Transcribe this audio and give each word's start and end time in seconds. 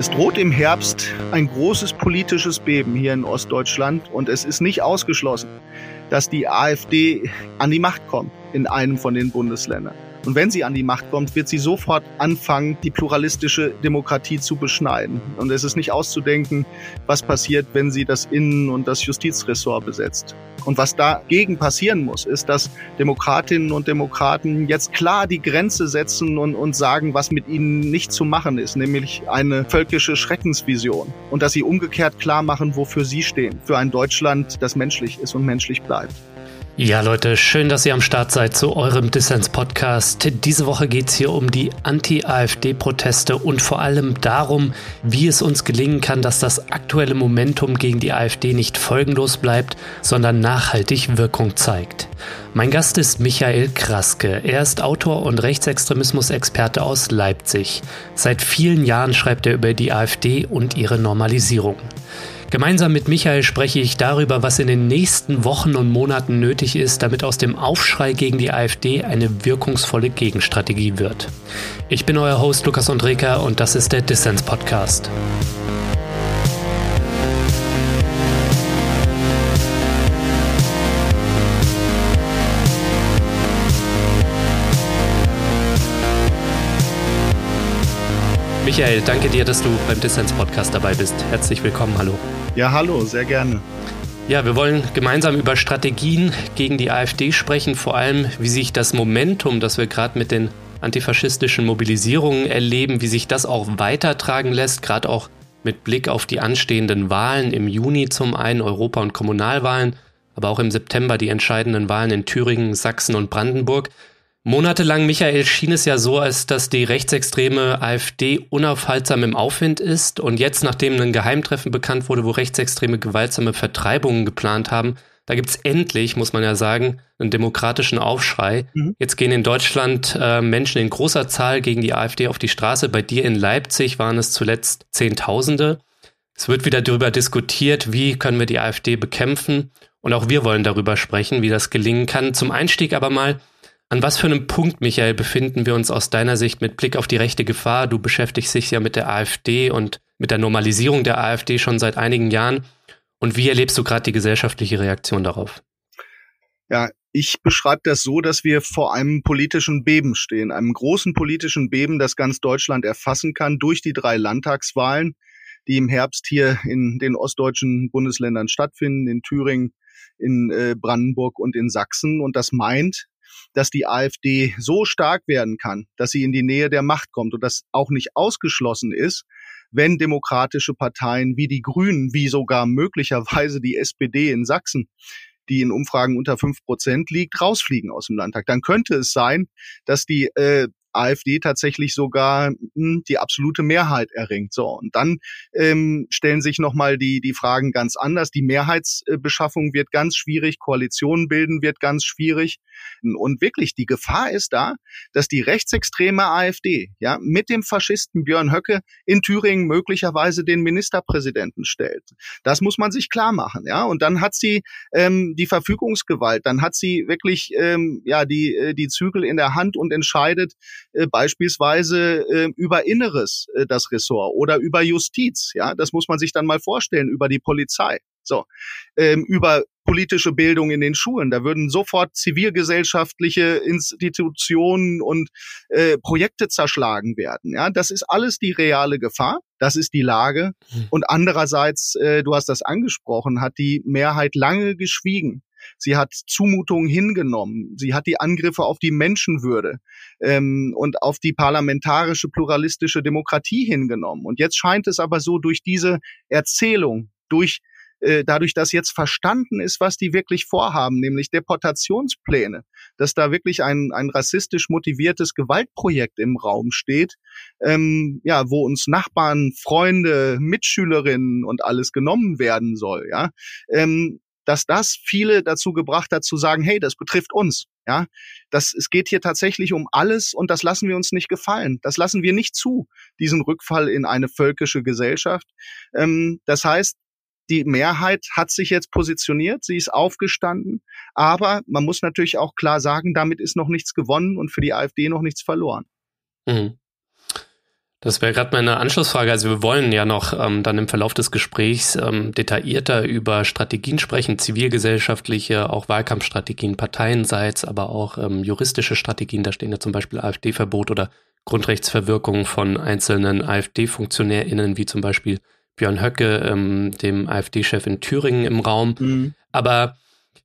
Es 0.00 0.08
droht 0.08 0.38
im 0.38 0.50
Herbst 0.50 1.12
ein 1.30 1.46
großes 1.46 1.92
politisches 1.92 2.58
Beben 2.58 2.94
hier 2.94 3.12
in 3.12 3.22
Ostdeutschland 3.22 4.10
und 4.10 4.30
es 4.30 4.46
ist 4.46 4.62
nicht 4.62 4.80
ausgeschlossen, 4.80 5.50
dass 6.08 6.30
die 6.30 6.48
AfD 6.48 7.28
an 7.58 7.70
die 7.70 7.80
Macht 7.80 8.08
kommt 8.08 8.30
in 8.54 8.66
einem 8.66 8.96
von 8.96 9.12
den 9.12 9.30
Bundesländern. 9.30 9.94
Und 10.26 10.34
wenn 10.34 10.50
sie 10.50 10.64
an 10.64 10.74
die 10.74 10.82
Macht 10.82 11.10
kommt, 11.10 11.34
wird 11.34 11.48
sie 11.48 11.58
sofort 11.58 12.04
anfangen, 12.18 12.76
die 12.82 12.90
pluralistische 12.90 13.72
Demokratie 13.82 14.38
zu 14.38 14.56
beschneiden. 14.56 15.20
Und 15.38 15.50
es 15.50 15.64
ist 15.64 15.76
nicht 15.76 15.92
auszudenken, 15.92 16.66
was 17.06 17.22
passiert, 17.22 17.66
wenn 17.72 17.90
sie 17.90 18.04
das 18.04 18.26
Innen- 18.26 18.68
und 18.68 18.86
das 18.86 19.04
Justizressort 19.04 19.86
besetzt. 19.86 20.34
Und 20.66 20.76
was 20.76 20.94
dagegen 20.94 21.56
passieren 21.56 22.04
muss, 22.04 22.26
ist, 22.26 22.48
dass 22.50 22.70
Demokratinnen 22.98 23.72
und 23.72 23.88
Demokraten 23.88 24.68
jetzt 24.68 24.92
klar 24.92 25.26
die 25.26 25.40
Grenze 25.40 25.88
setzen 25.88 26.36
und, 26.36 26.54
und 26.54 26.76
sagen, 26.76 27.14
was 27.14 27.30
mit 27.30 27.48
ihnen 27.48 27.80
nicht 27.80 28.12
zu 28.12 28.26
machen 28.26 28.58
ist, 28.58 28.76
nämlich 28.76 29.22
eine 29.28 29.64
völkische 29.64 30.16
Schreckensvision. 30.16 31.12
Und 31.30 31.42
dass 31.42 31.52
sie 31.52 31.62
umgekehrt 31.62 32.18
klar 32.18 32.42
machen, 32.42 32.76
wofür 32.76 33.06
sie 33.06 33.22
stehen. 33.22 33.58
Für 33.64 33.78
ein 33.78 33.90
Deutschland, 33.90 34.60
das 34.60 34.76
menschlich 34.76 35.18
ist 35.20 35.34
und 35.34 35.46
menschlich 35.46 35.80
bleibt. 35.80 36.14
Ja, 36.76 37.02
Leute, 37.02 37.36
schön, 37.36 37.68
dass 37.68 37.84
ihr 37.84 37.92
am 37.92 38.00
Start 38.00 38.32
seid 38.32 38.56
zu 38.56 38.74
eurem 38.74 39.10
Dissens-Podcast. 39.10 40.28
Diese 40.44 40.64
Woche 40.64 40.88
geht 40.88 41.08
es 41.08 41.16
hier 41.16 41.30
um 41.30 41.50
die 41.50 41.72
Anti-AfD-Proteste 41.82 43.36
und 43.36 43.60
vor 43.60 43.82
allem 43.82 44.18
darum, 44.20 44.72
wie 45.02 45.26
es 45.26 45.42
uns 45.42 45.64
gelingen 45.64 46.00
kann, 46.00 46.22
dass 46.22 46.38
das 46.38 46.70
aktuelle 46.70 47.14
Momentum 47.14 47.76
gegen 47.76 48.00
die 48.00 48.12
AfD 48.12 48.54
nicht 48.54 48.78
folgenlos 48.78 49.36
bleibt, 49.36 49.76
sondern 50.00 50.40
nachhaltig 50.40 51.18
Wirkung 51.18 51.56
zeigt. 51.56 52.08
Mein 52.54 52.70
Gast 52.70 52.98
ist 52.98 53.20
Michael 53.20 53.68
Kraske. 53.74 54.40
Er 54.44 54.62
ist 54.62 54.80
Autor 54.80 55.24
und 55.24 55.42
Rechtsextremismus-Experte 55.42 56.82
aus 56.82 57.10
Leipzig. 57.10 57.82
Seit 58.14 58.40
vielen 58.40 58.86
Jahren 58.86 59.12
schreibt 59.12 59.46
er 59.46 59.54
über 59.54 59.74
die 59.74 59.92
AfD 59.92 60.46
und 60.46 60.76
ihre 60.76 60.98
Normalisierung. 60.98 61.76
Gemeinsam 62.50 62.92
mit 62.92 63.06
Michael 63.06 63.44
spreche 63.44 63.78
ich 63.78 63.96
darüber, 63.96 64.42
was 64.42 64.58
in 64.58 64.66
den 64.66 64.88
nächsten 64.88 65.44
Wochen 65.44 65.76
und 65.76 65.88
Monaten 65.88 66.40
nötig 66.40 66.74
ist, 66.74 67.00
damit 67.00 67.22
aus 67.22 67.38
dem 67.38 67.56
Aufschrei 67.56 68.12
gegen 68.12 68.38
die 68.38 68.50
AfD 68.50 69.04
eine 69.04 69.44
wirkungsvolle 69.44 70.10
Gegenstrategie 70.10 70.98
wird. 70.98 71.28
Ich 71.88 72.06
bin 72.06 72.18
euer 72.18 72.40
Host 72.40 72.66
Lukas 72.66 72.90
Andreka 72.90 73.36
und 73.36 73.60
das 73.60 73.76
ist 73.76 73.92
der 73.92 74.02
Dissens 74.02 74.42
Podcast. 74.42 75.10
Michael, 88.70 89.00
danke 89.00 89.28
dir, 89.28 89.44
dass 89.44 89.64
du 89.64 89.68
beim 89.88 90.00
Dissens 90.00 90.32
Podcast 90.32 90.72
dabei 90.72 90.94
bist. 90.94 91.12
Herzlich 91.30 91.60
willkommen, 91.64 91.92
hallo. 91.98 92.16
Ja, 92.54 92.70
hallo, 92.70 93.00
sehr 93.00 93.24
gerne. 93.24 93.60
Ja, 94.28 94.44
wir 94.44 94.54
wollen 94.54 94.84
gemeinsam 94.94 95.34
über 95.34 95.56
Strategien 95.56 96.32
gegen 96.54 96.78
die 96.78 96.88
AfD 96.88 97.32
sprechen, 97.32 97.74
vor 97.74 97.96
allem 97.96 98.30
wie 98.38 98.48
sich 98.48 98.72
das 98.72 98.92
Momentum, 98.92 99.58
das 99.58 99.76
wir 99.76 99.88
gerade 99.88 100.16
mit 100.16 100.30
den 100.30 100.50
antifaschistischen 100.82 101.66
Mobilisierungen 101.66 102.46
erleben, 102.46 103.00
wie 103.00 103.08
sich 103.08 103.26
das 103.26 103.44
auch 103.44 103.66
weitertragen 103.78 104.52
lässt, 104.52 104.82
gerade 104.82 105.08
auch 105.08 105.28
mit 105.64 105.82
Blick 105.82 106.08
auf 106.08 106.26
die 106.26 106.38
anstehenden 106.38 107.10
Wahlen 107.10 107.52
im 107.52 107.66
Juni 107.66 108.08
zum 108.08 108.36
einen 108.36 108.60
Europa- 108.60 109.00
und 109.00 109.12
Kommunalwahlen, 109.12 109.96
aber 110.36 110.48
auch 110.48 110.60
im 110.60 110.70
September 110.70 111.18
die 111.18 111.28
entscheidenden 111.28 111.88
Wahlen 111.88 112.12
in 112.12 112.24
Thüringen, 112.24 112.74
Sachsen 112.74 113.16
und 113.16 113.30
Brandenburg. 113.30 113.88
Monatelang, 114.42 115.04
Michael, 115.04 115.44
schien 115.44 115.72
es 115.72 115.84
ja 115.84 115.98
so, 115.98 116.18
als 116.18 116.46
dass 116.46 116.70
die 116.70 116.84
rechtsextreme 116.84 117.82
AfD 117.82 118.46
unaufhaltsam 118.48 119.22
im 119.22 119.36
Aufwind 119.36 119.80
ist. 119.80 120.18
Und 120.18 120.40
jetzt, 120.40 120.64
nachdem 120.64 120.98
ein 120.98 121.12
Geheimtreffen 121.12 121.70
bekannt 121.70 122.08
wurde, 122.08 122.24
wo 122.24 122.30
Rechtsextreme 122.30 122.98
gewaltsame 122.98 123.52
Vertreibungen 123.52 124.24
geplant 124.24 124.70
haben, 124.70 124.96
da 125.26 125.34
gibt's 125.34 125.56
endlich, 125.62 126.16
muss 126.16 126.32
man 126.32 126.42
ja 126.42 126.54
sagen, 126.54 127.00
einen 127.18 127.30
demokratischen 127.30 127.98
Aufschrei. 127.98 128.64
Mhm. 128.72 128.96
Jetzt 128.98 129.16
gehen 129.16 129.30
in 129.30 129.42
Deutschland 129.42 130.18
äh, 130.18 130.40
Menschen 130.40 130.80
in 130.80 130.88
großer 130.88 131.28
Zahl 131.28 131.60
gegen 131.60 131.82
die 131.82 131.92
AfD 131.92 132.26
auf 132.26 132.38
die 132.38 132.48
Straße. 132.48 132.88
Bei 132.88 133.02
dir 133.02 133.24
in 133.26 133.34
Leipzig 133.34 133.98
waren 133.98 134.16
es 134.16 134.32
zuletzt 134.32 134.86
Zehntausende. 134.90 135.78
Es 136.34 136.48
wird 136.48 136.64
wieder 136.64 136.80
darüber 136.80 137.10
diskutiert, 137.10 137.92
wie 137.92 138.18
können 138.18 138.38
wir 138.38 138.46
die 138.46 138.58
AfD 138.58 138.96
bekämpfen. 138.96 139.70
Und 140.00 140.14
auch 140.14 140.30
wir 140.30 140.44
wollen 140.44 140.64
darüber 140.64 140.96
sprechen, 140.96 141.42
wie 141.42 141.50
das 141.50 141.68
gelingen 141.68 142.06
kann. 142.06 142.32
Zum 142.32 142.50
Einstieg 142.50 142.94
aber 142.94 143.10
mal, 143.10 143.38
an 143.90 144.02
was 144.02 144.18
für 144.18 144.28
einem 144.28 144.46
Punkt, 144.46 144.80
Michael, 144.80 145.14
befinden 145.14 145.66
wir 145.66 145.74
uns 145.74 145.90
aus 145.90 146.10
deiner 146.10 146.36
Sicht 146.36 146.60
mit 146.60 146.76
Blick 146.76 146.96
auf 146.96 147.08
die 147.08 147.16
rechte 147.16 147.44
Gefahr? 147.44 147.88
Du 147.88 147.98
beschäftigst 147.98 148.54
dich 148.54 148.70
ja 148.70 148.78
mit 148.78 148.94
der 148.94 149.10
AfD 149.10 149.70
und 149.70 150.00
mit 150.16 150.30
der 150.30 150.38
Normalisierung 150.38 151.02
der 151.02 151.18
AfD 151.18 151.58
schon 151.58 151.80
seit 151.80 151.96
einigen 151.96 152.30
Jahren. 152.30 152.64
Und 153.18 153.36
wie 153.36 153.48
erlebst 153.48 153.76
du 153.76 153.82
gerade 153.82 154.04
die 154.04 154.12
gesellschaftliche 154.12 154.78
Reaktion 154.78 155.24
darauf? 155.24 155.64
Ja, 156.68 156.88
ich 157.10 157.42
beschreibe 157.42 157.80
das 157.82 158.04
so, 158.04 158.20
dass 158.20 158.44
wir 158.44 158.60
vor 158.60 158.94
einem 158.94 159.24
politischen 159.24 159.82
Beben 159.82 160.14
stehen, 160.14 160.52
einem 160.52 160.72
großen 160.72 161.12
politischen 161.12 161.68
Beben, 161.68 161.98
das 161.98 162.14
ganz 162.14 162.38
Deutschland 162.38 162.84
erfassen 162.84 163.34
kann 163.34 163.58
durch 163.58 163.82
die 163.82 163.92
drei 163.92 164.16
Landtagswahlen, 164.16 165.16
die 165.66 165.76
im 165.76 165.88
Herbst 165.88 166.28
hier 166.28 166.60
in 166.62 167.00
den 167.00 167.16
ostdeutschen 167.16 167.90
Bundesländern 167.90 168.46
stattfinden, 168.46 169.08
in 169.08 169.22
Thüringen, 169.22 169.74
in 170.16 170.52
äh, 170.52 170.76
Brandenburg 170.80 171.40
und 171.40 171.56
in 171.56 171.70
Sachsen. 171.70 172.20
Und 172.20 172.36
das 172.36 172.52
meint, 172.52 173.08
dass 173.52 173.70
die 173.70 173.86
AfD 173.86 174.54
so 174.58 174.84
stark 174.84 175.22
werden 175.26 175.56
kann, 175.56 175.86
dass 175.96 176.10
sie 176.10 176.22
in 176.22 176.32
die 176.32 176.42
Nähe 176.42 176.70
der 176.70 176.82
Macht 176.82 177.12
kommt 177.12 177.34
und 177.34 177.42
das 177.42 177.62
auch 177.72 177.90
nicht 177.90 178.10
ausgeschlossen 178.14 178.92
ist, 178.92 179.24
wenn 179.70 179.98
demokratische 179.98 180.74
Parteien 180.74 181.36
wie 181.36 181.48
die 181.48 181.62
Grünen, 181.62 182.12
wie 182.12 182.28
sogar 182.28 182.66
möglicherweise 182.66 183.60
die 183.60 183.76
SPD 183.76 184.30
in 184.30 184.44
Sachsen, 184.44 184.88
die 185.48 185.60
in 185.60 185.72
Umfragen 185.72 186.16
unter 186.16 186.38
fünf 186.38 186.64
Prozent 186.64 187.10
liegt, 187.10 187.40
rausfliegen 187.40 187.90
aus 187.90 188.06
dem 188.06 188.16
Landtag. 188.16 188.46
Dann 188.46 188.60
könnte 188.60 188.94
es 188.96 189.12
sein, 189.12 189.48
dass 189.84 190.04
die 190.06 190.30
äh, 190.36 190.68
AfD 190.92 191.38
tatsächlich 191.38 191.94
sogar 191.94 192.50
mh, 192.50 192.56
hm, 192.74 193.02
die 193.08 193.18
absolute 193.18 193.62
Mehrheit 193.62 194.10
erringt. 194.12 194.52
So 194.52 194.66
und 194.66 194.94
dann 194.94 195.18
ähm, 195.54 196.06
stellen 196.10 196.40
sich 196.40 196.58
noch 196.58 196.74
mal 196.74 196.98
die 196.98 197.20
die 197.20 197.34
Fragen 197.34 197.72
ganz 197.72 197.96
anders. 197.96 198.30
Die 198.30 198.42
Mehrheitsbeschaffung 198.42 199.72
wird 199.72 199.90
ganz 199.90 200.16
schwierig, 200.16 200.58
Koalitionen 200.58 201.28
bilden 201.28 201.62
wird 201.62 201.80
ganz 201.80 202.04
schwierig 202.04 202.58
und 203.02 203.40
wirklich 203.40 203.74
die 203.74 203.86
Gefahr 203.86 204.30
ist 204.30 204.52
da, 204.52 204.74
dass 205.12 205.28
die 205.28 205.40
rechtsextreme 205.40 206.24
AfD 206.24 206.90
ja 206.98 207.18
mit 207.20 207.48
dem 207.48 207.62
Faschisten 207.62 208.24
Björn 208.24 208.52
Höcke 208.52 208.80
in 209.06 209.22
Thüringen 209.22 209.66
möglicherweise 209.66 210.44
den 210.44 210.60
Ministerpräsidenten 210.60 211.64
stellt. 211.64 212.10
Das 212.42 212.60
muss 212.60 212.78
man 212.78 212.90
sich 212.90 213.10
klar 213.10 213.32
machen, 213.32 213.64
ja. 213.66 213.84
Und 213.84 214.02
dann 214.02 214.20
hat 214.20 214.34
sie 214.34 214.62
ähm, 214.92 215.34
die 215.36 215.46
Verfügungsgewalt, 215.46 216.44
dann 216.44 216.62
hat 216.62 216.74
sie 216.74 217.04
wirklich 217.06 217.50
ähm, 217.56 218.02
ja 218.04 218.24
die 218.24 218.54
äh, 218.54 218.74
die 218.74 218.88
Zügel 218.88 219.24
in 219.24 219.36
der 219.36 219.54
Hand 219.54 219.76
und 219.76 219.92
entscheidet 219.92 220.54
äh, 220.92 221.06
beispielsweise 221.06 222.24
äh, 222.28 222.52
über 222.56 222.86
Inneres 222.86 223.46
äh, 223.54 223.66
das 223.66 223.90
Ressort 223.92 224.32
oder 224.34 224.58
über 224.58 224.82
Justiz. 224.82 225.52
Ja, 225.54 225.74
das 225.74 225.92
muss 225.92 226.08
man 226.08 226.18
sich 226.18 226.32
dann 226.32 226.46
mal 226.46 226.60
vorstellen 226.60 227.08
über 227.08 227.28
die 227.28 227.38
Polizei. 227.38 227.98
So, 228.22 228.44
ähm, 228.96 229.24
über 229.26 229.64
politische 229.84 230.32
Bildung 230.32 230.70
in 230.70 230.80
den 230.80 230.94
Schulen. 230.94 231.30
Da 231.30 231.42
würden 231.42 231.68
sofort 231.68 232.14
zivilgesellschaftliche 232.14 233.56
Institutionen 233.56 235.02
und 235.02 235.30
äh, 235.68 235.98
Projekte 235.98 236.48
zerschlagen 236.48 237.16
werden. 237.16 237.54
Ja, 237.54 237.70
das 237.70 237.90
ist 237.90 238.04
alles 238.04 238.38
die 238.38 238.52
reale 238.52 238.98
Gefahr. 238.98 239.40
Das 239.58 239.76
ist 239.76 239.92
die 239.92 240.02
Lage. 240.02 240.52
Hm. 240.68 240.86
Und 240.90 241.04
andererseits, 241.08 241.96
äh, 241.96 242.22
du 242.22 242.34
hast 242.34 242.48
das 242.48 242.62
angesprochen, 242.62 243.40
hat 243.40 243.58
die 243.58 243.82
Mehrheit 243.84 244.34
lange 244.36 244.76
geschwiegen. 244.76 245.42
Sie 245.78 245.96
hat 245.96 246.12
Zumutungen 246.26 246.88
hingenommen. 246.88 247.74
Sie 247.76 247.94
hat 247.94 248.06
die 248.06 248.20
Angriffe 248.20 248.64
auf 248.64 248.78
die 248.78 248.90
Menschenwürde 248.90 249.78
ähm, 250.20 250.74
und 250.76 251.02
auf 251.02 251.18
die 251.18 251.32
parlamentarische 251.32 252.28
pluralistische 252.28 253.02
Demokratie 253.02 253.64
hingenommen. 253.64 254.24
Und 254.24 254.38
jetzt 254.38 254.56
scheint 254.56 254.86
es 254.86 254.98
aber 254.98 255.20
so 255.20 255.38
durch 255.38 255.62
diese 255.62 255.98
Erzählung, 256.28 257.10
durch 257.28 257.60
äh, 258.00 258.24
dadurch, 258.24 258.54
dass 258.54 258.72
jetzt 258.72 258.92
verstanden 258.92 259.60
ist, 259.60 259.78
was 259.80 259.96
die 259.96 260.12
wirklich 260.12 260.46
vorhaben, 260.46 261.00
nämlich 261.00 261.30
Deportationspläne, 261.30 262.62
dass 262.96 263.14
da 263.14 263.30
wirklich 263.30 263.62
ein, 263.62 263.90
ein 263.92 264.10
rassistisch 264.10 264.68
motiviertes 264.68 265.34
Gewaltprojekt 265.34 266.18
im 266.18 266.36
Raum 266.36 266.70
steht, 266.72 267.16
ähm, 267.62 268.20
ja, 268.24 268.48
wo 268.48 268.64
uns 268.64 268.86
Nachbarn, 268.86 269.52
Freunde, 269.60 270.38
Mitschülerinnen 270.40 271.44
und 271.44 271.64
alles 271.64 271.92
genommen 271.92 272.38
werden 272.38 272.76
soll, 272.76 273.06
ja, 273.10 273.30
ähm, 273.68 274.20
dass 274.44 274.64
das 274.64 274.98
viele 275.04 275.42
dazu 275.42 275.72
gebracht 275.72 276.12
hat 276.12 276.24
zu 276.24 276.36
sagen, 276.36 276.62
hey, 276.62 276.80
das 276.80 276.96
betrifft 276.96 277.32
uns. 277.32 277.66
Ja, 277.86 278.06
das, 278.50 278.74
es 278.74 278.90
geht 278.90 279.08
hier 279.08 279.20
tatsächlich 279.20 279.72
um 279.72 279.88
alles 279.92 280.34
und 280.34 280.50
das 280.50 280.62
lassen 280.62 280.88
wir 280.88 280.96
uns 280.96 281.12
nicht 281.12 281.28
gefallen. 281.28 281.78
Das 281.82 281.96
lassen 281.96 282.22
wir 282.22 282.32
nicht 282.32 282.54
zu, 282.54 282.86
diesen 283.18 283.42
Rückfall 283.42 283.88
in 283.88 284.04
eine 284.04 284.28
völkische 284.28 284.82
Gesellschaft. 284.82 285.46
Ähm, 285.94 286.40
das 286.44 286.64
heißt, 286.64 286.96
die 287.50 287.64
Mehrheit 287.64 288.26
hat 288.32 288.50
sich 288.50 288.70
jetzt 288.70 288.92
positioniert, 288.92 289.64
sie 289.64 289.76
ist 289.76 289.92
aufgestanden, 289.92 290.82
aber 291.14 291.62
man 291.66 291.84
muss 291.84 292.00
natürlich 292.00 292.38
auch 292.38 292.54
klar 292.54 292.80
sagen, 292.80 293.12
damit 293.12 293.40
ist 293.40 293.56
noch 293.56 293.68
nichts 293.68 293.92
gewonnen 293.92 294.38
und 294.38 294.50
für 294.50 294.60
die 294.60 294.72
AfD 294.72 295.08
noch 295.08 295.22
nichts 295.22 295.42
verloren. 295.42 295.84
Mhm. 296.46 296.78
Das 298.02 298.22
wäre 298.22 298.32
gerade 298.32 298.56
meine 298.56 298.78
Anschlussfrage. 298.78 299.30
Also 299.30 299.50
wir 299.50 299.62
wollen 299.62 299.92
ja 299.92 300.06
noch 300.06 300.32
ähm, 300.32 300.62
dann 300.62 300.78
im 300.78 300.88
Verlauf 300.88 301.12
des 301.12 301.30
Gesprächs 301.30 301.96
ähm, 301.96 302.32
detaillierter 302.32 303.04
über 303.04 303.44
Strategien 303.44 303.98
sprechen, 303.98 304.38
zivilgesellschaftliche, 304.38 305.68
auch 305.68 305.90
Wahlkampfstrategien 305.90 306.76
parteienseits, 306.76 307.66
aber 307.66 307.90
auch 307.90 308.16
ähm, 308.16 308.42
juristische 308.42 308.96
Strategien. 308.96 309.42
Da 309.42 309.52
stehen 309.52 309.70
ja 309.70 309.78
zum 309.78 309.92
Beispiel 309.92 310.18
AfD-Verbot 310.18 310.90
oder 310.90 311.10
Grundrechtsverwirkung 311.44 312.46
von 312.46 312.78
einzelnen 312.78 313.42
AfD-FunktionärInnen, 313.42 314.78
wie 314.78 314.86
zum 314.86 315.02
Beispiel 315.02 315.38
Björn 315.76 316.00
Höcke, 316.00 316.36
ähm, 316.38 316.92
dem 317.02 317.28
AfD-Chef 317.28 317.86
in 317.86 318.00
Thüringen 318.00 318.46
im 318.46 318.60
Raum. 318.60 318.94
Mhm. 318.98 319.34
Aber 319.52 319.96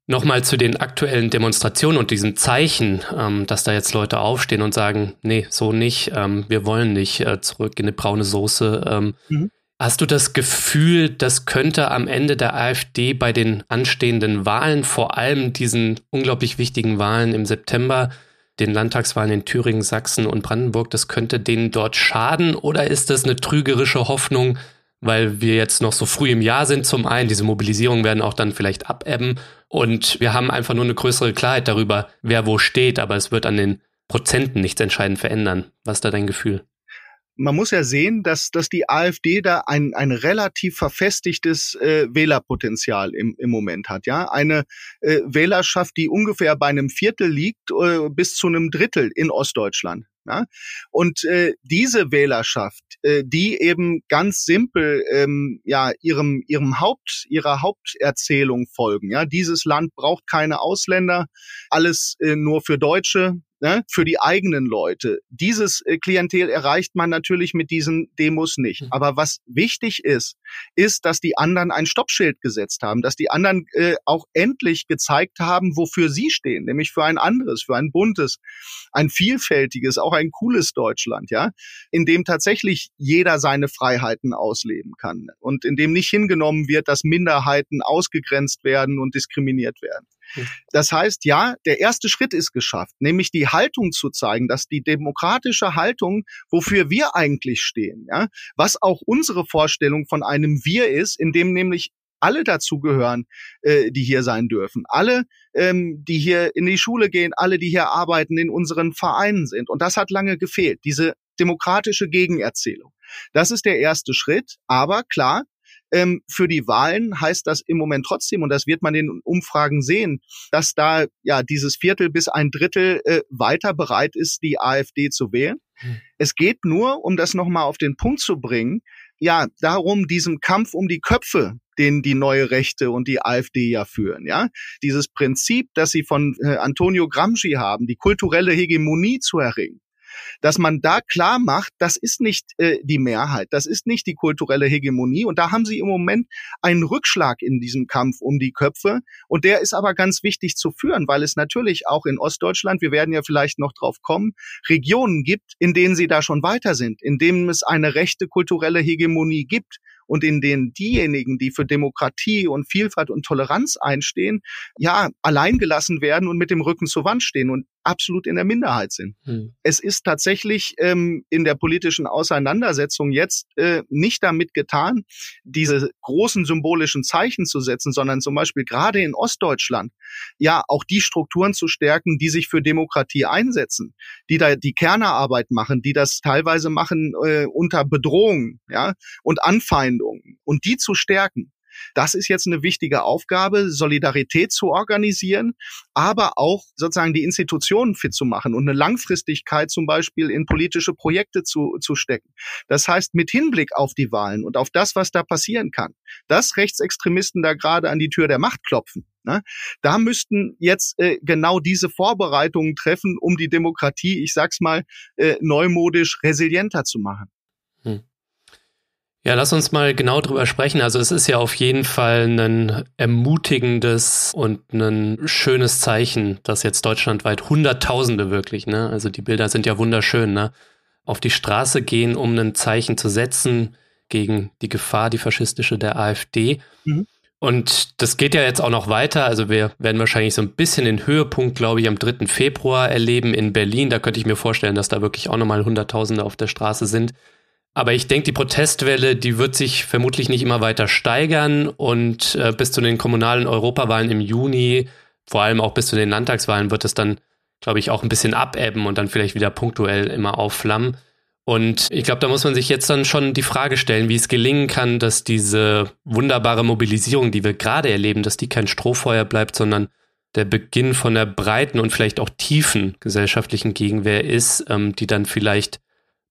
Nochmal 0.07 0.43
zu 0.43 0.55
den 0.55 0.77
aktuellen 0.77 1.31
Demonstrationen 1.31 1.97
und 1.97 2.11
diesem 2.11 2.35
Zeichen, 2.35 3.01
ähm, 3.17 3.47
dass 3.47 3.63
da 3.63 3.73
jetzt 3.73 3.93
Leute 3.93 4.19
aufstehen 4.19 4.61
und 4.61 4.73
sagen, 4.73 5.13
nee, 5.23 5.47
so 5.49 5.71
nicht, 5.71 6.11
ähm, 6.13 6.45
wir 6.47 6.65
wollen 6.65 6.93
nicht 6.93 7.21
äh, 7.21 7.41
zurück 7.41 7.79
in 7.79 7.85
eine 7.85 7.91
braune 7.91 8.23
Soße. 8.23 8.85
Ähm, 8.87 9.15
mhm. 9.29 9.49
Hast 9.79 10.01
du 10.01 10.05
das 10.05 10.33
Gefühl, 10.33 11.09
das 11.09 11.45
könnte 11.45 11.89
am 11.89 12.07
Ende 12.07 12.37
der 12.37 12.55
AfD 12.55 13.13
bei 13.13 13.33
den 13.33 13.63
anstehenden 13.67 14.45
Wahlen, 14.45 14.83
vor 14.83 15.17
allem 15.17 15.53
diesen 15.53 15.99
unglaublich 16.11 16.57
wichtigen 16.59 16.99
Wahlen 16.99 17.33
im 17.33 17.45
September, 17.45 18.09
den 18.59 18.73
Landtagswahlen 18.73 19.31
in 19.31 19.45
Thüringen, 19.45 19.81
Sachsen 19.81 20.27
und 20.27 20.43
Brandenburg, 20.43 20.91
das 20.91 21.07
könnte 21.07 21.39
denen 21.39 21.71
dort 21.71 21.95
schaden? 21.95 22.55
Oder 22.55 22.87
ist 22.87 23.09
das 23.09 23.25
eine 23.25 23.35
trügerische 23.35 24.07
Hoffnung, 24.07 24.57
weil 25.01 25.41
wir 25.41 25.55
jetzt 25.55 25.81
noch 25.81 25.93
so 25.93 26.05
früh 26.05 26.31
im 26.31 26.41
Jahr 26.41 26.65
sind 26.65 26.85
zum 26.85 27.05
einen. 27.05 27.29
Diese 27.29 27.43
Mobilisierungen 27.43 28.03
werden 28.03 28.21
auch 28.21 28.33
dann 28.33 28.53
vielleicht 28.53 28.89
abebben 28.89 29.39
und 29.67 30.19
wir 30.19 30.33
haben 30.33 30.51
einfach 30.51 30.73
nur 30.73 30.83
eine 30.83 30.95
größere 30.95 31.33
Klarheit 31.33 31.67
darüber, 31.67 32.09
wer 32.21 32.45
wo 32.45 32.57
steht, 32.57 32.99
aber 32.99 33.15
es 33.15 33.31
wird 33.31 33.45
an 33.45 33.57
den 33.57 33.81
Prozenten 34.07 34.61
nichts 34.61 34.81
entscheidend 34.81 35.19
verändern. 35.19 35.65
Was 35.83 35.97
ist 35.97 36.05
da 36.05 36.11
dein 36.11 36.27
Gefühl? 36.27 36.65
man 37.37 37.55
muss 37.55 37.71
ja 37.71 37.83
sehen, 37.83 38.23
dass, 38.23 38.49
dass 38.49 38.69
die 38.69 38.89
AfD 38.89 39.41
da 39.41 39.63
ein, 39.67 39.93
ein 39.93 40.11
relativ 40.11 40.77
verfestigtes 40.77 41.75
äh, 41.75 42.07
Wählerpotenzial 42.09 43.13
im, 43.13 43.35
im 43.37 43.49
Moment 43.49 43.89
hat. 43.89 44.05
Ja, 44.05 44.31
eine 44.31 44.63
äh, 45.01 45.19
Wählerschaft, 45.25 45.97
die 45.97 46.07
ungefähr 46.07 46.55
bei 46.55 46.67
einem 46.67 46.89
Viertel 46.89 47.29
liegt 47.29 47.71
äh, 47.71 48.09
bis 48.09 48.35
zu 48.35 48.47
einem 48.47 48.71
Drittel 48.71 49.11
in 49.13 49.31
Ostdeutschland. 49.31 50.05
Ja? 50.25 50.45
Und 50.91 51.23
äh, 51.23 51.53
diese 51.63 52.11
Wählerschaft, 52.11 52.83
äh, 53.03 53.23
die 53.25 53.59
eben 53.61 54.01
ganz 54.09 54.43
simpel 54.43 55.03
ähm, 55.11 55.61
ja 55.63 55.91
ihrem 56.01 56.43
ihrem 56.47 56.79
Haupt 56.79 57.25
ihrer 57.29 57.61
Haupterzählung 57.61 58.67
folgen. 58.73 59.11
Ja, 59.11 59.25
dieses 59.25 59.65
Land 59.65 59.95
braucht 59.95 60.27
keine 60.27 60.59
Ausländer, 60.59 61.27
alles 61.69 62.15
äh, 62.19 62.35
nur 62.35 62.61
für 62.61 62.77
Deutsche 62.77 63.41
ne, 63.59 63.83
für 63.89 64.05
die 64.05 64.19
eigenen 64.19 64.65
Leute. 64.65 65.19
Dieses 65.29 65.81
äh, 65.85 65.97
Klientel 65.97 66.49
erreicht 66.49 66.95
man 66.95 67.09
natürlich 67.09 67.53
mit 67.53 67.71
diesen 67.71 68.09
Demos 68.19 68.57
nicht. 68.57 68.83
Mhm. 68.83 68.87
Aber 68.91 69.15
was 69.15 69.39
wichtig 69.45 70.03
ist, 70.03 70.35
ist, 70.75 71.05
dass 71.05 71.19
die 71.19 71.37
anderen 71.37 71.71
ein 71.71 71.85
Stoppschild 71.85 72.41
gesetzt 72.41 72.81
haben, 72.83 73.01
dass 73.01 73.15
die 73.15 73.29
anderen 73.29 73.65
äh, 73.73 73.95
auch 74.05 74.25
endlich 74.33 74.87
gezeigt 74.87 75.39
haben, 75.39 75.75
wofür 75.75 76.09
sie 76.09 76.29
stehen, 76.29 76.65
nämlich 76.65 76.91
für 76.91 77.03
ein 77.03 77.17
anderes, 77.17 77.63
für 77.63 77.75
ein 77.75 77.91
buntes, 77.91 78.37
ein 78.91 79.09
vielfältiges, 79.09 79.97
auch 79.97 80.13
ein 80.13 80.31
cooles 80.31 80.73
Deutschland, 80.73 81.31
ja, 81.31 81.51
in 81.91 82.05
dem 82.05 82.23
tatsächlich 82.23 82.89
jeder 82.97 83.39
seine 83.39 83.67
Freiheiten 83.67 84.33
ausleben 84.33 84.93
kann 84.99 85.27
und 85.39 85.65
in 85.65 85.75
dem 85.75 85.93
nicht 85.93 86.09
hingenommen 86.09 86.67
wird, 86.67 86.87
dass 86.87 87.03
Minderheiten 87.03 87.81
ausgegrenzt 87.81 88.63
werden 88.63 88.99
und 88.99 89.15
diskriminiert 89.15 89.81
werden. 89.81 90.07
Das 90.71 90.91
heißt, 90.91 91.25
ja, 91.25 91.55
der 91.65 91.79
erste 91.79 92.09
Schritt 92.09 92.33
ist 92.33 92.51
geschafft, 92.51 92.95
nämlich 92.99 93.31
die 93.31 93.47
Haltung 93.47 93.91
zu 93.91 94.09
zeigen, 94.09 94.47
dass 94.47 94.67
die 94.67 94.81
demokratische 94.81 95.75
Haltung, 95.75 96.23
wofür 96.49 96.89
wir 96.89 97.15
eigentlich 97.15 97.61
stehen, 97.61 98.07
ja, 98.09 98.27
was 98.55 98.81
auch 98.81 99.01
unsere 99.05 99.45
Vorstellung 99.45 100.05
von 100.07 100.23
einem 100.23 100.61
Wir 100.63 100.89
ist, 100.89 101.19
in 101.19 101.31
dem 101.31 101.53
nämlich 101.53 101.91
alle 102.19 102.43
dazugehören, 102.43 103.25
äh, 103.61 103.91
die 103.91 104.03
hier 104.03 104.23
sein 104.23 104.47
dürfen. 104.47 104.83
Alle, 104.87 105.25
ähm, 105.53 106.03
die 106.07 106.17
hier 106.17 106.55
in 106.55 106.65
die 106.65 106.77
Schule 106.77 107.09
gehen, 107.09 107.33
alle, 107.35 107.59
die 107.59 107.69
hier 107.69 107.89
arbeiten, 107.89 108.37
in 108.37 108.49
unseren 108.49 108.93
Vereinen 108.93 109.47
sind. 109.47 109.69
Und 109.69 109.81
das 109.81 109.97
hat 109.97 110.09
lange 110.09 110.37
gefehlt, 110.37 110.79
diese 110.85 111.13
demokratische 111.39 112.09
Gegenerzählung. 112.09 112.93
Das 113.33 113.51
ist 113.51 113.65
der 113.65 113.79
erste 113.79 114.13
Schritt. 114.13 114.55
Aber 114.67 115.03
klar, 115.03 115.43
ähm, 115.95 116.21
für 116.29 116.47
die 116.47 116.67
Wahlen 116.67 117.19
heißt 117.19 117.47
das 117.47 117.61
im 117.65 117.77
Moment 117.77 118.05
trotzdem, 118.05 118.43
und 118.43 118.49
das 118.49 118.67
wird 118.67 118.81
man 118.81 118.95
in 118.95 119.21
Umfragen 119.23 119.81
sehen, 119.81 120.19
dass 120.51 120.73
da 120.73 121.05
ja 121.23 121.41
dieses 121.41 121.77
Viertel 121.77 122.09
bis 122.09 122.27
ein 122.27 122.51
Drittel 122.51 123.01
äh, 123.05 123.21
weiter 123.29 123.73
bereit 123.73 124.15
ist, 124.15 124.43
die 124.43 124.59
AfD 124.59 125.09
zu 125.09 125.31
wählen. 125.31 125.55
Hm. 125.75 125.97
Es 126.17 126.35
geht 126.35 126.65
nur, 126.65 127.05
um 127.05 127.15
das 127.15 127.33
nochmal 127.33 127.63
auf 127.63 127.77
den 127.77 127.95
Punkt 127.95 128.19
zu 128.19 128.39
bringen, 128.39 128.81
ja, 129.17 129.47
darum, 129.61 130.07
diesem 130.07 130.39
Kampf 130.41 130.73
um 130.73 130.89
die 130.89 130.99
Köpfe, 130.99 131.53
den 131.77 132.01
die 132.01 132.15
neue 132.15 132.51
Rechte 132.51 132.91
und 132.91 133.07
die 133.07 133.21
AfD 133.21 133.69
ja 133.69 133.85
führen, 133.85 134.27
ja. 134.27 134.49
Dieses 134.83 135.07
Prinzip, 135.07 135.69
das 135.73 135.91
sie 135.91 136.03
von 136.03 136.35
äh, 136.43 136.57
Antonio 136.57 137.07
Gramsci 137.07 137.53
haben, 137.53 137.87
die 137.87 137.95
kulturelle 137.95 138.51
Hegemonie 138.51 139.19
zu 139.19 139.39
erringen 139.39 139.79
dass 140.41 140.57
man 140.57 140.81
da 140.81 140.99
klar 141.01 141.39
macht, 141.39 141.73
das 141.77 141.97
ist 141.97 142.21
nicht 142.21 142.51
äh, 142.57 142.77
die 142.83 142.99
Mehrheit, 142.99 143.47
das 143.51 143.65
ist 143.65 143.87
nicht 143.87 144.07
die 144.07 144.15
kulturelle 144.15 144.65
Hegemonie. 144.65 145.25
Und 145.25 145.39
da 145.39 145.51
haben 145.51 145.65
sie 145.65 145.79
im 145.79 145.87
Moment 145.87 146.27
einen 146.61 146.83
Rückschlag 146.83 147.41
in 147.41 147.59
diesem 147.59 147.87
Kampf 147.87 148.17
um 148.21 148.39
die 148.39 148.51
Köpfe. 148.51 148.99
Und 149.27 149.43
der 149.43 149.61
ist 149.61 149.73
aber 149.73 149.93
ganz 149.93 150.23
wichtig 150.23 150.55
zu 150.55 150.71
führen, 150.71 151.07
weil 151.07 151.23
es 151.23 151.35
natürlich 151.35 151.87
auch 151.87 152.05
in 152.05 152.17
Ostdeutschland, 152.17 152.81
wir 152.81 152.91
werden 152.91 153.13
ja 153.13 153.21
vielleicht 153.23 153.59
noch 153.59 153.73
drauf 153.73 153.97
kommen, 154.01 154.33
Regionen 154.69 155.23
gibt, 155.23 155.53
in 155.59 155.73
denen 155.73 155.95
sie 155.95 156.07
da 156.07 156.21
schon 156.21 156.43
weiter 156.43 156.75
sind, 156.75 157.01
in 157.01 157.17
denen 157.17 157.49
es 157.49 157.63
eine 157.63 157.95
rechte 157.95 158.27
kulturelle 158.27 158.79
Hegemonie 158.79 159.45
gibt 159.45 159.79
und 160.07 160.23
in 160.23 160.41
denen 160.41 160.73
diejenigen, 160.73 161.37
die 161.37 161.51
für 161.51 161.65
Demokratie 161.65 162.47
und 162.47 162.69
Vielfalt 162.69 163.09
und 163.09 163.25
Toleranz 163.25 163.77
einstehen, 163.77 164.41
ja, 164.77 165.09
alleingelassen 165.21 166.01
werden 166.01 166.27
und 166.27 166.37
mit 166.37 166.51
dem 166.51 166.61
Rücken 166.61 166.87
zur 166.87 167.05
Wand 167.05 167.23
stehen. 167.23 167.49
Und 167.49 167.65
absolut 167.85 168.27
in 168.27 168.35
der 168.35 168.43
Minderheit 168.43 168.91
sind. 168.91 169.15
Hm. 169.23 169.53
Es 169.63 169.79
ist 169.79 170.03
tatsächlich 170.03 170.73
ähm, 170.79 171.23
in 171.29 171.43
der 171.43 171.55
politischen 171.55 172.07
Auseinandersetzung 172.07 173.11
jetzt 173.11 173.47
äh, 173.55 173.83
nicht 173.89 174.23
damit 174.23 174.53
getan, 174.53 175.03
diese 175.43 175.89
großen 176.01 176.45
symbolischen 176.45 177.03
Zeichen 177.03 177.45
zu 177.45 177.59
setzen, 177.59 177.91
sondern 177.91 178.21
zum 178.21 178.35
Beispiel 178.35 178.65
gerade 178.65 179.01
in 179.01 179.13
Ostdeutschland 179.13 179.91
ja 180.37 180.63
auch 180.67 180.83
die 180.83 181.01
Strukturen 181.01 181.53
zu 181.53 181.67
stärken, 181.67 182.17
die 182.17 182.29
sich 182.29 182.47
für 182.47 182.61
Demokratie 182.61 183.25
einsetzen, 183.25 183.93
die 184.29 184.37
da 184.37 184.55
die 184.55 184.73
Kernerarbeit 184.73 185.51
machen, 185.51 185.81
die 185.81 185.93
das 185.93 186.19
teilweise 186.19 186.69
machen 186.69 187.13
äh, 187.23 187.45
unter 187.45 187.85
Bedrohung 187.85 188.59
ja, 188.69 188.93
und 189.23 189.43
Anfeindungen 189.43 190.39
und 190.43 190.65
die 190.65 190.77
zu 190.77 190.95
stärken. 190.95 191.51
Das 191.95 192.13
ist 192.13 192.27
jetzt 192.27 192.45
eine 192.45 192.61
wichtige 192.61 193.03
Aufgabe, 193.03 193.71
Solidarität 193.71 194.51
zu 194.51 194.67
organisieren, 194.67 195.53
aber 195.95 196.33
auch 196.35 196.63
sozusagen 196.75 197.13
die 197.13 197.23
Institutionen 197.23 197.95
fit 197.95 198.13
zu 198.13 198.25
machen 198.25 198.53
und 198.53 198.69
eine 198.69 198.77
Langfristigkeit 198.77 199.71
zum 199.71 199.87
Beispiel 199.87 200.29
in 200.29 200.45
politische 200.45 200.93
Projekte 200.93 201.41
zu, 201.41 201.77
zu 201.81 201.95
stecken. 201.95 202.29
Das 202.67 202.87
heißt, 202.87 203.15
mit 203.15 203.31
Hinblick 203.31 203.75
auf 203.75 203.93
die 203.93 204.11
Wahlen 204.11 204.43
und 204.43 204.57
auf 204.57 204.69
das, 204.69 204.95
was 204.95 205.09
da 205.09 205.23
passieren 205.23 205.71
kann, 205.71 205.93
dass 206.27 206.57
Rechtsextremisten 206.57 207.41
da 207.41 207.53
gerade 207.53 207.89
an 207.89 207.97
die 207.97 208.09
Tür 208.09 208.27
der 208.27 208.37
Macht 208.39 208.63
klopfen, 208.63 209.07
Ne? 209.25 209.41
Da 209.81 209.97
müssten 209.97 210.55
jetzt 210.59 210.99
äh, 210.99 211.17
genau 211.21 211.59
diese 211.59 211.89
Vorbereitungen 211.89 212.75
treffen, 212.75 213.17
um 213.19 213.37
die 213.37 213.49
Demokratie, 213.49 214.23
ich 214.23 214.33
sag's 214.33 214.59
mal, 214.61 214.83
äh, 215.17 215.35
neumodisch 215.41 216.19
resilienter 216.23 216.83
zu 216.83 216.99
machen. 216.99 217.31
Ja, 219.25 219.33
lass 219.33 219.53
uns 219.53 219.71
mal 219.71 219.95
genau 219.95 220.21
drüber 220.21 220.45
sprechen. 220.45 220.81
Also 220.81 220.99
es 220.99 221.09
ist 221.09 221.25
ja 221.25 221.37
auf 221.37 221.55
jeden 221.55 221.83
Fall 221.83 222.27
ein 222.27 222.83
ermutigendes 222.97 224.31
und 224.35 224.71
ein 224.71 225.17
schönes 225.25 225.81
Zeichen, 225.81 226.37
dass 226.43 226.61
jetzt 226.61 226.85
deutschlandweit 226.85 227.49
Hunderttausende 227.49 228.29
wirklich, 228.29 228.67
ne, 228.67 228.87
also 228.87 229.09
die 229.09 229.23
Bilder 229.23 229.49
sind 229.49 229.65
ja 229.65 229.79
wunderschön, 229.79 230.33
ne, 230.33 230.51
auf 231.05 231.19
die 231.19 231.31
Straße 231.31 231.81
gehen, 231.81 232.15
um 232.15 232.37
ein 232.37 232.53
Zeichen 232.53 232.99
zu 232.99 233.09
setzen 233.09 233.75
gegen 234.09 234.51
die 234.61 234.69
Gefahr, 234.69 235.09
die 235.09 235.17
faschistische 235.17 235.79
der 235.79 235.97
AfD. 235.97 236.59
Mhm. 236.83 237.07
Und 237.39 238.01
das 238.01 238.17
geht 238.17 238.35
ja 238.35 238.43
jetzt 238.43 238.61
auch 238.61 238.69
noch 238.69 238.89
weiter. 238.89 239.25
Also 239.25 239.49
wir 239.49 239.71
werden 239.79 239.99
wahrscheinlich 239.99 240.35
so 240.35 240.43
ein 240.43 240.51
bisschen 240.51 240.85
den 240.85 241.05
Höhepunkt, 241.07 241.57
glaube 241.57 241.81
ich, 241.81 241.87
am 241.87 241.97
3. 241.97 242.27
Februar 242.27 242.89
erleben 242.89 243.33
in 243.33 243.53
Berlin. 243.53 243.89
Da 243.89 243.97
könnte 243.97 244.19
ich 244.19 244.25
mir 244.27 244.35
vorstellen, 244.35 244.75
dass 244.75 244.87
da 244.87 245.01
wirklich 245.01 245.29
auch 245.29 245.37
nochmal 245.37 245.65
Hunderttausende 245.65 246.23
auf 246.23 246.35
der 246.35 246.47
Straße 246.47 246.85
sind. 246.85 247.13
Aber 247.77 247.93
ich 247.93 248.07
denke, 248.07 248.23
die 248.23 248.31
Protestwelle, 248.31 249.17
die 249.17 249.37
wird 249.37 249.53
sich 249.53 249.83
vermutlich 249.83 250.29
nicht 250.29 250.41
immer 250.41 250.61
weiter 250.61 250.87
steigern 250.87 251.67
und 251.67 252.35
äh, 252.35 252.53
bis 252.53 252.71
zu 252.71 252.79
den 252.79 252.97
kommunalen 252.97 253.47
Europawahlen 253.47 254.09
im 254.09 254.21
Juni, 254.21 254.87
vor 255.27 255.41
allem 255.41 255.59
auch 255.59 255.73
bis 255.73 255.87
zu 255.87 255.97
den 255.97 256.09
Landtagswahlen, 256.09 256.71
wird 256.71 256.85
es 256.85 256.93
dann, 256.93 257.19
glaube 257.59 257.79
ich, 257.79 257.89
auch 257.89 258.01
ein 258.01 258.07
bisschen 258.07 258.33
abebben 258.33 258.85
und 258.85 258.97
dann 258.97 259.09
vielleicht 259.09 259.35
wieder 259.35 259.49
punktuell 259.49 260.07
immer 260.07 260.39
aufflammen. 260.39 260.95
Und 261.43 261.87
ich 261.91 262.05
glaube, 262.05 262.21
da 262.21 262.29
muss 262.29 262.45
man 262.45 262.55
sich 262.55 262.69
jetzt 262.69 262.89
dann 262.89 263.03
schon 263.03 263.33
die 263.33 263.43
Frage 263.43 263.75
stellen, 263.75 264.07
wie 264.07 264.15
es 264.15 264.29
gelingen 264.29 264.67
kann, 264.67 264.97
dass 264.97 265.25
diese 265.25 265.91
wunderbare 266.05 266.63
Mobilisierung, 266.63 267.31
die 267.31 267.43
wir 267.43 267.53
gerade 267.53 267.89
erleben, 267.89 268.23
dass 268.23 268.37
die 268.37 268.47
kein 268.47 268.67
Strohfeuer 268.67 269.25
bleibt, 269.25 269.55
sondern 269.55 269.89
der 270.35 270.45
Beginn 270.45 270.93
von 270.93 271.13
der 271.13 271.25
breiten 271.25 271.81
und 271.81 271.91
vielleicht 271.91 272.21
auch 272.21 272.29
tiefen 272.29 272.95
gesellschaftlichen 273.01 273.73
Gegenwehr 273.73 274.23
ist, 274.23 274.65
ähm, 274.69 274.95
die 274.95 275.07
dann 275.07 275.25
vielleicht 275.25 275.81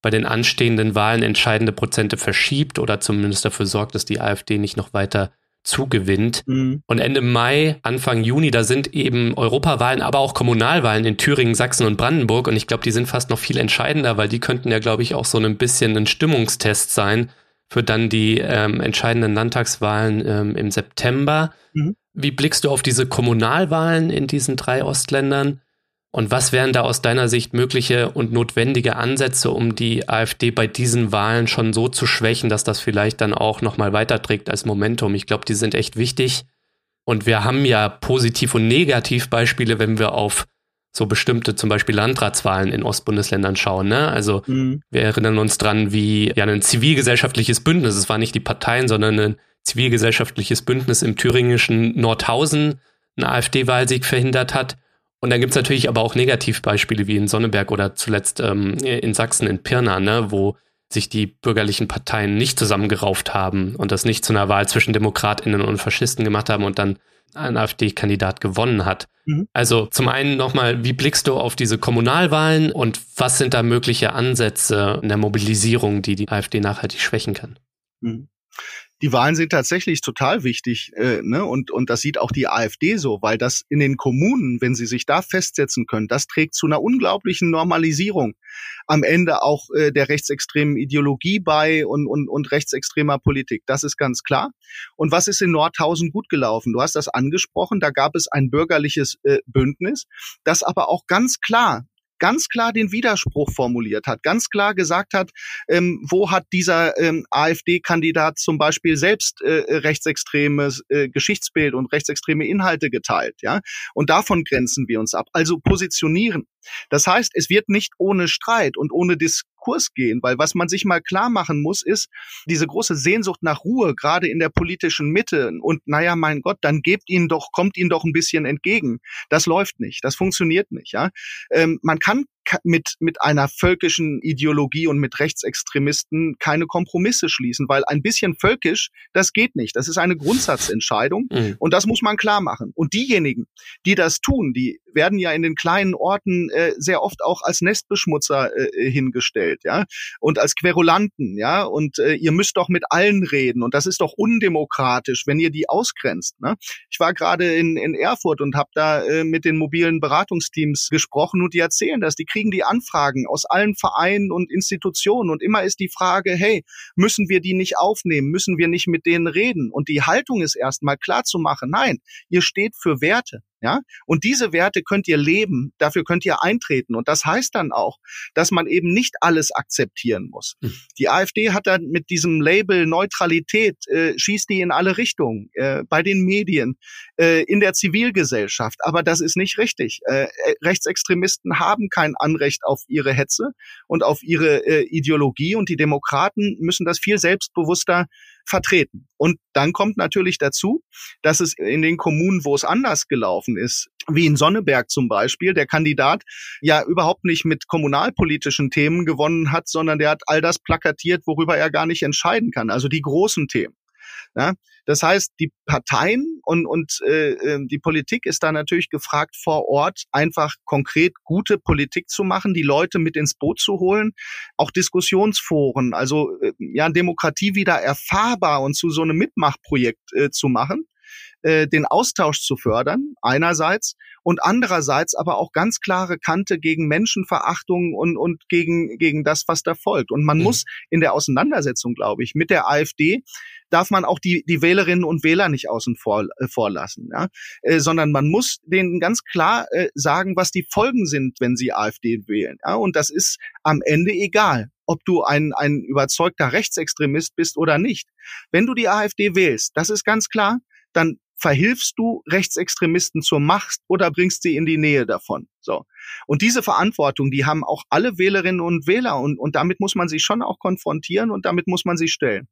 bei 0.05 0.11
den 0.11 0.27
anstehenden 0.27 0.95
Wahlen 0.95 1.23
entscheidende 1.23 1.73
Prozente 1.73 2.19
verschiebt 2.19 2.79
oder 2.79 3.01
zumindest 3.01 3.43
dafür 3.47 3.65
sorgt, 3.65 3.95
dass 3.95 4.05
die 4.05 4.21
AfD 4.21 4.59
nicht 4.59 4.77
noch 4.77 4.93
weiter 4.93 5.33
zugewinnt. 5.63 6.43
Mhm. 6.45 6.83
Und 6.87 6.99
Ende 6.99 7.23
Mai, 7.23 7.79
Anfang 7.83 8.23
Juni, 8.23 8.51
da 8.51 8.65
sind 8.65 8.93
eben 8.93 9.33
Europawahlen, 9.33 10.03
aber 10.03 10.19
auch 10.19 10.35
Kommunalwahlen 10.35 11.07
in 11.07 11.17
Thüringen, 11.17 11.55
Sachsen 11.55 11.87
und 11.87 11.97
Brandenburg. 11.97 12.49
Und 12.49 12.57
ich 12.57 12.67
glaube, 12.67 12.85
die 12.85 12.91
sind 12.91 13.07
fast 13.07 13.31
noch 13.31 13.39
viel 13.39 13.57
entscheidender, 13.57 14.19
weil 14.19 14.29
die 14.29 14.41
könnten 14.41 14.71
ja, 14.71 14.79
glaube 14.79 15.03
ich, 15.03 15.15
auch 15.15 15.25
so 15.25 15.39
ein 15.39 15.57
bisschen 15.57 15.97
ein 15.97 16.07
Stimmungstest 16.07 16.93
sein 16.93 17.31
für 17.71 17.83
dann 17.83 18.11
die 18.11 18.41
ähm, 18.41 18.83
entscheidenden 18.83 19.33
Landtagswahlen 19.33 20.23
ähm, 20.27 20.55
im 20.55 20.71
September. 20.71 21.51
Mhm. 21.73 21.97
Wie 22.13 22.31
blickst 22.31 22.65
du 22.65 22.71
auf 22.71 22.83
diese 22.83 23.07
Kommunalwahlen 23.07 24.11
in 24.11 24.27
diesen 24.27 24.57
drei 24.57 24.85
Ostländern? 24.85 25.63
Und 26.15 26.31
was 26.31 26.53
wären 26.53 26.73
da 26.73 26.83
aus 26.83 27.03
deiner 27.03 27.27
Sicht 27.27 27.55
mögliche 27.55 28.11
und 28.11 28.33
notwendige 28.33 28.95
Ansätze, 28.95 29.51
um 29.51 29.75
die 29.75 30.09
AfD 30.09 30.53
bei 30.53 30.69
diesen 30.69 31.11
Wahlen 31.11 31.49
schon 31.49 31.73
so 31.73 31.89
zu 31.89 32.07
schwächen, 32.07 32.49
dass 32.49 32.63
das 32.63 32.79
vielleicht 32.79 33.21
dann 33.21 33.35
auch 33.35 33.63
nochmal 33.63 33.93
weiterträgt 33.93 34.49
als 34.49 34.65
Momentum? 34.65 35.17
Ich 35.17 35.27
glaube, 35.27 35.45
die 35.45 35.55
sind 35.55 35.75
echt 35.75 35.97
wichtig. 35.97 36.45
Und 37.03 37.27
wir 37.27 37.43
haben 37.43 37.65
ja 37.65 37.89
Positiv- 37.89 38.55
und 38.55 38.69
Negativbeispiele, 38.69 39.81
wenn 39.81 39.99
wir 39.99 40.13
auf 40.13 40.47
so 40.93 41.07
bestimmte 41.07 41.57
zum 41.57 41.69
Beispiel 41.69 41.97
Landratswahlen 41.97 42.71
in 42.71 42.85
Ostbundesländern 42.85 43.57
schauen. 43.57 43.89
Ne? 43.89 44.07
Also 44.07 44.45
mhm. 44.47 44.83
wir 44.93 45.03
erinnern 45.03 45.39
uns 45.39 45.59
dran, 45.59 45.93
wie 45.93 46.33
ja 46.37 46.45
ein 46.45 46.63
zivilgesellschaftliches 46.63 47.59
Bündnis, 47.59 47.97
es 47.97 48.09
war 48.09 48.19
nicht 48.19 48.37
die 48.37 48.41
Parteien, 48.41 48.87
sondern 48.87 49.19
ein 49.19 49.37
zivilgesellschaftliches 49.65 50.63
Bündnis 50.63 51.03
im 51.03 51.17
thüringischen 51.17 52.01
Nordhausen 52.01 52.81
einen 53.17 53.27
AfD-Wahlsieg 53.27 54.05
verhindert 54.05 54.55
hat. 54.55 54.77
Und 55.21 55.31
dann 55.31 55.41
gibt's 55.41 55.57
natürlich 55.57 55.89
aber 55.89 56.03
auch 56.03 56.15
Negativbeispiele 56.15 57.07
wie 57.07 57.17
in 57.17 57.29
Sonneberg 57.29 57.71
oder 57.71 57.95
zuletzt 57.95 58.41
ähm, 58.41 58.75
in 58.79 59.15
Sachsen 59.15 59.47
in 59.47 59.63
Pirna, 59.63 60.01
ne, 60.01 60.31
wo 60.31 60.57
sich 60.93 61.09
die 61.09 61.27
bürgerlichen 61.27 61.89
Parteien 61.89 62.37
nicht 62.37 62.59
zusammengerauft 62.59 63.35
haben 63.35 63.75
und 63.77 63.91
das 63.91 64.05
nicht 64.05 64.25
zu 64.25 64.33
einer 64.33 64.49
Wahl 64.49 64.69
zwischen 64.69 64.93
DemokratInnen 64.93 65.63
und 65.63 65.79
Faschisten 65.79 66.25
gemacht 66.25 66.51
haben 66.51 66.65
und 66.65 66.79
dann 66.79 66.99
ein 67.35 67.57
AfD-Kandidat 67.57 68.41
gewonnen 68.41 68.85
hat. 68.85 69.09
Mhm. 69.25 69.49
Also 69.53 69.87
zum 69.87 70.09
einen 70.09 70.37
nochmal, 70.37 70.85
wie 70.85 70.93
blickst 70.93 71.27
du 71.27 71.35
auf 71.35 71.57
diese 71.57 71.79
Kommunalwahlen 71.79 72.71
und 72.71 73.01
was 73.17 73.39
sind 73.39 73.55
da 73.55 73.63
mögliche 73.63 74.13
Ansätze 74.13 75.01
in 75.03 75.09
der 75.09 75.19
Mobilisierung, 75.19 76.03
die 76.03 76.15
die 76.15 76.29
AfD 76.29 76.61
nachhaltig 76.61 77.01
schwächen 77.01 77.35
kann? 77.35 77.59
Mhm 78.01 78.29
die 79.05 79.13
Wahlen 79.13 79.35
sind 79.35 79.53
tatsächlich 79.53 80.01
total 80.01 80.45
wichtig, 80.45 80.91
äh, 80.97 81.21
ne? 81.21 81.45
und, 81.45 81.71
und 81.71 81.91
das 81.91 82.01
sieht 82.01 82.17
auch 82.17 82.31
die 82.31 82.49
AfD 82.49 82.97
so, 82.97 83.19
weil 83.21 83.37
das 83.37 83.63
in 83.69 83.79
den 83.79 83.99
Kommunen, 83.99 84.63
wenn 84.63 84.75
sie 84.75 84.87
sich 84.87 85.05
da 85.05 85.21
festsetzen 85.21 85.85
können, 85.85 86.09
das 86.09 86.27
trägt 86.27 86.55
zu 86.55 86.65
einer 86.65 86.81
unglaublichen 86.81 87.51
Normalisierung 87.51 88.33
am 88.87 89.03
Ende 89.03 89.43
auch 89.43 89.69
äh, 89.77 89.93
der 89.93 90.09
rechtsextremen 90.09 90.79
Ideologie 90.79 91.39
bei 91.39 91.85
und, 91.85 92.07
und, 92.07 92.31
und 92.31 92.51
rechtsextremer 92.51 93.19
Politik. 93.19 93.65
Das 93.67 93.83
ist 93.83 93.99
ganz 93.99 94.23
klar. 94.23 94.53
Und 94.97 95.13
was 95.13 95.29
ist 95.29 95.43
in 95.43 95.51
Nordhausen 95.51 96.11
gut 96.11 96.31
gelaufen? 96.31 96.73
Du 96.73 96.81
hast 96.81 96.97
das 96.97 97.09
angesprochen, 97.09 97.81
da 97.81 97.91
gab 97.91 98.15
es 98.15 98.27
ein 98.29 98.49
bürgerliches 98.49 99.17
äh, 99.25 99.41
Bündnis, 99.45 100.05
das 100.45 100.63
aber 100.63 100.89
auch 100.89 101.07
ganz 101.07 101.41
klar 101.41 101.85
ganz 102.25 102.49
klar 102.49 102.73
den 102.73 102.91
Widerspruch 102.91 103.51
formuliert 103.53 104.07
hat, 104.07 104.23
ganz 104.23 104.49
klar 104.49 104.75
gesagt 104.75 105.13
hat, 105.13 105.31
ähm, 105.69 106.07
wo 106.09 106.31
hat 106.31 106.47
dieser 106.55 106.97
ähm, 106.99 107.27
AfD-Kandidat 107.31 108.39
zum 108.39 108.57
Beispiel 108.57 108.97
selbst 108.97 109.43
äh, 109.43 109.65
rechtsextremes 109.69 110.85
äh, 110.89 111.11
Geschichtsbild 111.11 111.75
und 111.75 111.93
rechtsextreme 111.93 112.47
Inhalte 112.47 112.89
geteilt, 112.89 113.35
ja? 113.43 113.61
Und 113.93 114.09
davon 114.09 114.45
grenzen 114.45 114.89
wir 114.89 115.01
uns 115.01 115.13
ab. 115.13 115.27
Also 115.35 115.59
positionieren. 115.59 116.47
Das 116.91 117.07
heißt, 117.07 117.33
es 117.35 117.51
wird 117.51 117.69
nicht 117.69 117.93
ohne 117.99 118.29
Streit 118.29 118.77
und 118.77 118.93
ohne 118.93 119.17
Diskurs 119.17 119.93
gehen, 119.95 120.21
weil 120.23 120.39
was 120.39 120.55
man 120.55 120.69
sich 120.69 120.85
mal 120.85 121.01
klar 121.01 121.31
machen 121.31 121.63
muss, 121.63 121.83
ist 121.85 122.09
diese 122.47 122.67
große 122.67 122.95
Sehnsucht 122.97 123.43
nach 123.43 123.65
Ruhe, 123.65 123.95
gerade 123.95 124.29
in 124.29 124.39
der 124.39 124.49
politischen 124.49 125.11
Mitte. 125.11 125.53
Und 125.61 125.83
naja, 125.87 126.17
mein 126.17 126.41
Gott, 126.41 126.59
dann 126.61 126.81
gebt 126.81 127.09
ihnen 127.09 127.29
doch, 127.29 127.51
kommt 127.53 127.77
ihnen 127.77 127.91
doch 127.91 128.05
ein 128.05 128.13
bisschen 128.13 128.45
entgegen. 128.47 128.99
Das 129.29 129.47
läuft 129.47 129.81
nicht, 129.81 130.05
das 130.05 130.17
funktioniert 130.17 130.71
nicht. 130.71 130.93
Ja, 130.93 131.11
ähm, 131.51 131.79
man 131.83 131.99
kann 131.99 132.25
mit, 132.63 132.95
mit 133.01 133.21
einer 133.21 133.49
völkischen 133.49 134.21
Ideologie 134.23 134.87
und 134.87 134.99
mit 134.99 135.19
Rechtsextremisten 135.19 136.37
keine 136.39 136.67
Kompromisse 136.67 137.29
schließen, 137.29 137.69
weil 137.69 137.85
ein 137.87 138.03
bisschen 138.03 138.35
völkisch, 138.35 138.91
das 139.13 139.33
geht 139.33 139.57
nicht. 139.57 139.77
Das 139.77 139.89
ist 139.89 139.99
eine 139.99 140.17
Grundsatzentscheidung 140.17 141.29
mhm. 141.31 141.57
und 141.59 141.75
das 141.75 141.87
muss 141.87 142.03
man 142.03 142.17
klar 142.17 142.41
machen. 142.41 142.73
Und 142.75 142.93
diejenigen, 142.93 143.47
die 143.87 143.95
das 143.95 144.21
tun, 144.21 144.53
die 144.53 144.81
werden 144.95 145.19
ja 145.19 145.33
in 145.33 145.43
den 145.43 145.57
kleinen 145.57 145.95
Orten 145.95 146.51
äh, 146.51 146.73
sehr 146.77 147.03
oft 147.03 147.23
auch 147.25 147.43
als 147.43 147.61
Nestbeschmutzer 147.61 148.51
äh, 148.57 148.91
hingestellt, 148.91 149.63
ja, 149.65 149.85
und 150.21 150.39
als 150.39 150.55
Querulanten, 150.55 151.37
ja, 151.37 151.65
und 151.65 151.99
äh, 151.99 152.15
ihr 152.15 152.33
müsst 152.33 152.57
doch 152.57 152.69
mit 152.69 152.85
allen 152.91 153.25
reden 153.25 153.63
und 153.63 153.75
das 153.75 153.87
ist 153.87 154.01
doch 154.01 154.13
undemokratisch, 154.17 155.27
wenn 155.27 155.41
ihr 155.41 155.51
die 155.51 155.69
ausgrenzt. 155.69 156.41
Ne? 156.41 156.55
Ich 156.91 157.01
war 157.01 157.13
gerade 157.13 157.55
in, 157.55 157.77
in 157.77 157.95
Erfurt 157.95 158.41
und 158.41 158.55
habe 158.55 158.71
da 158.75 159.03
äh, 159.05 159.25
mit 159.25 159.45
den 159.45 159.57
mobilen 159.57 160.01
Beratungsteams 160.01 160.89
gesprochen 160.91 161.43
und 161.43 161.55
die 161.55 161.59
erzählen, 161.59 162.01
dass 162.01 162.15
die 162.15 162.25
kriegen 162.25 162.44
die 162.51 162.65
Anfragen 162.65 163.27
aus 163.27 163.45
allen 163.45 163.75
Vereinen 163.75 164.33
und 164.33 164.51
Institutionen 164.51 165.31
und 165.31 165.43
immer 165.43 165.63
ist 165.63 165.81
die 165.81 165.89
Frage, 165.89 166.35
hey, 166.35 166.65
müssen 166.97 167.29
wir 167.29 167.41
die 167.41 167.55
nicht 167.55 167.79
aufnehmen? 167.79 168.29
Müssen 168.31 168.59
wir 168.59 168.69
nicht 168.69 168.87
mit 168.87 169.07
denen 169.07 169.27
reden? 169.27 169.71
Und 169.71 169.89
die 169.89 170.03
Haltung 170.03 170.43
ist 170.43 170.57
erstmal 170.57 170.97
klar 170.97 171.25
zu 171.25 171.39
machen, 171.39 171.71
nein, 171.71 171.99
ihr 172.29 172.43
steht 172.43 172.75
für 172.77 173.01
Werte. 173.01 173.43
Ja, 173.65 173.81
und 174.05 174.25
diese 174.25 174.53
Werte 174.53 174.83
könnt 174.83 175.09
ihr 175.09 175.17
leben, 175.17 175.73
dafür 175.79 176.05
könnt 176.05 176.27
ihr 176.27 176.43
eintreten. 176.43 176.95
Und 176.95 177.09
das 177.09 177.25
heißt 177.25 177.55
dann 177.55 177.73
auch, 177.73 177.97
dass 178.35 178.51
man 178.51 178.67
eben 178.67 178.93
nicht 178.93 179.15
alles 179.23 179.53
akzeptieren 179.53 180.29
muss. 180.31 180.57
Mhm. 180.61 180.75
Die 180.99 181.09
AfD 181.09 181.51
hat 181.51 181.67
dann 181.67 181.87
mit 181.87 182.11
diesem 182.11 182.43
Label 182.43 182.85
Neutralität, 182.85 183.79
äh, 183.89 184.13
schießt 184.19 184.51
die 184.51 184.61
in 184.61 184.71
alle 184.71 184.99
Richtungen, 184.99 185.49
äh, 185.55 185.83
bei 185.89 186.03
den 186.03 186.25
Medien, 186.27 186.77
äh, 187.19 187.43
in 187.45 187.61
der 187.61 187.73
Zivilgesellschaft. 187.73 188.81
Aber 188.81 189.03
das 189.03 189.23
ist 189.23 189.39
nicht 189.39 189.57
richtig. 189.57 190.01
Äh, 190.11 190.25
äh, 190.25 190.29
Rechtsextremisten 190.63 191.59
haben 191.59 191.89
kein 191.89 192.17
Anrecht 192.19 192.65
auf 192.67 192.83
ihre 192.87 193.15
Hetze 193.15 193.53
und 193.87 194.03
auf 194.03 194.23
ihre 194.23 194.59
äh, 194.67 194.83
Ideologie. 194.91 195.55
Und 195.55 195.71
die 195.71 195.77
Demokraten 195.77 196.59
müssen 196.61 196.85
das 196.85 196.99
viel 196.99 197.17
selbstbewusster 197.17 198.09
vertreten. 198.47 199.09
Und 199.17 199.39
dann 199.53 199.73
kommt 199.73 199.97
natürlich 199.97 200.39
dazu, 200.39 200.83
dass 201.23 201.41
es 201.41 201.55
in 201.57 201.83
den 201.83 201.97
Kommunen, 201.97 202.45
wo 202.45 202.55
es 202.55 202.65
anders 202.65 203.09
gelaufen 203.09 203.57
ist, 203.57 203.89
wie 204.09 204.27
in 204.27 204.37
Sonneberg 204.37 204.91
zum 204.91 205.09
Beispiel, 205.09 205.55
der 205.55 205.67
Kandidat 205.67 206.23
ja 206.61 206.85
überhaupt 206.85 207.25
nicht 207.25 207.45
mit 207.45 207.67
kommunalpolitischen 207.67 208.71
Themen 208.71 209.07
gewonnen 209.07 209.53
hat, 209.53 209.69
sondern 209.69 209.99
der 209.99 210.11
hat 210.11 210.23
all 210.27 210.41
das 210.41 210.59
plakatiert, 210.59 211.23
worüber 211.27 211.57
er 211.57 211.71
gar 211.71 211.87
nicht 211.87 212.03
entscheiden 212.03 212.51
kann, 212.51 212.71
also 212.71 212.89
die 212.89 213.01
großen 213.01 213.49
Themen. 213.49 213.75
Ja, 214.35 214.55
das 214.87 215.03
heißt, 215.03 215.33
die 215.41 215.53
Parteien 215.67 216.41
und, 216.45 216.67
und 216.67 217.01
äh, 217.07 217.33
ähm, 217.33 217.69
die 217.69 217.79
Politik 217.79 218.27
ist 218.27 218.43
da 218.43 218.53
natürlich 218.53 218.91
gefragt, 218.91 219.37
vor 219.43 219.67
Ort 219.69 220.03
einfach 220.13 220.55
konkret 220.65 221.15
gute 221.25 221.59
Politik 221.59 222.09
zu 222.09 222.25
machen, 222.25 222.55
die 222.55 222.63
Leute 222.63 222.99
mit 222.99 223.17
ins 223.17 223.35
Boot 223.35 223.61
zu 223.61 223.75
holen, 223.75 224.13
auch 224.57 224.71
Diskussionsforen, 224.71 225.95
also 225.95 226.39
äh, 226.41 226.53
ja 226.59 226.89
Demokratie 226.89 227.55
wieder 227.55 227.75
erfahrbar 227.75 228.63
und 228.63 228.77
zu 228.77 228.91
so 228.91 229.03
einem 229.03 229.17
Mitmachprojekt 229.17 230.13
äh, 230.15 230.31
zu 230.31 230.49
machen 230.49 230.87
äh, 231.45 231.69
den 231.69 231.85
Austausch 231.85 232.41
zu 232.41 232.57
fördern, 232.57 233.15
einerseits, 233.23 233.97
und 234.23 234.43
andererseits 234.43 235.15
aber 235.15 235.37
auch 235.37 235.53
ganz 235.53 235.81
klare 235.81 236.19
Kante 236.19 236.59
gegen 236.59 236.89
Menschenverachtung 236.89 237.95
und, 237.95 238.17
und 238.17 238.43
gegen, 238.49 238.97
gegen 238.97 239.23
das, 239.23 239.45
was 239.47 239.63
da 239.63 239.75
folgt. 239.75 240.11
Und 240.11 240.25
man 240.25 240.39
mhm. 240.39 240.45
muss 240.45 240.65
in 240.89 241.01
der 241.01 241.13
Auseinandersetzung, 241.13 241.95
glaube 241.95 242.25
ich, 242.25 242.33
mit 242.35 242.49
der 242.49 242.69
AfD 242.69 243.23
darf 243.75 243.91
man 243.91 244.05
auch 244.05 244.21
die, 244.21 244.45
die 244.49 244.63
Wählerinnen 244.63 245.05
und 245.05 245.25
Wähler 245.25 245.49
nicht 245.49 245.69
außen 245.69 245.97
vor, 245.97 246.25
äh, 246.39 246.47
vor 246.47 246.71
lassen, 246.71 247.09
ja? 247.13 247.27
äh, 247.63 247.81
sondern 247.81 248.13
man 248.13 248.29
muss 248.29 248.61
denen 248.65 249.01
ganz 249.01 249.25
klar 249.25 249.67
äh, 249.73 249.89
sagen, 249.95 250.37
was 250.37 250.53
die 250.53 250.67
Folgen 250.71 251.07
sind, 251.07 251.41
wenn 251.41 251.57
sie 251.57 251.73
AfD 251.73 252.23
wählen. 252.29 252.57
Ja? 252.65 252.77
Und 252.77 252.95
das 252.95 253.11
ist 253.11 253.39
am 253.65 253.81
Ende 253.85 254.13
egal, 254.13 254.71
ob 254.87 255.05
du 255.05 255.23
ein, 255.25 255.53
ein 255.55 255.83
überzeugter 255.83 256.53
Rechtsextremist 256.53 257.35
bist 257.35 257.57
oder 257.57 257.79
nicht. 257.79 258.09
Wenn 258.53 258.67
du 258.67 258.75
die 258.75 258.89
AfD 258.89 259.35
wählst, 259.35 259.73
das 259.75 259.91
ist 259.91 260.05
ganz 260.05 260.29
klar, 260.29 260.61
dann 260.93 261.19
verhilfst 261.37 261.95
du 261.97 262.23
Rechtsextremisten 262.31 263.23
zur 263.23 263.41
Macht 263.41 263.81
oder 263.89 264.13
bringst 264.13 264.43
sie 264.43 264.57
in 264.57 264.67
die 264.67 264.79
Nähe 264.79 265.05
davon. 265.05 265.49
So. 265.61 265.85
Und 266.29 266.43
diese 266.43 266.63
Verantwortung, 266.63 267.33
die 267.33 267.45
haben 267.45 267.65
auch 267.65 267.83
alle 267.91 268.19
Wählerinnen 268.19 268.61
und 268.61 268.87
Wähler 268.87 269.19
und, 269.19 269.37
und 269.39 269.57
damit 269.57 269.81
muss 269.81 269.97
man 269.97 270.07
sich 270.07 270.23
schon 270.23 270.43
auch 270.43 270.61
konfrontieren 270.61 271.33
und 271.33 271.45
damit 271.45 271.67
muss 271.67 271.85
man 271.85 271.97
sich 271.97 272.13
stellen. 272.13 272.47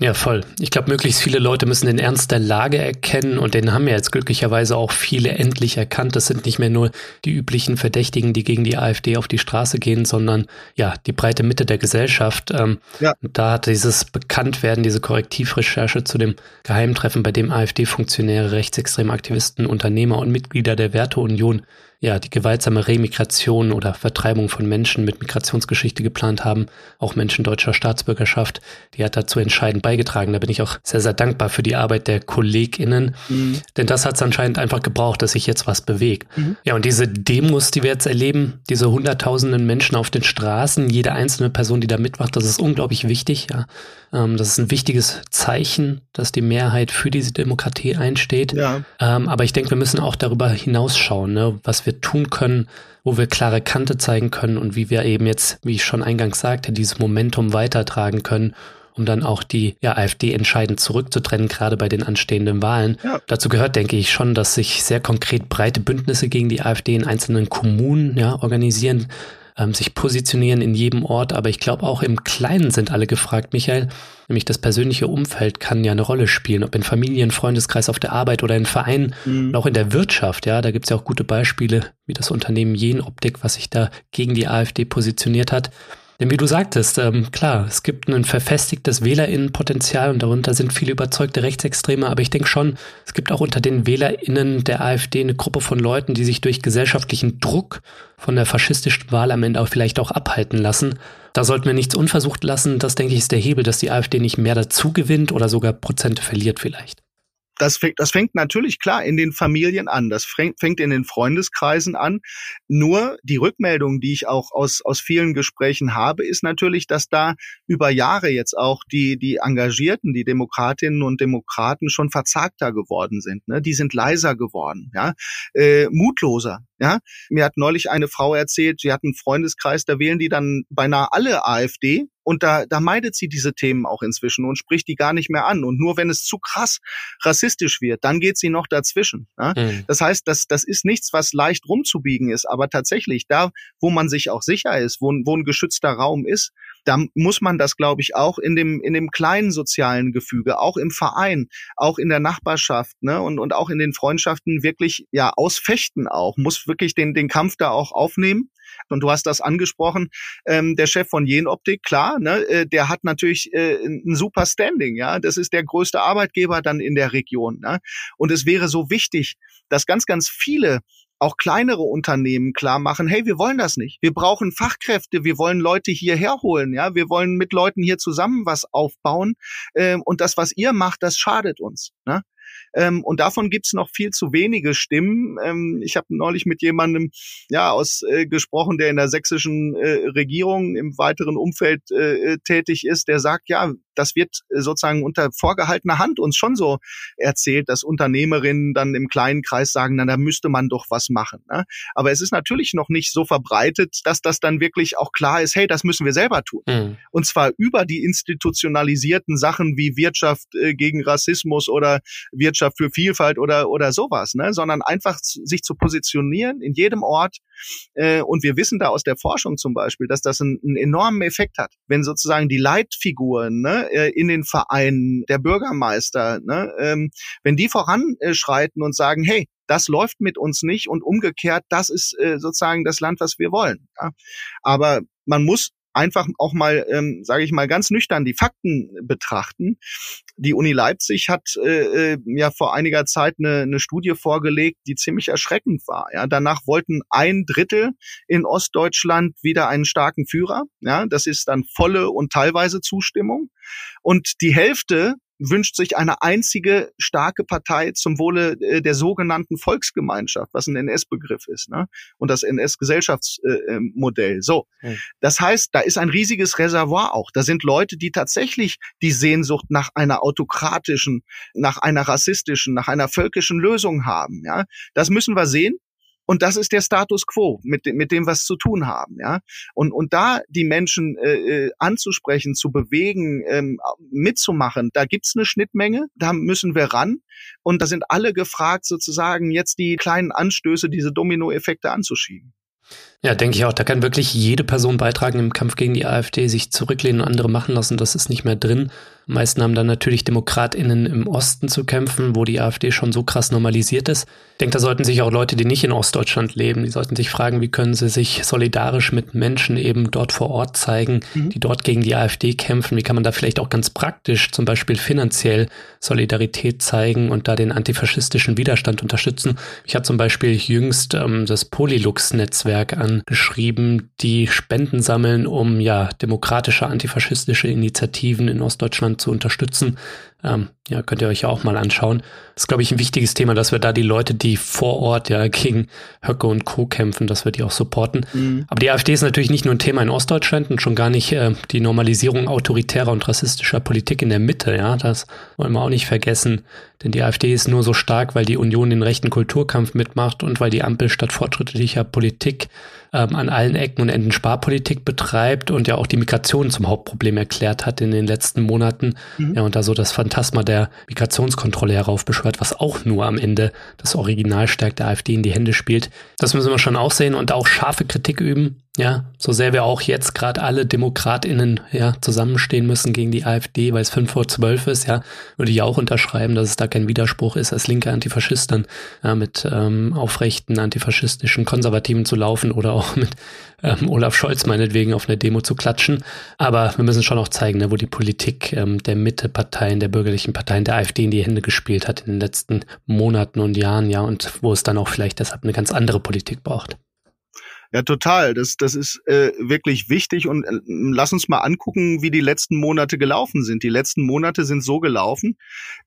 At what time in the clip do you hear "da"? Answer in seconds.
13.22-13.52, 30.32-30.38, 41.86-41.96, 80.62-80.70, 83.70-83.90, 101.32-101.42, 117.08-117.34, 129.84-129.98, 132.42-132.64, 132.66-132.80, 143.28-143.50, 146.84-146.98, 157.56-157.70, 200.04-200.16, 218.78-218.88, 265.72-265.80, 267.32-267.42, 280.12-280.40, 284.92-285.04, 286.14-286.32, 287.82-287.86, 293.72-293.84, 304.74-304.78, 313.24-313.32, 317.48-317.56, 333.78-333.94, 359.76-359.82, 376.76-376.86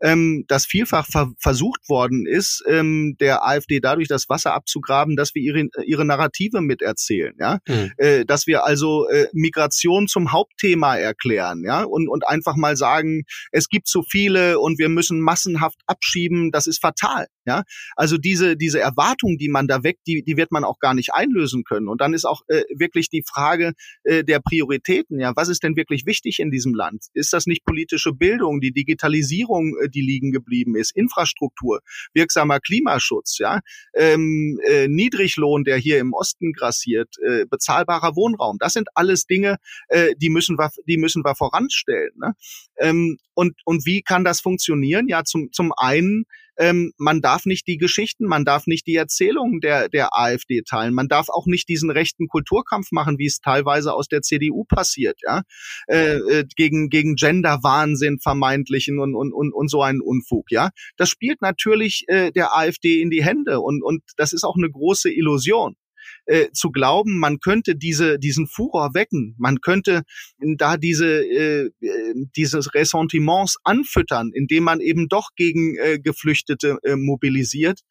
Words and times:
ähm, 0.01 0.43
dass 0.49 0.65
vielfach 0.65 1.07
ver 1.07 1.31
versucht 1.39 1.87
worden 1.87 2.25
ist, 2.27 2.61
ähm, 2.67 3.15
der 3.21 3.47
AfD 3.47 3.79
dadurch 3.79 4.09
das 4.09 4.27
Wasser 4.27 4.53
abzugraben, 4.53 5.15
dass 5.15 5.33
wir 5.33 5.41
ihre, 5.41 5.69
ihre 5.85 6.03
Narrative 6.03 6.59
miterzählen, 6.59 7.33
ja, 7.39 7.59
mhm. 7.69 7.93
äh, 7.95 8.25
dass 8.25 8.47
wir 8.47 8.65
also 8.65 9.07
äh, 9.07 9.27
Migration 9.31 10.09
zum 10.09 10.33
Hauptthema 10.33 10.97
erklären, 10.97 11.63
ja, 11.65 11.83
und 11.83 12.09
und 12.09 12.27
einfach 12.27 12.57
mal 12.57 12.75
sagen, 12.75 13.23
es 13.53 13.69
gibt 13.69 13.87
zu 13.87 14.03
viele 14.03 14.59
und 14.59 14.77
wir 14.77 14.89
müssen 14.89 15.21
massenhaft 15.21 15.79
abschieben. 15.85 16.51
Das 16.51 16.67
ist 16.67 16.81
fatal, 16.81 17.27
ja. 17.47 17.63
Also 17.95 18.17
diese 18.17 18.57
diese 18.57 18.79
Erwartung, 18.79 19.37
die 19.37 19.49
man 19.49 19.67
da 19.67 19.83
weckt, 19.83 20.01
die 20.05 20.23
die 20.23 20.37
wird 20.37 20.51
man 20.51 20.63
auch 20.63 20.79
gar 20.79 20.93
nicht 20.93 21.13
einlösen 21.13 21.63
können. 21.63 21.87
Und 21.87 22.01
dann 22.01 22.13
ist 22.13 22.25
auch 22.25 22.41
äh, 22.47 22.63
wirklich 22.75 23.09
die 23.09 23.23
Frage 23.27 23.73
äh, 24.03 24.23
der 24.23 24.39
Prioritäten. 24.39 25.19
Ja, 25.19 25.33
was 25.35 25.49
ist 25.49 25.63
denn 25.63 25.75
wirklich 25.75 26.05
wichtig 26.05 26.39
in 26.39 26.51
diesem 26.51 26.73
Land? 26.73 27.05
Ist 27.13 27.33
das 27.33 27.47
nicht 27.47 27.65
politische 27.65 28.13
Bildung, 28.13 28.59
die 28.59 28.71
Digitalisierung, 28.71 29.75
äh, 29.81 29.89
die 29.89 30.01
liegen 30.01 30.31
geblieben 30.31 30.75
ist, 30.75 30.95
Infrastruktur, 30.95 31.79
wirksamer 32.13 32.59
Klimaschutz, 32.59 33.37
ja, 33.39 33.61
ähm, 33.95 34.59
äh, 34.67 34.87
Niedriglohn, 34.87 35.63
der 35.63 35.77
hier 35.77 35.99
im 35.99 36.13
Osten 36.13 36.53
grassiert, 36.53 37.15
äh, 37.25 37.45
bezahlbarer 37.45 38.15
Wohnraum. 38.15 38.57
Das 38.59 38.73
sind 38.73 38.89
alles 38.93 39.25
Dinge, 39.25 39.57
äh, 39.87 40.13
die 40.17 40.29
müssen 40.29 40.57
wir, 40.57 40.69
die 40.87 40.97
müssen 40.97 41.23
wir 41.23 41.35
voranstellen. 41.35 42.11
Ne? 42.17 42.33
Ähm, 42.77 43.17
und 43.33 43.55
und 43.65 43.85
wie 43.85 44.01
kann 44.01 44.23
das 44.23 44.41
funktionieren? 44.41 45.07
Ja, 45.07 45.23
zum 45.23 45.51
zum 45.51 45.71
einen 45.77 46.25
ähm, 46.57 46.91
man 46.97 47.21
darf 47.21 47.45
nicht 47.45 47.67
die 47.67 47.77
Geschichten, 47.77 48.25
man 48.25 48.45
darf 48.45 48.67
nicht 48.67 48.87
die 48.87 48.95
Erzählungen 48.95 49.59
der, 49.59 49.89
der 49.89 50.17
AfD 50.17 50.61
teilen, 50.61 50.93
man 50.93 51.07
darf 51.07 51.29
auch 51.29 51.45
nicht 51.45 51.69
diesen 51.69 51.89
rechten 51.89 52.27
Kulturkampf 52.27 52.91
machen, 52.91 53.17
wie 53.17 53.25
es 53.25 53.39
teilweise 53.39 53.93
aus 53.93 54.07
der 54.07 54.21
CDU 54.21 54.65
passiert, 54.65 55.19
ja, 55.23 55.41
äh, 55.87 56.15
äh, 56.15 56.45
gegen, 56.55 56.89
gegen 56.89 57.15
Gender-Wahnsinn 57.15 58.19
vermeintlichen 58.19 58.99
und, 58.99 59.15
und, 59.15 59.33
und, 59.33 59.53
und 59.53 59.69
so 59.69 59.81
einen 59.81 60.01
Unfug, 60.01 60.51
ja. 60.51 60.69
Das 60.97 61.09
spielt 61.09 61.41
natürlich 61.41 62.05
äh, 62.07 62.31
der 62.31 62.55
AfD 62.55 63.01
in 63.01 63.09
die 63.09 63.23
Hände 63.23 63.59
und, 63.59 63.83
und 63.83 64.03
das 64.17 64.33
ist 64.33 64.43
auch 64.43 64.55
eine 64.55 64.69
große 64.69 65.11
Illusion 65.11 65.75
äh, 66.27 66.51
zu 66.51 66.71
glauben, 66.71 67.19
man 67.19 67.39
könnte 67.39 67.75
diese, 67.75 68.19
diesen 68.19 68.47
Furor 68.47 68.93
wecken, 68.93 69.35
man 69.37 69.61
könnte 69.61 70.03
da 70.57 70.77
diese, 70.77 71.25
äh, 71.25 71.69
dieses 72.35 72.73
Ressentiments 72.73 73.57
anfüttern, 73.63 74.31
indem 74.33 74.63
man 74.63 74.79
eben 74.79 75.07
doch 75.07 75.29
gegen 75.35 75.75
äh, 75.77 75.99
Geflüchtete 75.99 76.77
äh, 76.83 76.95
mobilisiert 76.95 77.81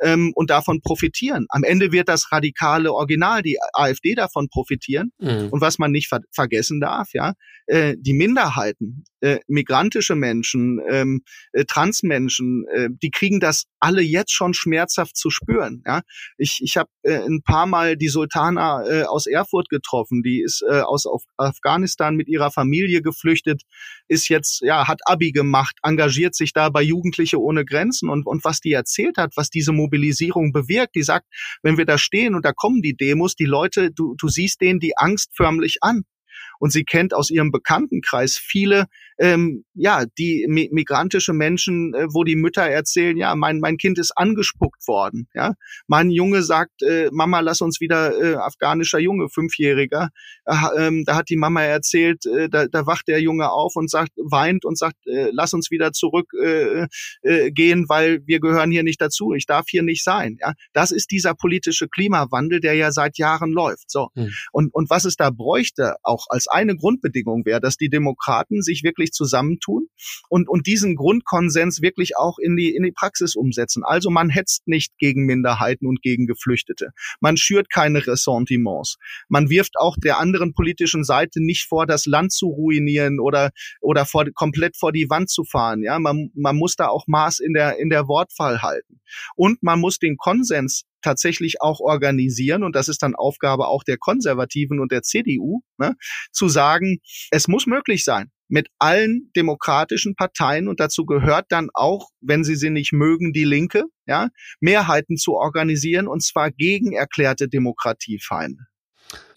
ähm, 0.00 0.32
und 0.34 0.50
davon 0.50 0.80
profitieren. 0.80 1.46
Am 1.48 1.64
Ende 1.64 1.92
wird 1.92 2.08
das 2.08 2.30
radikale 2.32 2.92
Original, 2.92 3.42
die 3.42 3.58
AfD 3.72 4.14
davon 4.14 4.48
profitieren. 4.48 5.12
Mhm. 5.18 5.48
Und 5.50 5.60
was 5.60 5.78
man 5.78 5.90
nicht 5.90 6.08
ver 6.08 6.20
vergessen 6.32 6.80
darf, 6.80 7.08
ja, 7.12 7.34
äh, 7.66 7.96
die 7.98 8.12
Minderheiten, 8.12 9.04
äh, 9.26 9.40
migrantische 9.48 10.14
Menschen, 10.14 10.80
ähm, 10.88 11.22
äh, 11.52 11.64
Transmenschen, 11.64 12.64
äh, 12.72 12.88
die 12.90 13.10
kriegen 13.10 13.40
das 13.40 13.64
alle 13.80 14.02
jetzt 14.02 14.32
schon 14.32 14.54
schmerzhaft 14.54 15.16
zu 15.16 15.30
spüren. 15.30 15.82
Ja, 15.84 16.02
ich 16.38 16.60
ich 16.62 16.76
habe 16.76 16.88
äh, 17.02 17.16
ein 17.16 17.42
paar 17.42 17.66
Mal 17.66 17.96
die 17.96 18.08
Sultana 18.08 18.86
äh, 18.86 19.02
aus 19.02 19.26
Erfurt 19.26 19.68
getroffen. 19.68 20.22
Die 20.22 20.42
ist 20.42 20.62
äh, 20.62 20.80
aus 20.80 21.06
auf 21.06 21.24
Afghanistan 21.36 22.14
mit 22.14 22.28
ihrer 22.28 22.50
Familie 22.52 23.02
geflüchtet, 23.02 23.62
ist 24.06 24.28
jetzt 24.28 24.60
ja 24.62 24.86
hat 24.86 25.00
Abi 25.06 25.32
gemacht, 25.32 25.76
engagiert 25.82 26.36
sich 26.36 26.52
da 26.52 26.68
bei 26.68 26.82
Jugendliche 26.82 27.40
ohne 27.40 27.64
Grenzen 27.64 28.08
und 28.08 28.26
und 28.26 28.44
was 28.44 28.60
die 28.60 28.72
erzählt 28.72 29.16
hat, 29.18 29.32
was 29.36 29.50
diese 29.50 29.72
Mobilisierung 29.72 30.52
bewirkt. 30.52 30.94
Die 30.94 31.02
sagt, 31.02 31.26
wenn 31.62 31.78
wir 31.78 31.84
da 31.84 31.98
stehen 31.98 32.36
und 32.36 32.44
da 32.44 32.52
kommen 32.52 32.80
die 32.80 32.96
Demos, 32.96 33.34
die 33.34 33.44
Leute, 33.44 33.90
du 33.90 34.14
du 34.16 34.28
siehst 34.28 34.60
denen 34.60 34.78
die 34.78 34.96
Angst 34.96 35.32
förmlich 35.34 35.78
an 35.80 36.04
und 36.58 36.72
sie 36.72 36.84
kennt 36.84 37.14
aus 37.14 37.30
ihrem 37.30 37.50
Bekanntenkreis 37.50 38.36
viele 38.36 38.86
ähm, 39.18 39.64
ja, 39.74 40.04
die 40.18 40.46
migrantische 40.48 41.32
Menschen, 41.32 41.94
äh, 41.94 42.06
wo 42.10 42.24
die 42.24 42.36
Mütter 42.36 42.62
erzählen, 42.62 43.16
ja, 43.16 43.34
mein, 43.34 43.60
mein 43.60 43.78
Kind 43.78 43.98
ist 43.98 44.12
angespuckt 44.16 44.86
worden, 44.86 45.28
ja. 45.34 45.54
Mein 45.86 46.10
Junge 46.10 46.42
sagt, 46.42 46.82
äh, 46.82 47.08
Mama, 47.12 47.40
lass 47.40 47.60
uns 47.60 47.80
wieder, 47.80 48.20
äh, 48.20 48.34
afghanischer 48.36 48.98
Junge, 48.98 49.28
Fünfjähriger, 49.28 50.10
äh, 50.44 50.54
ähm, 50.78 51.04
da 51.06 51.16
hat 51.16 51.30
die 51.30 51.36
Mama 51.36 51.62
erzählt, 51.62 52.26
äh, 52.26 52.48
da, 52.48 52.66
da 52.66 52.86
wacht 52.86 53.08
der 53.08 53.20
Junge 53.20 53.50
auf 53.50 53.74
und 53.76 53.90
sagt, 53.90 54.12
weint 54.16 54.64
und 54.64 54.78
sagt, 54.78 54.96
äh, 55.06 55.30
lass 55.32 55.54
uns 55.54 55.70
wieder 55.70 55.92
zurück 55.92 56.32
äh, 56.42 56.86
äh, 57.22 57.50
gehen, 57.50 57.86
weil 57.88 58.20
wir 58.26 58.40
gehören 58.40 58.70
hier 58.70 58.82
nicht 58.82 59.00
dazu, 59.00 59.32
ich 59.32 59.46
darf 59.46 59.64
hier 59.68 59.82
nicht 59.82 60.04
sein, 60.04 60.36
ja. 60.40 60.52
Das 60.72 60.90
ist 60.90 61.10
dieser 61.10 61.34
politische 61.34 61.88
Klimawandel, 61.88 62.60
der 62.60 62.74
ja 62.74 62.92
seit 62.92 63.16
Jahren 63.16 63.50
läuft, 63.50 63.90
so. 63.90 64.08
Hm. 64.14 64.30
Und, 64.52 64.74
und 64.74 64.90
was 64.90 65.06
es 65.06 65.16
da 65.16 65.30
bräuchte, 65.30 65.94
auch 66.02 66.26
als 66.28 66.45
eine 66.48 66.76
Grundbedingung 66.76 67.44
wäre, 67.44 67.60
dass 67.60 67.76
die 67.76 67.88
Demokraten 67.88 68.62
sich 68.62 68.82
wirklich 68.82 69.12
zusammentun 69.12 69.88
und, 70.28 70.48
und 70.48 70.66
diesen 70.66 70.96
Grundkonsens 70.96 71.82
wirklich 71.82 72.16
auch 72.16 72.38
in 72.38 72.56
die, 72.56 72.74
in 72.74 72.82
die 72.82 72.92
Praxis 72.92 73.34
umsetzen. 73.36 73.82
Also 73.84 74.10
man 74.10 74.30
hetzt 74.30 74.66
nicht 74.66 74.96
gegen 74.98 75.24
Minderheiten 75.26 75.86
und 75.86 76.02
gegen 76.02 76.26
Geflüchtete. 76.26 76.90
Man 77.20 77.36
schürt 77.36 77.70
keine 77.70 78.06
Ressentiments. 78.06 78.96
Man 79.28 79.50
wirft 79.50 79.76
auch 79.78 79.96
der 79.96 80.18
anderen 80.18 80.54
politischen 80.54 81.04
Seite 81.04 81.42
nicht 81.42 81.66
vor, 81.66 81.86
das 81.86 82.06
Land 82.06 82.32
zu 82.32 82.48
ruinieren 82.48 83.20
oder, 83.20 83.50
oder 83.80 84.06
vor, 84.06 84.24
komplett 84.34 84.76
vor 84.76 84.92
die 84.92 85.08
Wand 85.10 85.30
zu 85.30 85.44
fahren. 85.44 85.82
Ja, 85.82 85.98
man, 85.98 86.30
man 86.34 86.56
muss 86.56 86.76
da 86.76 86.88
auch 86.88 87.06
Maß 87.06 87.40
in 87.40 87.52
der, 87.52 87.78
in 87.78 87.90
der 87.90 88.08
Wortwahl 88.08 88.62
halten. 88.62 89.00
Und 89.34 89.62
man 89.62 89.80
muss 89.80 89.98
den 89.98 90.16
Konsens 90.16 90.84
tatsächlich 91.02 91.60
auch 91.60 91.80
organisieren, 91.80 92.62
und 92.62 92.74
das 92.76 92.88
ist 92.88 93.02
dann 93.02 93.14
Aufgabe 93.14 93.68
auch 93.68 93.84
der 93.84 93.98
Konservativen 93.98 94.80
und 94.80 94.92
der 94.92 95.02
CDU, 95.02 95.60
ne, 95.78 95.94
zu 96.32 96.48
sagen, 96.48 96.98
es 97.30 97.48
muss 97.48 97.66
möglich 97.66 98.04
sein, 98.04 98.30
mit 98.48 98.68
allen 98.78 99.30
demokratischen 99.36 100.14
Parteien 100.14 100.68
und 100.68 100.80
dazu 100.80 101.04
gehört 101.04 101.46
dann 101.50 101.68
auch, 101.74 102.10
wenn 102.20 102.44
sie 102.44 102.56
sie 102.56 102.70
nicht 102.70 102.92
mögen, 102.92 103.32
die 103.32 103.44
Linke, 103.44 103.84
ja, 104.06 104.28
Mehrheiten 104.60 105.16
zu 105.16 105.34
organisieren 105.34 106.06
und 106.06 106.22
zwar 106.22 106.50
gegen 106.50 106.92
erklärte 106.92 107.48
Demokratiefeinde. 107.48 108.66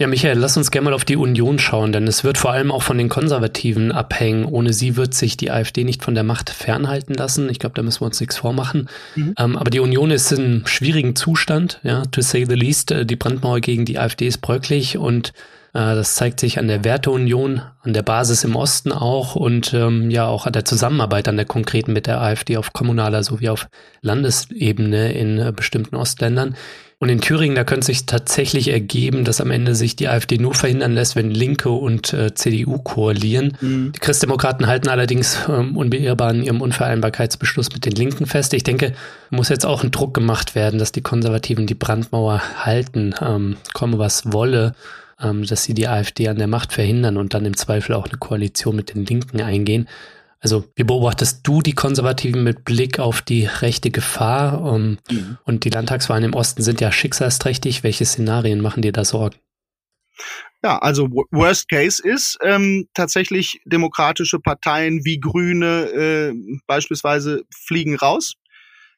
Ja, 0.02 0.08
Michael, 0.08 0.38
lass 0.38 0.56
uns 0.56 0.72
gerne 0.72 0.86
mal 0.86 0.94
auf 0.94 1.04
die 1.04 1.18
Union 1.18 1.60
schauen, 1.60 1.92
denn 1.92 2.08
es 2.08 2.24
wird 2.24 2.38
vor 2.38 2.52
allem 2.52 2.72
auch 2.72 2.84
von 2.84 2.98
den 2.98 3.10
Konservativen 3.10 3.92
abhängen. 3.92 4.46
Ohne 4.46 4.72
sie 4.72 4.96
wird 4.96 5.14
sich 5.14 5.36
die 5.36 5.52
AfD 5.52 5.84
nicht 5.84 6.04
von 6.04 6.16
der 6.16 6.24
Macht 6.24 6.50
fernhalten 6.50 7.14
lassen. 7.16 7.50
Ich 7.50 7.60
glaube, 7.60 7.76
da 7.76 7.82
müssen 7.82 8.02
wir 8.02 8.06
uns 8.06 8.20
nichts 8.20 8.38
vormachen. 8.38 8.90
Mhm. 9.16 9.34
Ähm, 9.38 9.58
aber 9.58 9.70
die 9.70 9.82
Union 9.82 10.10
ist 10.12 10.32
in 10.32 10.40
einem 10.40 10.68
schwierigen 10.68 11.18
Zustand, 11.18 11.82
ja, 11.84 12.04
to 12.06 12.22
say 12.22 12.46
the 12.46 12.56
least. 12.56 12.92
Äh, 12.92 13.06
die 13.06 13.18
Brandmauer 13.18 13.60
gegen 13.60 13.84
die 13.84 14.00
AfD 14.00 14.28
ist 14.28 14.38
bröcklich 14.40 14.98
und 14.98 15.34
das 15.74 16.16
zeigt 16.16 16.40
sich 16.40 16.58
an 16.58 16.68
der 16.68 16.84
Werteunion, 16.84 17.62
an 17.82 17.94
der 17.94 18.02
Basis 18.02 18.44
im 18.44 18.56
Osten 18.56 18.92
auch 18.92 19.36
und 19.36 19.74
ähm, 19.74 20.10
ja 20.10 20.26
auch 20.28 20.46
an 20.46 20.54
der 20.54 20.66
Zusammenarbeit 20.66 21.28
an 21.28 21.38
der 21.38 21.46
konkreten 21.46 21.94
mit 21.94 22.08
der 22.08 22.22
AfD 22.22 22.58
auf 22.58 22.74
kommunaler 22.74 23.24
sowie 23.24 23.50
auf 23.50 23.68
Landesebene 24.02 25.14
in 25.14 25.38
äh, 25.38 25.54
bestimmten 25.56 25.96
Ostländern. 25.96 26.56
Und 27.02 27.08
in 27.08 27.22
Thüringen, 27.22 27.56
da 27.56 27.64
könnte 27.64 27.86
sich 27.86 28.08
tatsächlich 28.08 28.68
ergeben, 28.68 29.24
dass 29.24 29.40
am 29.40 29.52
Ende 29.52 29.74
sich 29.74 29.96
die 29.96 30.10
AfD 30.10 30.38
nur 30.38 30.54
verhindern 30.54 30.96
lässt, 30.96 31.16
wenn 31.16 31.32
Linke 31.32 31.70
und 31.70 32.12
äh, 32.12 32.34
CDU 32.34 32.78
koalieren. 32.80 33.58
Mhm. 33.62 33.94
Die 33.94 34.00
Christdemokraten 34.00 34.68
halten 34.68 34.90
allerdings 34.90 35.40
ähm, 35.48 35.78
unbeirrbar 35.78 36.32
an 36.32 36.44
ihrem 36.44 36.60
Unvereinbarkeitsbeschluss 36.60 37.72
mit 37.72 37.86
den 37.86 37.94
Linken 37.94 38.26
fest. 38.26 38.54
Ich 38.54 38.64
denke, 38.64 38.92
muss 39.30 39.48
jetzt 39.48 39.66
auch 39.66 39.82
ein 39.82 39.92
Druck 39.92 40.14
gemacht 40.14 40.56
werden, 40.56 40.78
dass 40.78 40.92
die 40.92 41.02
Konservativen 41.02 41.68
die 41.68 41.76
Brandmauer 41.76 42.42
halten, 42.66 43.16
ähm, 43.22 43.56
komme 43.74 43.98
was 43.98 44.34
wolle 44.34 44.74
ähm, 45.22 45.46
dass 45.46 45.64
sie 45.64 45.74
die 45.74 45.88
AfD 45.88 46.28
an 46.28 46.38
der 46.38 46.48
Macht 46.48 46.74
verhindern 46.74 47.18
und 47.18 47.34
dann 47.34 47.46
im 47.46 47.58
Zweifel 47.58 47.96
auch 47.96 48.08
eine 48.08 48.18
Koalition 48.18 48.76
mit 48.76 48.94
den 48.94 49.06
Linken 49.06 49.42
eingehen. 49.42 49.88
Also 50.42 50.66
wie 50.76 50.84
beobachtest 50.84 51.46
du 51.46 51.62
die 51.62 51.74
Konservativen 51.74 52.44
mit 52.44 52.64
Blick 52.64 53.00
auf 53.00 53.22
die 53.22 53.46
rechte 53.46 53.92
Gefahr? 53.92 54.62
Um, 54.62 54.98
mhm. 55.10 55.38
Und 55.44 55.66
die 55.66 55.70
Landtagswahlen 55.70 56.24
im 56.24 56.34
Osten 56.34 56.64
sind 56.64 56.80
ja 56.80 56.92
schicksalsträchtig. 56.92 57.84
Welche 57.84 58.06
Szenarien 58.06 58.62
machen 58.62 58.82
dir 58.82 58.94
da 58.94 59.04
Sorgen? 59.04 59.36
Ja, 60.64 60.78
also 60.80 61.10
Worst 61.32 61.70
Case 61.70 62.02
ist 62.06 62.38
ähm, 62.44 62.88
tatsächlich 62.94 63.62
demokratische 63.66 64.40
Parteien 64.40 65.06
wie 65.06 65.20
Grüne 65.20 65.86
äh, 65.90 66.34
beispielsweise 66.68 67.44
fliegen 67.50 67.96
raus. 67.96 68.34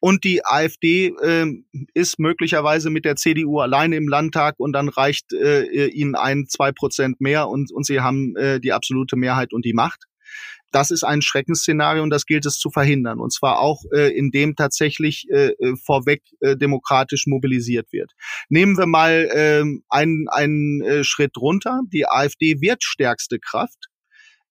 Und 0.02 0.24
die 0.24 0.44
AfD 0.44 1.14
äh, 1.22 1.46
ist 1.94 2.20
möglicherweise 2.20 2.90
mit 2.90 3.06
der 3.06 3.16
CDU 3.16 3.60
alleine 3.60 3.96
im 3.96 4.08
Landtag 4.08 4.56
und 4.58 4.74
dann 4.74 4.90
reicht 4.90 5.32
äh, 5.32 5.86
ihnen 5.88 6.16
ein, 6.16 6.48
zwei 6.50 6.72
Prozent 6.72 7.22
mehr 7.22 7.48
und, 7.48 7.72
und 7.72 7.86
sie 7.86 8.02
haben 8.02 8.36
äh, 8.36 8.60
die 8.60 8.74
absolute 8.74 9.16
Mehrheit 9.16 9.54
und 9.54 9.64
die 9.64 9.74
Macht. 9.74 10.06
Das 10.72 10.90
ist 10.90 11.04
ein 11.04 11.22
Schreckensszenario 11.22 12.02
und 12.02 12.10
das 12.10 12.26
gilt 12.26 12.48
es 12.48 12.58
zu 12.58 12.72
verhindern. 12.72 13.20
Und 13.20 13.32
zwar 13.32 13.60
auch, 13.60 13.84
äh, 13.94 14.10
indem 14.18 14.56
tatsächlich 14.56 15.28
äh, 15.30 15.50
äh, 15.50 15.76
vorweg 15.76 16.24
äh, 16.40 16.58
demokratisch 16.58 17.28
mobilisiert 17.28 17.92
wird. 17.92 18.12
Nehmen 18.50 18.78
wir 18.78 18.88
mal 18.88 19.30
äh, 19.32 19.64
einen, 19.90 20.28
einen 20.30 20.82
äh, 20.82 21.04
Schritt 21.04 21.38
runter. 21.38 21.82
Die 21.94 22.08
AfD 22.08 22.60
wird 22.60 22.84
stärkste 22.84 23.38
Kraft 23.38 23.90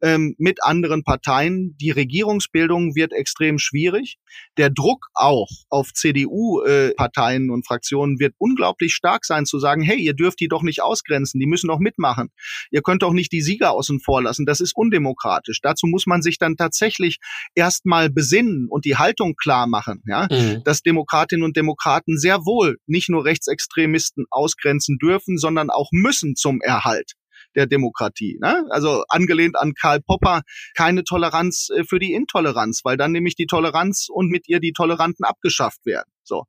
ähm, 0.02 0.34
mit 0.38 0.62
anderen 0.62 1.04
Parteien. 1.04 1.76
Die 1.80 1.90
Regierungsbildung 1.90 2.94
wird 2.94 3.12
extrem 3.12 3.58
schwierig. 3.58 4.18
Der 4.56 4.70
Druck 4.70 5.08
auch 5.14 5.48
auf 5.68 5.92
CDU-Parteien 5.92 7.48
äh, 7.48 7.52
und 7.52 7.66
Fraktionen 7.66 8.18
wird 8.18 8.34
unglaublich 8.38 8.94
stark 8.94 9.24
sein, 9.24 9.46
zu 9.46 9.58
sagen, 9.58 9.82
hey, 9.82 9.98
ihr 9.98 10.14
dürft 10.14 10.40
die 10.40 10.48
doch 10.48 10.62
nicht 10.62 10.82
ausgrenzen, 10.82 11.40
die 11.40 11.46
müssen 11.46 11.68
doch 11.68 11.78
mitmachen. 11.78 12.30
Ihr 12.70 12.82
könnt 12.82 13.02
doch 13.02 13.12
nicht 13.12 13.32
die 13.32 13.42
Sieger 13.42 13.72
außen 13.72 14.00
vor 14.00 14.22
lassen. 14.22 14.46
Das 14.46 14.60
ist 14.60 14.76
undemokratisch. 14.76 15.60
Dazu 15.60 15.86
muss 15.86 16.06
man 16.06 16.22
sich 16.22 16.38
dann 16.38 16.56
tatsächlich 16.56 17.18
erstmal 17.54 18.10
besinnen 18.10 18.68
und 18.68 18.84
die 18.84 18.96
Haltung 18.96 19.34
klar 19.36 19.66
machen, 19.66 20.02
ja, 20.06 20.28
mhm. 20.30 20.62
dass 20.64 20.82
Demokratinnen 20.82 21.44
und 21.44 21.56
Demokraten 21.56 22.18
sehr 22.18 22.44
wohl 22.44 22.78
nicht 22.86 23.08
nur 23.08 23.24
Rechtsextremisten 23.24 24.26
ausgrenzen 24.30 24.98
dürfen, 24.98 25.38
sondern 25.38 25.70
auch 25.70 25.88
müssen 25.92 26.36
zum 26.36 26.60
Erhalt 26.60 27.12
der 27.54 27.66
Demokratie. 27.66 28.38
Ne? 28.40 28.64
Also 28.70 29.04
angelehnt 29.08 29.56
an 29.56 29.74
Karl 29.74 30.00
Popper, 30.00 30.42
keine 30.76 31.04
Toleranz 31.04 31.68
äh, 31.74 31.84
für 31.84 31.98
die 31.98 32.12
Intoleranz, 32.12 32.80
weil 32.84 32.96
dann 32.96 33.12
nämlich 33.12 33.34
die 33.34 33.46
Toleranz 33.46 34.08
und 34.10 34.28
mit 34.28 34.48
ihr 34.48 34.60
die 34.60 34.72
Toleranten 34.72 35.24
abgeschafft 35.24 35.84
werden. 35.86 36.10
So. 36.22 36.44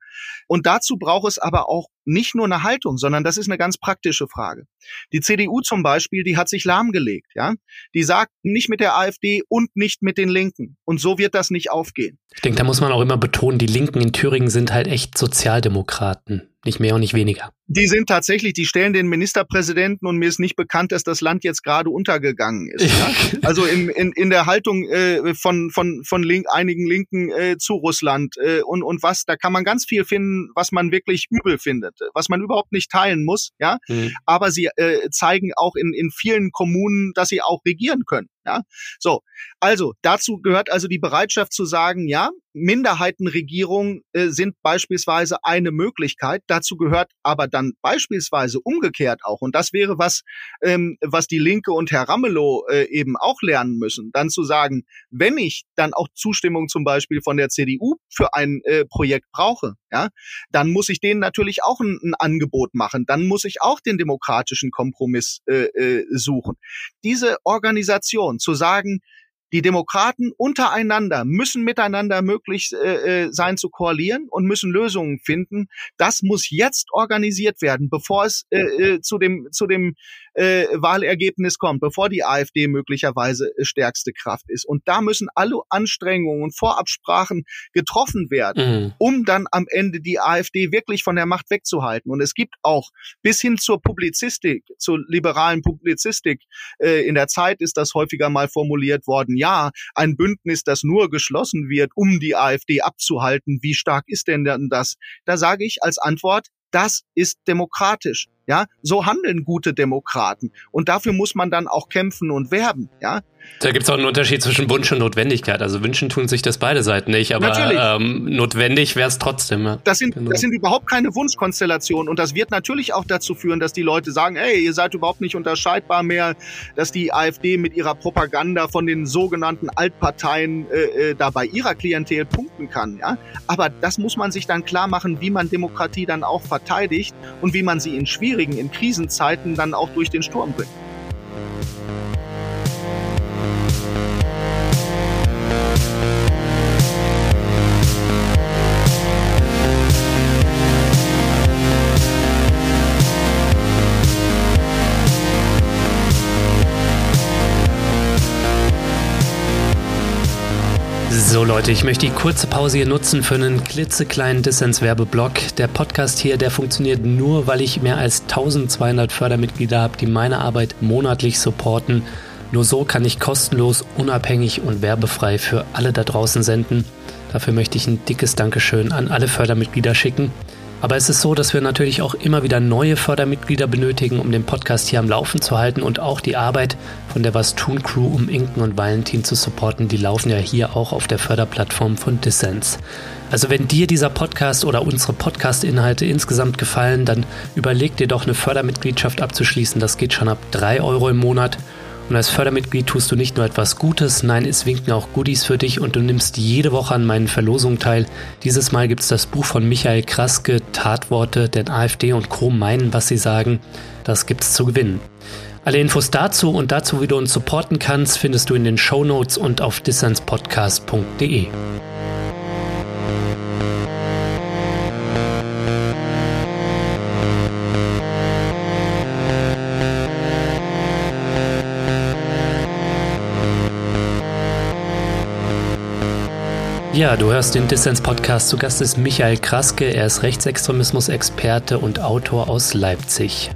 Und 0.48 0.66
dazu 0.66 0.98
braucht 0.98 1.28
es 1.28 1.40
aber 1.40 1.68
auch 1.68 1.88
nicht 2.06 2.36
nur 2.36 2.46
eine 2.46 2.64
Haltung, 2.64 2.98
sondern 2.98 3.24
das 3.24 3.38
ist 3.38 3.50
eine 3.50 3.58
ganz 3.58 3.78
praktische 3.78 4.28
Frage. 4.28 4.66
Die 5.12 5.22
CDU 5.22 5.62
zum 5.62 5.84
Beispiel, 5.84 6.24
die 6.24 6.38
hat 6.38 6.50
sich 6.50 6.66
lahmgelegt, 6.66 7.32
ja. 7.36 7.54
Die 7.94 8.04
sagt 8.04 8.32
nicht 8.44 8.70
mit 8.70 8.80
der 8.80 8.96
AfD 8.96 9.42
und 9.50 9.76
nicht 9.76 10.02
mit 10.02 10.18
den 10.18 10.30
Linken. 10.30 10.78
Und 10.86 11.00
so 11.00 11.18
wird 11.18 11.36
das 11.36 11.50
nicht 11.50 11.72
aufgehen. 11.72 12.20
Ich 12.34 12.42
denke, 12.42 12.60
da 12.60 12.64
muss 12.64 12.82
man 12.82 12.92
auch 12.92 13.02
immer 13.02 13.18
betonen, 13.18 13.58
die 13.58 13.66
Linken 13.66 14.02
in 14.02 14.14
Thüringen 14.14 14.50
sind 14.50 14.72
halt 14.72 14.88
echt 14.88 15.18
Sozialdemokraten. 15.18 16.51
Nicht 16.64 16.80
mehr 16.80 16.94
und 16.94 17.02
nicht 17.02 17.16
weniger. 17.16 17.52
Die 17.66 17.88
sind 17.88 18.08
tatsächlich, 18.08 18.54
die 18.54 18.66
stellen 18.66 18.94
den 18.94 19.08
Ministerpräsidenten 19.08 20.06
und 20.06 20.18
mir 20.18 20.30
ist 20.30 20.40
nicht 20.40 20.56
bekannt, 20.56 20.92
dass 20.92 21.04
das 21.04 21.20
Land 21.20 21.44
jetzt 21.44 21.64
gerade 21.64 21.90
untergegangen 21.90 22.70
ist. 22.70 22.86
Ja? 22.86 23.12
Also 23.44 23.66
in, 23.66 23.90
in, 23.90 24.12
in 24.12 24.30
der 24.30 24.46
Haltung 24.46 24.88
äh, 24.88 25.34
von, 25.34 25.72
von, 25.72 26.04
von 26.06 26.22
Link, 26.22 26.46
einigen 26.52 26.86
Linken 26.86 27.32
äh, 27.32 27.58
zu 27.58 27.74
Russland 27.74 28.36
äh, 28.38 28.62
und, 28.62 28.84
und 28.84 29.02
was, 29.02 29.24
da 29.26 29.36
kann 29.36 29.52
man 29.52 29.64
ganz 29.64 29.86
viel 29.86 30.06
finden, 30.06 30.50
was 30.54 30.72
man 30.72 30.92
wirklich 30.92 31.28
übel 31.32 31.58
findet, 31.58 31.98
was 32.14 32.30
man 32.30 32.42
überhaupt 32.42 32.72
nicht 32.72 32.92
teilen 32.92 33.26
muss. 33.26 33.52
Ja, 33.60 33.80
mhm. 33.88 34.12
Aber 34.26 34.52
sie 34.52 34.70
äh, 34.76 35.10
zeigen 35.10 35.52
auch 35.56 35.76
in, 35.76 35.94
in 35.94 36.12
vielen 36.12 36.52
Kommunen, 36.52 37.14
dass 37.16 37.30
sie 37.30 37.42
auch 37.42 37.62
regieren 37.66 38.04
können. 38.06 38.28
Ja, 38.46 38.62
so. 39.00 39.22
Also 39.60 39.94
dazu 40.02 40.40
gehört 40.42 40.72
also 40.72 40.88
die 40.88 40.98
Bereitschaft 40.98 41.54
zu 41.54 41.66
sagen, 41.66 42.08
ja, 42.08 42.32
Minderheitenregierungen 42.54 44.02
äh, 44.14 44.28
sind 44.30 44.56
beispielsweise 44.62 45.38
eine 45.44 45.72
Möglichkeit. 45.72 46.42
Dazu 46.48 46.76
gehört 46.76 47.12
aber 47.24 47.48
dann 47.48 47.74
beispielsweise 47.82 48.60
umgekehrt 48.60 49.22
auch, 49.24 49.42
und 49.42 49.56
das 49.56 49.74
wäre 49.74 49.98
was, 49.98 50.24
ähm, 50.64 50.98
was 51.02 51.28
die 51.28 51.38
Linke 51.40 51.72
und 51.72 51.92
Herr 51.92 52.10
Ramelow 52.10 52.66
äh, 52.70 52.90
eben 52.90 53.16
auch 53.16 53.42
lernen 53.42 53.78
müssen, 53.78 54.10
dann 54.12 54.30
zu 54.30 54.44
sagen, 54.44 54.84
wenn 55.12 55.38
ich 55.38 55.64
dann 55.76 55.94
auch 55.94 56.08
Zustimmung 56.14 56.68
zum 56.68 56.84
Beispiel 56.84 57.22
von 57.24 57.38
der 57.38 57.50
CDU 57.50 57.98
für 58.10 58.34
ein 58.34 58.62
äh, 58.64 58.86
Projekt 58.86 59.28
brauche, 59.32 59.76
ja, 59.92 60.10
dann 60.52 60.70
muss 60.70 60.90
ich 60.90 61.00
denen 61.00 61.20
natürlich 61.20 61.64
auch 61.64 61.80
ein, 61.80 62.00
ein 62.04 62.14
Angebot 62.16 62.74
machen. 62.74 63.06
Dann 63.06 63.28
muss 63.28 63.44
ich 63.44 63.62
auch 63.62 63.80
den 63.80 63.98
demokratischen 63.98 64.72
Kompromiss 64.72 65.42
äh, 65.48 65.66
äh, 65.66 66.06
suchen. 66.12 66.56
Diese 67.04 67.38
Organisation 67.44 68.40
zu 68.40 68.54
sagen, 68.54 69.00
die 69.52 69.62
Demokraten 69.62 70.32
untereinander 70.38 71.26
müssen 71.26 71.64
miteinander 71.64 72.22
möglich 72.22 72.72
äh, 72.74 73.26
äh, 73.26 73.30
sein 73.32 73.58
zu 73.58 73.70
koalieren 73.70 74.28
und 74.30 74.46
müssen 74.46 74.72
Lösungen 74.72 75.20
finden. 75.20 75.68
Das 75.98 76.22
muss 76.22 76.50
jetzt 76.50 76.88
organisiert 76.92 77.62
werden, 77.62 77.90
bevor 77.90 78.26
es 78.26 78.46
äh, 78.50 78.62
äh, 78.62 79.02
zu 79.02 79.18
dem 79.18 79.48
zu 79.52 79.68
dem 79.68 79.96
äh, 80.34 80.66
Wahlergebnis 80.74 81.58
kommt, 81.58 81.82
bevor 81.82 82.10
die 82.10 82.24
AfD 82.24 82.68
möglicherweise 82.68 83.52
äh, 83.58 83.66
stärkste 83.66 84.14
Kraft 84.14 84.46
ist. 84.48 84.66
Und 84.66 84.88
da 84.88 85.02
müssen 85.02 85.28
alle 85.36 85.62
Anstrengungen 85.70 86.44
und 86.44 86.58
Vorabsprachen 86.58 87.44
getroffen 87.74 88.30
werden, 88.30 88.84
mhm. 88.84 88.94
um 88.98 89.26
dann 89.26 89.48
am 89.52 89.66
Ende 89.70 90.00
die 90.00 90.20
AfD 90.20 90.72
wirklich 90.72 91.04
von 91.04 91.16
der 91.16 91.26
Macht 91.26 91.50
wegzuhalten. 91.50 92.12
Und 92.12 92.22
es 92.22 92.34
gibt 92.34 92.56
auch 92.62 92.92
bis 93.22 93.42
hin 93.42 93.58
zur 93.58 93.82
Publizistik, 93.82 94.64
zur 94.78 95.00
liberalen 95.08 95.62
Publizistik, 95.62 96.44
äh, 96.80 97.06
in 97.06 97.16
der 97.16 97.28
Zeit 97.28 97.62
ist 97.62 97.78
das 97.78 97.94
häufiger 97.94 98.30
mal 98.30 98.48
formuliert 98.48 99.08
worden, 99.08 99.36
ja, 99.42 99.72
ein 99.96 100.16
Bündnis, 100.16 100.64
das 100.64 100.84
nur 100.84 101.10
geschlossen 101.10 101.68
wird, 101.68 101.92
um 101.96 102.20
die 102.20 102.36
AfD 102.36 102.82
abzuhalten. 102.82 103.60
Wie 103.62 103.74
stark 103.74 104.04
ist 104.08 104.28
denn 104.28 104.46
das? 104.70 104.96
Da 105.26 105.36
sage 105.36 105.66
ich 105.66 105.84
als 105.84 105.98
Antwort, 105.98 106.48
das 106.70 107.02
ist 107.16 107.40
demokratisch. 107.48 108.28
Ja, 108.48 108.66
so 108.82 109.06
handeln 109.06 109.46
gute 109.46 109.74
Demokraten. 109.74 110.52
Und 110.72 110.90
dafür 110.90 111.14
muss 111.14 111.36
man 111.36 111.52
dann 111.52 111.68
auch 111.68 111.90
kämpfen 111.90 112.32
und 112.32 112.52
werben. 112.52 112.90
Ja, 113.02 113.22
da 113.60 113.72
gibt 113.72 113.84
es 113.84 113.90
auch 113.90 113.96
einen 113.96 114.06
Unterschied 114.06 114.42
zwischen 114.42 114.70
Wunsch 114.72 114.92
und 114.92 115.00
Notwendigkeit. 115.00 115.62
Also 115.62 115.84
wünschen 115.84 116.10
tun 116.10 116.28
sich 116.28 116.42
das 116.42 116.58
beide 116.58 116.82
Seiten 116.82 117.12
nicht, 117.12 117.36
aber 117.36 117.96
ähm, 117.96 118.26
notwendig 118.26 118.96
wäre 118.96 119.08
es 119.08 119.20
trotzdem. 119.20 119.66
Ja. 119.66 119.78
Das, 119.84 120.00
sind, 120.00 120.16
genau. 120.16 120.32
das 120.32 120.42
sind 120.42 120.52
überhaupt 120.52 120.90
keine 120.90 121.14
Wunschkonstellationen 121.14 122.10
und 122.10 122.18
das 122.18 122.34
wird 122.34 122.50
natürlich 122.50 122.94
auch 122.94 123.06
dazu 123.06 123.36
führen, 123.36 123.60
dass 123.60 123.72
die 123.72 123.84
Leute 123.84 124.12
sagen, 124.12 124.36
hey, 124.36 124.64
ihr 124.64 124.74
seid 124.74 124.96
überhaupt 124.96 125.22
nicht 125.22 125.36
unterscheidbar 125.36 126.02
mehr, 126.02 126.36
dass 126.76 126.92
die 126.92 127.14
AfD 127.14 127.58
mit 127.58 127.76
ihrer 127.76 127.94
Propaganda 127.94 128.68
von 128.68 128.88
den 128.88 129.06
sogenannten 129.06 129.70
Altparteien 129.70 130.66
äh, 130.72 131.10
äh, 131.12 131.16
da 131.16 131.30
bei 131.30 131.46
ihrer 131.46 131.76
Klientel 131.76 132.26
punkten 132.26 132.70
kann. 132.70 132.98
Ja? 132.98 133.20
Aber 133.46 133.70
das 133.70 134.00
muss 134.00 134.18
man 134.18 134.32
sich 134.32 134.48
dann 134.48 134.66
klar 134.66 134.88
machen, 134.88 135.22
wie 135.22 135.30
man 135.30 135.52
Demokratie 135.52 136.08
dann 136.08 136.24
auch 136.24 136.42
verteidigt 136.42 137.14
und 137.42 137.54
wie 137.54 137.62
man 137.62 137.80
sie 137.80 137.96
in 137.96 138.08
schwierigen, 138.32 138.58
in 138.58 138.72
Krisenzeiten 138.72 139.56
dann 139.56 139.74
auch 139.74 139.90
durch 139.90 140.10
den 140.10 140.24
Sturm 140.24 140.54
bringt. 140.54 140.70
So 161.32 161.46
Leute, 161.46 161.72
ich 161.72 161.86
möchte 161.86 162.08
die 162.08 162.12
kurze 162.12 162.46
Pause 162.46 162.76
hier 162.76 162.86
nutzen 162.86 163.24
für 163.24 163.36
einen 163.36 163.64
klitzekleinen 163.64 164.44
Dissens-Werbeblock. 164.44 165.56
Der 165.56 165.70
Podcast 165.70 166.20
hier, 166.20 166.36
der 166.36 166.52
funktioniert 166.52 167.06
nur, 167.06 167.48
weil 167.48 167.62
ich 167.62 167.82
mehr 167.82 167.98
als 167.98 168.24
1200 168.24 169.14
Fördermitglieder 169.14 169.80
habe, 169.80 169.96
die 169.96 170.08
meine 170.08 170.40
Arbeit 170.40 170.76
monatlich 170.82 171.40
supporten. 171.40 172.04
Nur 172.52 172.66
so 172.66 172.84
kann 172.84 173.06
ich 173.06 173.22
kostenlos, 173.22 173.86
unabhängig 173.96 174.62
und 174.62 174.82
werbefrei 174.82 175.38
für 175.38 175.64
alle 175.72 175.94
da 175.94 176.04
draußen 176.04 176.44
senden. 176.44 176.84
Dafür 177.32 177.54
möchte 177.54 177.78
ich 177.78 177.88
ein 177.88 178.04
dickes 178.04 178.36
Dankeschön 178.36 178.92
an 178.92 179.08
alle 179.08 179.30
Fördermitglieder 179.30 179.96
schicken. 179.96 180.34
Aber 180.82 180.96
es 180.96 181.10
ist 181.10 181.22
so, 181.22 181.36
dass 181.36 181.54
wir 181.54 181.62
natürlich 181.62 182.02
auch 182.02 182.16
immer 182.16 182.42
wieder 182.42 182.60
neue 182.60 182.96
Fördermitglieder 182.96 183.68
benötigen, 183.68 184.20
um 184.20 184.32
den 184.32 184.44
Podcast 184.44 184.88
hier 184.88 185.00
am 185.00 185.08
Laufen 185.08 185.40
zu 185.40 185.58
halten 185.58 185.84
und 185.84 186.00
auch 186.00 186.22
die 186.22 186.36
Arbeit 186.36 186.76
von 187.14 187.22
der 187.22 187.36
Was 187.36 187.54
tun 187.54 187.84
Crew 187.84 188.08
um 188.08 188.28
Inken 188.28 188.62
und 188.62 188.78
Valentin 188.78 189.24
zu 189.24 189.36
supporten, 189.36 189.88
die 189.88 189.98
laufen 189.98 190.32
ja 190.32 190.38
hier 190.38 190.76
auch 190.76 190.92
auf 190.92 191.08
der 191.08 191.20
Förderplattform 191.20 191.98
von 191.98 192.20
Dissens. 192.20 192.80
Also 193.30 193.50
wenn 193.50 193.68
dir 193.68 193.86
dieser 193.86 194.10
Podcast 194.10 194.66
oder 194.66 194.82
unsere 194.82 195.14
Podcast-Inhalte 195.14 196.06
insgesamt 196.06 196.58
gefallen, 196.58 197.06
dann 197.06 197.26
überleg 197.56 197.96
dir 197.96 198.08
doch 198.08 198.24
eine 198.24 198.34
Fördermitgliedschaft 198.34 199.22
abzuschließen. 199.22 199.80
Das 199.80 199.98
geht 199.98 200.14
schon 200.14 200.28
ab 200.28 200.40
3 200.52 200.82
Euro 200.82 201.10
im 201.10 201.18
Monat 201.18 201.58
und 202.10 202.16
als 202.16 202.30
Fördermitglied 202.30 202.88
tust 202.88 203.12
du 203.12 203.16
nicht 203.16 203.38
nur 203.38 203.46
etwas 203.46 203.78
Gutes, 203.78 204.24
nein, 204.24 204.46
es 204.46 204.66
winken 204.66 204.92
auch 204.92 205.08
Goodies 205.14 205.46
für 205.46 205.58
dich 205.58 205.80
und 205.80 205.96
du 205.96 206.02
nimmst 206.02 206.38
jede 206.38 206.72
Woche 206.72 206.94
an 206.94 207.06
meinen 207.06 207.28
Verlosungen 207.28 207.80
teil. 207.80 208.06
Dieses 208.44 208.72
Mal 208.72 208.88
gibt 208.88 209.02
es 209.02 209.08
das 209.08 209.26
Buch 209.26 209.46
von 209.46 209.68
Michael 209.68 210.04
Kraske, 210.04 210.62
Tatworte, 210.74 211.48
denn 211.48 211.70
AfD 211.70 212.14
und 212.14 212.30
Co. 212.30 212.50
meinen, 212.50 212.94
was 212.94 213.08
sie 213.08 213.18
sagen. 213.18 213.60
Das 214.04 214.26
gibt's 214.26 214.54
zu 214.54 214.66
gewinnen. 214.66 215.00
Alle 215.64 215.78
Infos 215.78 216.10
dazu 216.10 216.52
und 216.52 216.72
dazu, 216.72 217.02
wie 217.02 217.08
du 217.08 217.18
uns 217.18 217.32
supporten 217.32 217.78
kannst, 217.78 218.18
findest 218.18 218.50
du 218.50 218.56
in 218.56 218.64
den 218.64 218.78
Show 218.78 219.04
Notes 219.04 219.38
und 219.38 219.62
auf 219.62 219.80
dissenspodcast.de. 219.80 221.48
Ja, 237.02 237.18
du 237.18 237.32
hörst 237.32 237.56
den 237.56 237.68
Dissens-Podcast. 237.68 238.48
Zu 238.48 238.58
Gast 238.58 238.80
ist 238.80 238.96
Michael 238.96 239.38
Kraske. 239.38 239.86
Er 239.86 240.06
ist 240.06 240.22
Rechtsextremismus-Experte 240.22 241.80
und 241.80 242.00
Autor 242.00 242.48
aus 242.48 242.76
Leipzig. 242.76 243.50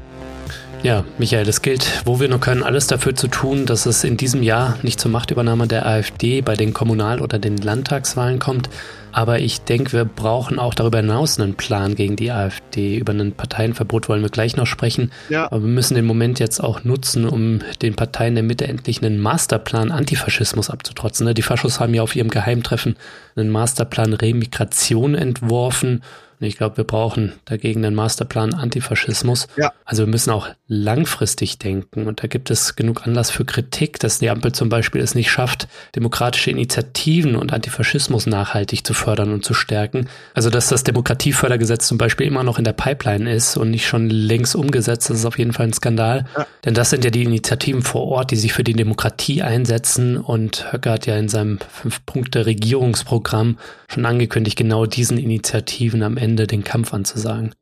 Ja, 0.81 1.03
Michael, 1.19 1.47
es 1.47 1.61
gilt, 1.61 2.01
wo 2.05 2.19
wir 2.19 2.27
nur 2.27 2.39
können, 2.39 2.63
alles 2.63 2.87
dafür 2.87 3.13
zu 3.13 3.27
tun, 3.27 3.67
dass 3.67 3.85
es 3.85 4.03
in 4.03 4.17
diesem 4.17 4.41
Jahr 4.41 4.79
nicht 4.81 4.99
zur 4.99 5.11
Machtübernahme 5.11 5.67
der 5.67 5.85
AfD 5.85 6.41
bei 6.41 6.55
den 6.55 6.73
Kommunal- 6.73 7.21
oder 7.21 7.37
den 7.37 7.57
Landtagswahlen 7.57 8.39
kommt. 8.39 8.67
Aber 9.15 9.39
ich 9.39 9.61
denke, 9.61 9.93
wir 9.93 10.03
brauchen 10.03 10.59
auch 10.59 10.73
darüber 10.73 10.97
hinaus 10.97 11.39
einen 11.39 11.55
Plan 11.55 11.95
gegen 11.95 12.17
die 12.17 12.31
AfD. 12.31 12.97
Über 12.97 13.13
ein 13.13 13.31
Parteienverbot 13.31 14.09
wollen 14.09 14.21
wir 14.21 14.29
gleich 14.29 14.57
noch 14.57 14.67
sprechen. 14.67 15.09
Ja. 15.29 15.45
Aber 15.45 15.61
wir 15.61 15.69
müssen 15.69 15.95
den 15.95 16.03
Moment 16.03 16.37
jetzt 16.39 16.61
auch 16.61 16.83
nutzen, 16.83 17.25
um 17.25 17.59
den 17.81 17.95
Parteien 17.95 18.35
der 18.35 18.43
Mitte 18.43 18.67
endlich 18.67 19.01
einen 19.01 19.17
Masterplan 19.17 19.93
Antifaschismus 19.93 20.69
abzutrotzen. 20.69 21.27
Ne? 21.27 21.33
Die 21.33 21.43
Faschos 21.43 21.79
haben 21.79 21.93
ja 21.93 22.03
auf 22.03 22.13
ihrem 22.13 22.29
Geheimtreffen 22.29 22.97
einen 23.37 23.51
Masterplan 23.51 24.11
Remigration 24.11 25.15
entworfen 25.15 26.01
ich 26.39 26.57
glaube, 26.57 26.77
wir 26.77 26.83
brauchen 26.83 27.33
dagegen 27.45 27.85
einen 27.85 27.95
Masterplan 27.95 28.53
Antifaschismus. 28.53 29.47
Ja. 29.55 29.73
Also 29.85 30.03
wir 30.03 30.11
müssen 30.11 30.31
auch 30.31 30.49
langfristig 30.67 31.59
denken. 31.59 32.07
Und 32.07 32.23
da 32.23 32.27
gibt 32.27 32.49
es 32.49 32.75
genug 32.75 33.05
Anlass 33.05 33.29
für 33.29 33.45
Kritik, 33.45 33.99
dass 33.99 34.17
die 34.17 34.29
Ampel 34.29 34.51
zum 34.51 34.69
Beispiel 34.69 35.01
es 35.01 35.13
nicht 35.13 35.29
schafft, 35.29 35.67
demokratische 35.95 36.49
Initiativen 36.49 37.35
und 37.35 37.53
Antifaschismus 37.53 38.25
nachhaltig 38.25 38.85
zu 38.85 38.95
fördern 38.95 39.31
und 39.31 39.45
zu 39.45 39.53
stärken. 39.53 40.07
Also 40.33 40.49
dass 40.49 40.69
das 40.69 40.83
Demokratiefördergesetz 40.83 41.87
zum 41.87 41.99
Beispiel 41.99 42.25
immer 42.25 42.43
noch 42.43 42.57
in 42.57 42.63
der 42.63 42.73
Pipeline 42.73 43.31
ist 43.31 43.57
und 43.57 43.69
nicht 43.69 43.85
schon 43.85 44.09
längst 44.09 44.55
umgesetzt, 44.55 45.09
das 45.09 45.19
ist 45.19 45.25
auf 45.25 45.37
jeden 45.37 45.53
Fall 45.53 45.67
ein 45.67 45.73
Skandal. 45.73 46.25
Ja. 46.35 46.47
Denn 46.65 46.73
das 46.73 46.89
sind 46.89 47.03
ja 47.03 47.11
die 47.11 47.23
Initiativen 47.23 47.83
vor 47.83 48.07
Ort, 48.07 48.31
die 48.31 48.35
sich 48.35 48.53
für 48.53 48.63
die 48.63 48.73
Demokratie 48.73 49.43
einsetzen. 49.43 50.17
Und 50.17 50.73
Höcke 50.73 50.89
hat 50.89 51.05
ja 51.05 51.15
in 51.15 51.29
seinem 51.29 51.59
Fünf-Punkte-Regierungsprogramm 51.59 53.59
schon 53.87 54.05
angekündigt, 54.05 54.57
genau 54.57 54.87
diesen 54.87 55.19
Initiativen 55.19 56.01
am 56.01 56.17
Ende 56.17 56.47
den 56.47 56.63
Kampf 56.63 56.93
anzusagen. 56.93 57.53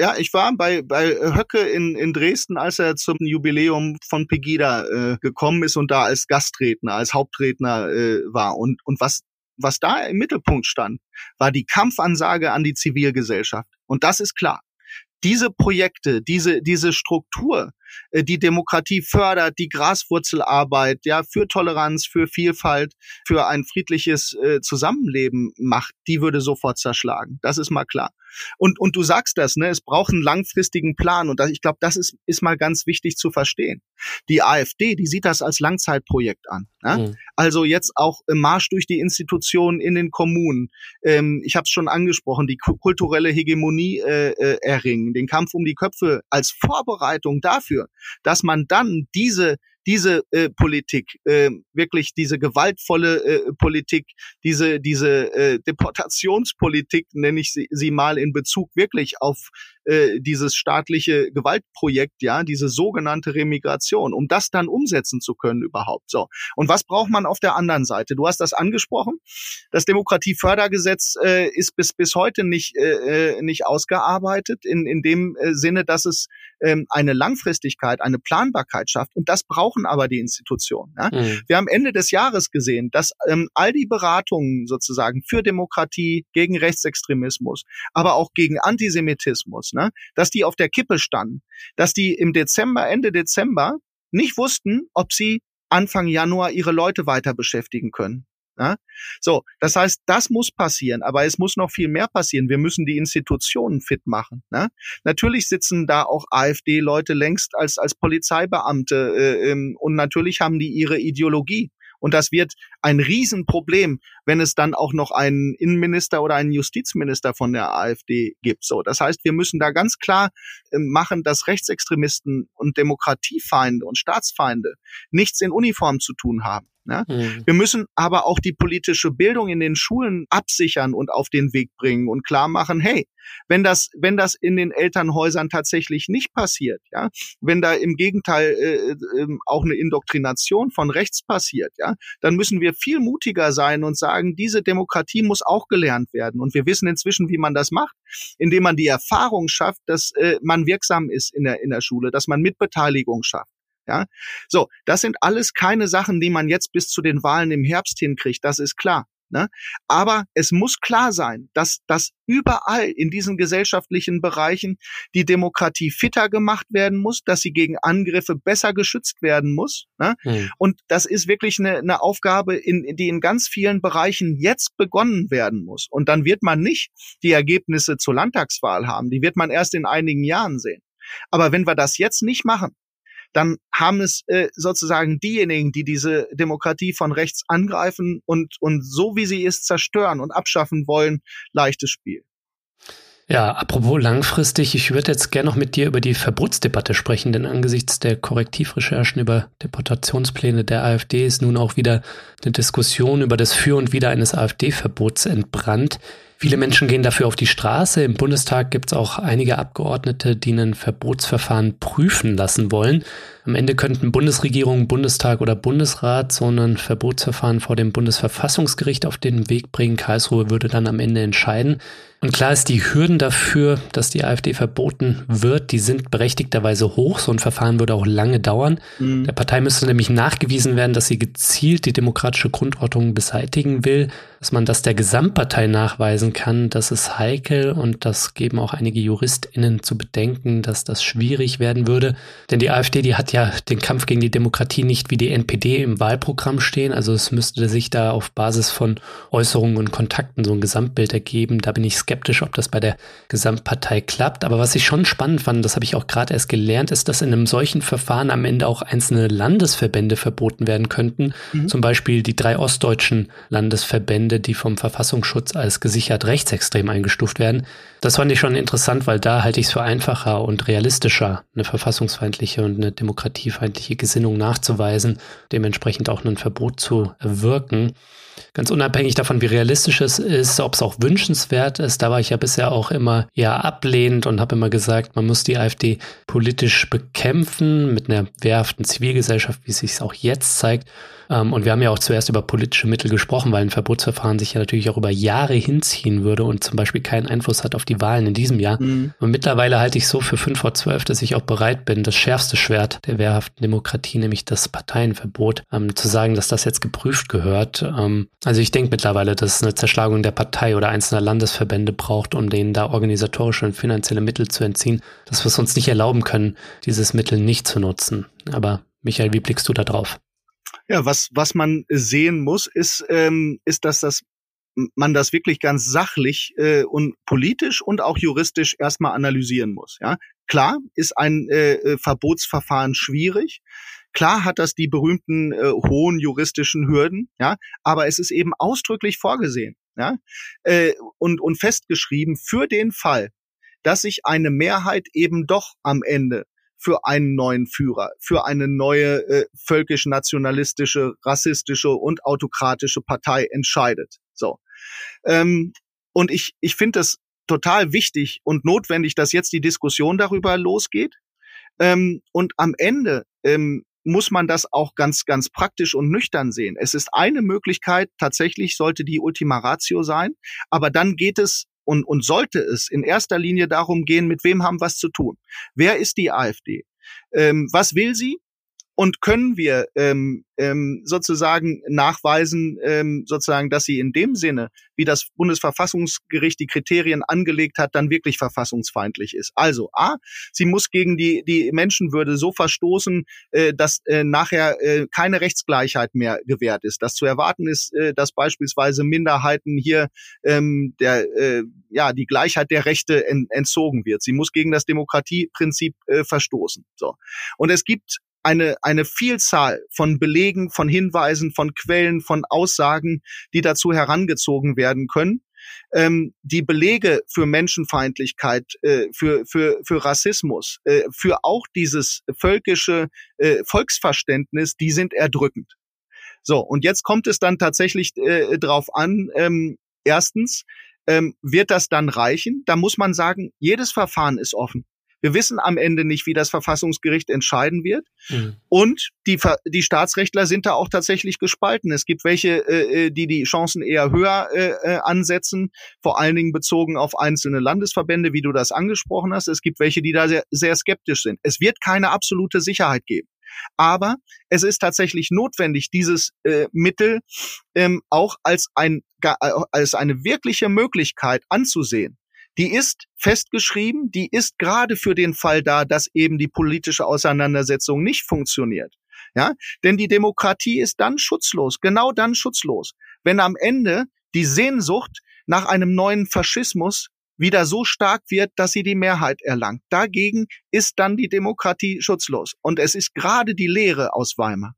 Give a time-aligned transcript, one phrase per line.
[0.00, 4.86] Ja, ich war bei, bei Höcke in, in Dresden, als er zum Jubiläum von Pegida
[4.86, 8.56] äh, gekommen ist und da als Gastredner, als Hauptredner äh, war.
[8.56, 9.20] Und, und was,
[9.58, 11.02] was da im Mittelpunkt stand,
[11.36, 13.68] war die Kampfansage an die Zivilgesellschaft.
[13.84, 14.62] Und das ist klar.
[15.22, 17.72] Diese Projekte, diese, diese Struktur,
[18.10, 22.94] äh, die Demokratie fördert, die Graswurzelarbeit, ja, für Toleranz, für Vielfalt,
[23.26, 27.38] für ein friedliches äh, Zusammenleben macht, die würde sofort zerschlagen.
[27.42, 28.10] Das ist mal klar.
[28.58, 31.28] Und, und du sagst das, ne, es braucht einen langfristigen Plan.
[31.28, 33.82] Und das, ich glaube, das ist, ist mal ganz wichtig zu verstehen.
[34.28, 36.68] Die AfD, die sieht das als Langzeitprojekt an.
[36.82, 36.98] Ne?
[37.08, 37.16] Mhm.
[37.40, 40.68] Also jetzt auch im Marsch durch die Institutionen in den Kommunen.
[41.02, 45.64] Ähm, ich habe es schon angesprochen, die kulturelle Hegemonie äh, äh, erringen, den Kampf um
[45.64, 47.86] die Köpfe als Vorbereitung dafür
[48.22, 54.04] dass man dann diese diese äh, Politik, äh, wirklich diese gewaltvolle äh, Politik,
[54.44, 59.48] diese, diese äh, Deportationspolitik, nenne ich sie, sie mal in Bezug wirklich auf
[59.84, 66.10] äh, dieses staatliche Gewaltprojekt, ja, diese sogenannte Remigration, um das dann umsetzen zu können überhaupt.
[66.10, 66.28] So.
[66.56, 68.14] Und was braucht man auf der anderen Seite?
[68.14, 69.18] Du hast das angesprochen.
[69.70, 75.36] Das Demokratiefördergesetz äh, ist bis bis heute nicht äh, äh nicht ausgearbeitet in in dem
[75.40, 76.26] äh, Sinne, dass es
[76.62, 79.14] ähm, eine Langfristigkeit, eine Planbarkeit schafft.
[79.16, 80.94] Und das brauchen aber die Institutionen.
[80.98, 81.10] Ja?
[81.12, 81.40] Mhm.
[81.46, 86.56] Wir haben Ende des Jahres gesehen, dass ähm, all die Beratungen sozusagen für Demokratie, gegen
[86.56, 87.62] Rechtsextremismus,
[87.92, 91.42] aber auch gegen Antisemitismus, ne, dass die auf der Kippe standen,
[91.76, 93.78] dass die im Dezember, Ende Dezember
[94.10, 98.26] nicht wussten, ob sie Anfang Januar ihre Leute weiter beschäftigen können.
[98.60, 98.76] Ja?
[99.20, 102.48] So, das heißt, das muss passieren, aber es muss noch viel mehr passieren.
[102.48, 104.42] Wir müssen die Institutionen fit machen.
[104.50, 104.68] Ne?
[105.04, 110.72] Natürlich sitzen da auch AfD-Leute längst als, als Polizeibeamte äh, ähm, und natürlich haben die
[110.72, 111.70] ihre Ideologie.
[112.00, 117.34] Und das wird ein Riesenproblem, wenn es dann auch noch einen Innenminister oder einen Justizminister
[117.34, 118.62] von der AfD gibt.
[118.64, 120.30] So, das heißt, wir müssen da ganz klar
[120.70, 124.74] äh, machen, dass Rechtsextremisten und Demokratiefeinde und Staatsfeinde
[125.10, 126.68] nichts in Uniform zu tun haben.
[126.84, 127.04] Ne?
[127.08, 127.42] Mhm.
[127.44, 131.70] Wir müssen aber auch die politische Bildung in den Schulen absichern und auf den Weg
[131.76, 133.06] bringen und klar machen, hey,
[133.48, 138.56] wenn das, wenn das in den Elternhäusern tatsächlich nicht passiert, ja, wenn da im Gegenteil
[138.58, 143.84] äh, äh, auch eine Indoktrination von rechts passiert, ja, dann müssen wir viel mutiger sein
[143.84, 146.40] und sagen, diese Demokratie muss auch gelernt werden.
[146.40, 147.94] Und wir wissen inzwischen, wie man das macht,
[148.38, 152.10] indem man die Erfahrung schafft, dass äh, man wirksam ist in der, in der Schule,
[152.10, 153.52] dass man Mitbeteiligung schafft.
[153.86, 154.06] Ja,
[154.48, 157.98] so, das sind alles keine Sachen, die man jetzt bis zu den Wahlen im Herbst
[157.98, 158.44] hinkriegt.
[158.44, 159.08] Das ist klar.
[159.30, 159.48] Ne?
[159.88, 164.76] Aber es muss klar sein, dass, dass überall in diesen gesellschaftlichen Bereichen
[165.14, 169.86] die Demokratie fitter gemacht werden muss, dass sie gegen Angriffe besser geschützt werden muss.
[169.98, 170.14] Ne?
[170.24, 170.50] Mhm.
[170.58, 175.30] Und das ist wirklich eine, eine Aufgabe, in, die in ganz vielen Bereichen jetzt begonnen
[175.30, 175.86] werden muss.
[175.90, 176.90] Und dann wird man nicht
[177.22, 179.10] die Ergebnisse zur Landtagswahl haben.
[179.10, 180.82] Die wird man erst in einigen Jahren sehen.
[181.30, 182.74] Aber wenn wir das jetzt nicht machen,
[183.32, 189.16] dann haben es äh, sozusagen diejenigen, die diese Demokratie von rechts angreifen und, und so
[189.16, 191.20] wie sie ist zerstören und abschaffen wollen,
[191.52, 192.22] leichtes Spiel.
[193.30, 197.46] Ja, apropos langfristig, ich würde jetzt gerne noch mit dir über die Verbotsdebatte sprechen, denn
[197.46, 202.02] angesichts der Korrektivrecherchen über Deportationspläne der AfD ist nun auch wieder
[202.42, 206.00] eine Diskussion über das Für und Wider eines AfD-Verbots entbrannt.
[206.42, 208.02] Viele Menschen gehen dafür auf die Straße.
[208.02, 213.04] Im Bundestag gibt es auch einige Abgeordnete, die ein Verbotsverfahren prüfen lassen wollen.
[213.44, 219.48] Am Ende könnten Bundesregierung, Bundestag oder Bundesrat so ein Verbotsverfahren vor dem Bundesverfassungsgericht auf den
[219.48, 219.96] Weg bringen.
[219.96, 221.78] Karlsruhe würde dann am Ende entscheiden.
[222.22, 227.18] Und klar ist, die Hürden dafür, dass die AfD verboten wird, die sind berechtigterweise hoch.
[227.18, 228.78] So ein Verfahren würde auch lange dauern.
[228.98, 229.24] Mhm.
[229.24, 234.08] Der Partei müsste nämlich nachgewiesen werden, dass sie gezielt die demokratische Grundordnung beseitigen will.
[234.38, 239.00] Dass man das der Gesamtpartei nachweisen kann, das ist heikel und das geben auch einige
[239.00, 242.16] JuristInnen zu bedenken, dass das schwierig werden würde.
[242.50, 245.82] Denn die AfD, die hat ja den Kampf gegen die Demokratie nicht wie die NPD
[245.82, 246.92] im Wahlprogramm stehen.
[246.92, 249.00] Also es müsste sich da auf Basis von
[249.30, 251.60] Äußerungen und Kontakten so ein Gesamtbild ergeben.
[251.60, 252.96] Da bin ich skeptisch, ob das bei der
[253.28, 254.44] Gesamtpartei klappt.
[254.44, 257.22] Aber was ich schon spannend fand, das habe ich auch gerade erst gelernt, ist, dass
[257.22, 261.34] in einem solchen Verfahren am Ende auch einzelne Landesverbände verboten werden könnten.
[261.52, 261.68] Mhm.
[261.68, 267.66] Zum Beispiel die drei ostdeutschen Landesverbände, die vom Verfassungsschutz als gesichert rechtsextrem eingestuft werden.
[268.00, 271.64] Das fand ich schon interessant, weil da halte ich es für einfacher und realistischer, eine
[271.64, 275.18] verfassungsfeindliche und eine demokratiefeindliche Gesinnung nachzuweisen,
[275.52, 277.92] dementsprechend auch ein Verbot zu wirken.
[278.54, 282.30] Ganz unabhängig davon, wie realistisch es ist, ob es auch wünschenswert ist, da war ich
[282.30, 286.88] ja bisher auch immer eher ablehnend und habe immer gesagt, man muss die AfD politisch
[286.88, 290.88] bekämpfen mit einer wehrhaften Zivilgesellschaft, wie es sich auch jetzt zeigt.
[291.30, 294.54] Ähm, und wir haben ja auch zuerst über politische Mittel gesprochen, weil ein Verbotsverfahren sich
[294.54, 298.00] ja natürlich auch über Jahre hinziehen würde und zum Beispiel keinen Einfluss hat auf die
[298.00, 298.82] Wahlen in diesem Jahr.
[298.82, 299.14] Mhm.
[299.20, 302.14] Und mittlerweile halte ich so für fünf vor zwölf, dass ich auch bereit bin, das
[302.14, 307.28] schärfste Schwert der wehrhaften Demokratie, nämlich das Parteienverbot, ähm, zu sagen, dass das jetzt geprüft
[307.28, 307.82] gehört.
[307.82, 312.34] Ähm, also ich denke mittlerweile, dass es eine Zerschlagung der Partei oder einzelner Landesverbände braucht,
[312.34, 316.24] um denen da organisatorische und finanzielle Mittel zu entziehen, dass wir es uns nicht erlauben
[316.24, 318.26] können, dieses Mittel nicht zu nutzen.
[318.52, 320.18] Aber Michael, wie blickst du da drauf?
[320.88, 324.22] Ja, was, was man sehen muss, ist, ähm, ist, dass das
[324.94, 329.98] man das wirklich ganz sachlich äh, und politisch und auch juristisch erstmal analysieren muss.
[330.00, 330.16] Ja,
[330.46, 333.60] klar ist ein äh, äh Verbotsverfahren schwierig.
[334.12, 339.18] Klar hat das die berühmten äh, hohen juristischen Hürden, ja, aber es ist eben ausdrücklich
[339.18, 340.16] vorgesehen, ja,
[340.64, 343.30] äh, und und festgeschrieben für den Fall,
[343.82, 346.44] dass sich eine Mehrheit eben doch am Ende
[346.80, 354.16] für einen neuen Führer, für eine neue äh, völkisch-nationalistische, rassistische und autokratische Partei entscheidet.
[354.32, 354.58] So.
[355.24, 355.72] Ähm,
[356.12, 361.16] und ich, ich finde es total wichtig und notwendig, dass jetzt die Diskussion darüber losgeht.
[361.78, 366.76] Ähm, und am Ende ähm, muss man das auch ganz, ganz praktisch und nüchtern sehen.
[366.78, 370.32] Es ist eine Möglichkeit, tatsächlich sollte die Ultima Ratio sein,
[370.70, 374.62] aber dann geht es und, und sollte es in erster Linie darum gehen, mit wem
[374.62, 375.36] haben was zu tun.
[375.74, 376.84] Wer ist die AfD?
[377.34, 378.38] Ähm, was will sie?
[379.00, 385.06] Und können wir ähm, ähm, sozusagen nachweisen, ähm, sozusagen, dass sie in dem Sinne, wie
[385.06, 389.52] das Bundesverfassungsgericht die Kriterien angelegt hat, dann wirklich verfassungsfeindlich ist.
[389.54, 390.16] Also a,
[390.52, 396.14] sie muss gegen die die Menschenwürde so verstoßen, äh, dass äh, nachher äh, keine Rechtsgleichheit
[396.14, 397.00] mehr gewährt ist.
[397.00, 400.08] Das zu erwarten ist, äh, dass beispielsweise Minderheiten hier
[400.44, 404.22] ähm, der äh, ja die Gleichheit der Rechte en, entzogen wird.
[404.22, 406.84] Sie muss gegen das Demokratieprinzip äh, verstoßen.
[406.96, 407.14] So
[407.56, 413.22] und es gibt eine, eine Vielzahl von Belegen, von Hinweisen, von Quellen, von Aussagen,
[413.54, 415.42] die dazu herangezogen werden können.
[415.92, 423.08] Ähm, die Belege für Menschenfeindlichkeit, äh, für, für, für Rassismus, äh, für auch dieses völkische
[423.36, 425.74] äh, Volksverständnis, die sind erdrückend.
[426.42, 430.64] So, und jetzt kommt es dann tatsächlich äh, drauf an, ähm, erstens,
[431.06, 432.62] ähm, wird das dann reichen?
[432.66, 434.84] Da muss man sagen, jedes Verfahren ist offen.
[435.20, 438.06] Wir wissen am Ende nicht, wie das Verfassungsgericht entscheiden wird.
[438.28, 438.56] Mhm.
[438.68, 441.92] Und die, die Staatsrechtler sind da auch tatsächlich gespalten.
[441.92, 445.70] Es gibt welche, äh, äh, die die Chancen eher höher äh, äh, ansetzen,
[446.02, 449.48] vor allen Dingen bezogen auf einzelne Landesverbände, wie du das angesprochen hast.
[449.48, 451.38] Es gibt welche, die da sehr, sehr skeptisch sind.
[451.42, 453.28] Es wird keine absolute Sicherheit geben.
[453.76, 454.16] Aber
[454.48, 457.20] es ist tatsächlich notwendig, dieses äh, Mittel
[457.74, 459.34] ähm, auch als, ein, äh,
[459.72, 462.16] als eine wirkliche Möglichkeit anzusehen.
[462.60, 468.02] Die ist festgeschrieben, die ist gerade für den Fall da, dass eben die politische Auseinandersetzung
[468.02, 468.92] nicht funktioniert.
[469.34, 472.92] Ja, denn die Demokratie ist dann schutzlos, genau dann schutzlos,
[473.24, 474.04] wenn am Ende
[474.34, 477.08] die Sehnsucht nach einem neuen Faschismus
[477.38, 479.80] wieder so stark wird, dass sie die Mehrheit erlangt.
[479.88, 482.56] Dagegen ist dann die Demokratie schutzlos.
[482.60, 484.74] Und es ist gerade die Lehre aus Weimar,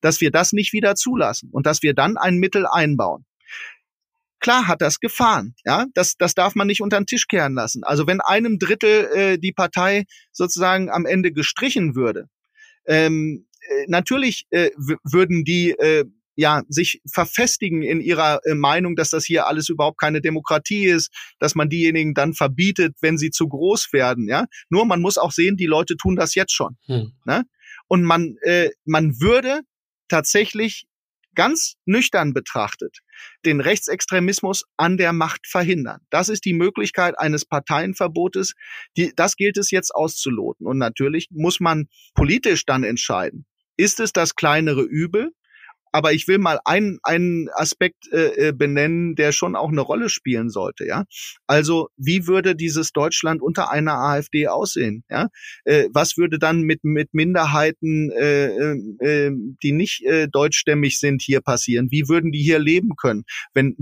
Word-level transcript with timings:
dass 0.00 0.22
wir 0.22 0.30
das 0.30 0.54
nicht 0.54 0.72
wieder 0.72 0.94
zulassen 0.94 1.50
und 1.52 1.66
dass 1.66 1.82
wir 1.82 1.92
dann 1.92 2.16
ein 2.16 2.38
Mittel 2.38 2.66
einbauen. 2.66 3.26
Klar 4.40 4.66
hat 4.66 4.80
das 4.80 5.00
Gefahren, 5.00 5.54
ja, 5.64 5.86
das, 5.94 6.16
das 6.16 6.34
darf 6.34 6.54
man 6.54 6.66
nicht 6.66 6.80
unter 6.80 6.98
den 6.98 7.06
Tisch 7.06 7.26
kehren 7.28 7.54
lassen. 7.54 7.84
Also 7.84 8.06
wenn 8.06 8.20
einem 8.20 8.58
Drittel 8.58 9.08
äh, 9.14 9.38
die 9.38 9.52
Partei 9.52 10.04
sozusagen 10.32 10.90
am 10.90 11.06
Ende 11.06 11.32
gestrichen 11.32 11.94
würde, 11.94 12.26
ähm, 12.86 13.46
äh, 13.60 13.84
natürlich 13.88 14.46
äh, 14.50 14.70
würden 15.04 15.44
die 15.44 15.70
äh, 15.72 16.04
ja, 16.36 16.62
sich 16.68 17.02
verfestigen 17.06 17.82
in 17.82 18.00
ihrer 18.00 18.40
äh, 18.46 18.54
Meinung, 18.54 18.96
dass 18.96 19.10
das 19.10 19.26
hier 19.26 19.46
alles 19.46 19.68
überhaupt 19.68 20.00
keine 20.00 20.22
Demokratie 20.22 20.86
ist, 20.86 21.12
dass 21.38 21.54
man 21.54 21.68
diejenigen 21.68 22.14
dann 22.14 22.32
verbietet, 22.32 22.96
wenn 23.02 23.18
sie 23.18 23.30
zu 23.30 23.46
groß 23.46 23.92
werden, 23.92 24.26
ja. 24.26 24.46
Nur 24.70 24.86
man 24.86 25.02
muss 25.02 25.18
auch 25.18 25.32
sehen, 25.32 25.58
die 25.58 25.66
Leute 25.66 25.96
tun 25.98 26.16
das 26.16 26.34
jetzt 26.34 26.54
schon. 26.54 26.78
Hm. 26.86 27.12
Ne? 27.26 27.44
Und 27.88 28.04
man, 28.04 28.36
äh, 28.42 28.70
man 28.86 29.20
würde 29.20 29.60
tatsächlich 30.08 30.86
ganz 31.34 31.74
nüchtern 31.84 32.32
betrachtet 32.32 32.98
den 33.44 33.60
Rechtsextremismus 33.60 34.64
an 34.76 34.96
der 34.96 35.12
Macht 35.12 35.46
verhindern. 35.46 36.00
Das 36.10 36.28
ist 36.28 36.44
die 36.44 36.52
Möglichkeit 36.52 37.18
eines 37.18 37.44
Parteienverbotes. 37.44 38.54
Die, 38.96 39.12
das 39.14 39.36
gilt 39.36 39.58
es 39.58 39.70
jetzt 39.70 39.94
auszuloten. 39.94 40.66
Und 40.66 40.78
natürlich 40.78 41.28
muss 41.30 41.60
man 41.60 41.88
politisch 42.14 42.64
dann 42.66 42.84
entscheiden. 42.84 43.46
Ist 43.76 44.00
es 44.00 44.12
das 44.12 44.34
kleinere 44.34 44.82
Übel 44.82 45.32
aber 45.92 46.12
ich 46.12 46.28
will 46.28 46.38
mal 46.38 46.60
einen, 46.64 46.98
einen 47.02 47.48
Aspekt 47.54 48.10
äh, 48.12 48.48
äh, 48.48 48.52
benennen, 48.52 49.14
der 49.14 49.32
schon 49.32 49.56
auch 49.56 49.70
eine 49.70 49.80
Rolle 49.80 50.08
spielen 50.08 50.50
sollte. 50.50 50.86
Ja, 50.86 51.04
also 51.46 51.88
wie 51.96 52.26
würde 52.26 52.54
dieses 52.54 52.92
Deutschland 52.92 53.42
unter 53.42 53.70
einer 53.70 53.94
AfD 53.94 54.48
aussehen? 54.48 55.04
Ja, 55.10 55.28
äh, 55.64 55.88
was 55.92 56.16
würde 56.16 56.38
dann 56.38 56.62
mit 56.62 56.84
mit 56.84 57.12
Minderheiten, 57.12 58.10
äh, 58.10 58.46
äh, 58.46 58.76
äh, 59.00 59.32
die 59.62 59.72
nicht 59.72 60.04
äh, 60.04 60.28
deutschstämmig 60.28 60.98
sind, 60.98 61.22
hier 61.22 61.40
passieren? 61.40 61.88
Wie 61.90 62.08
würden 62.08 62.32
die 62.32 62.42
hier 62.42 62.58
leben 62.58 62.96
können, 62.96 63.24
wenn 63.54 63.76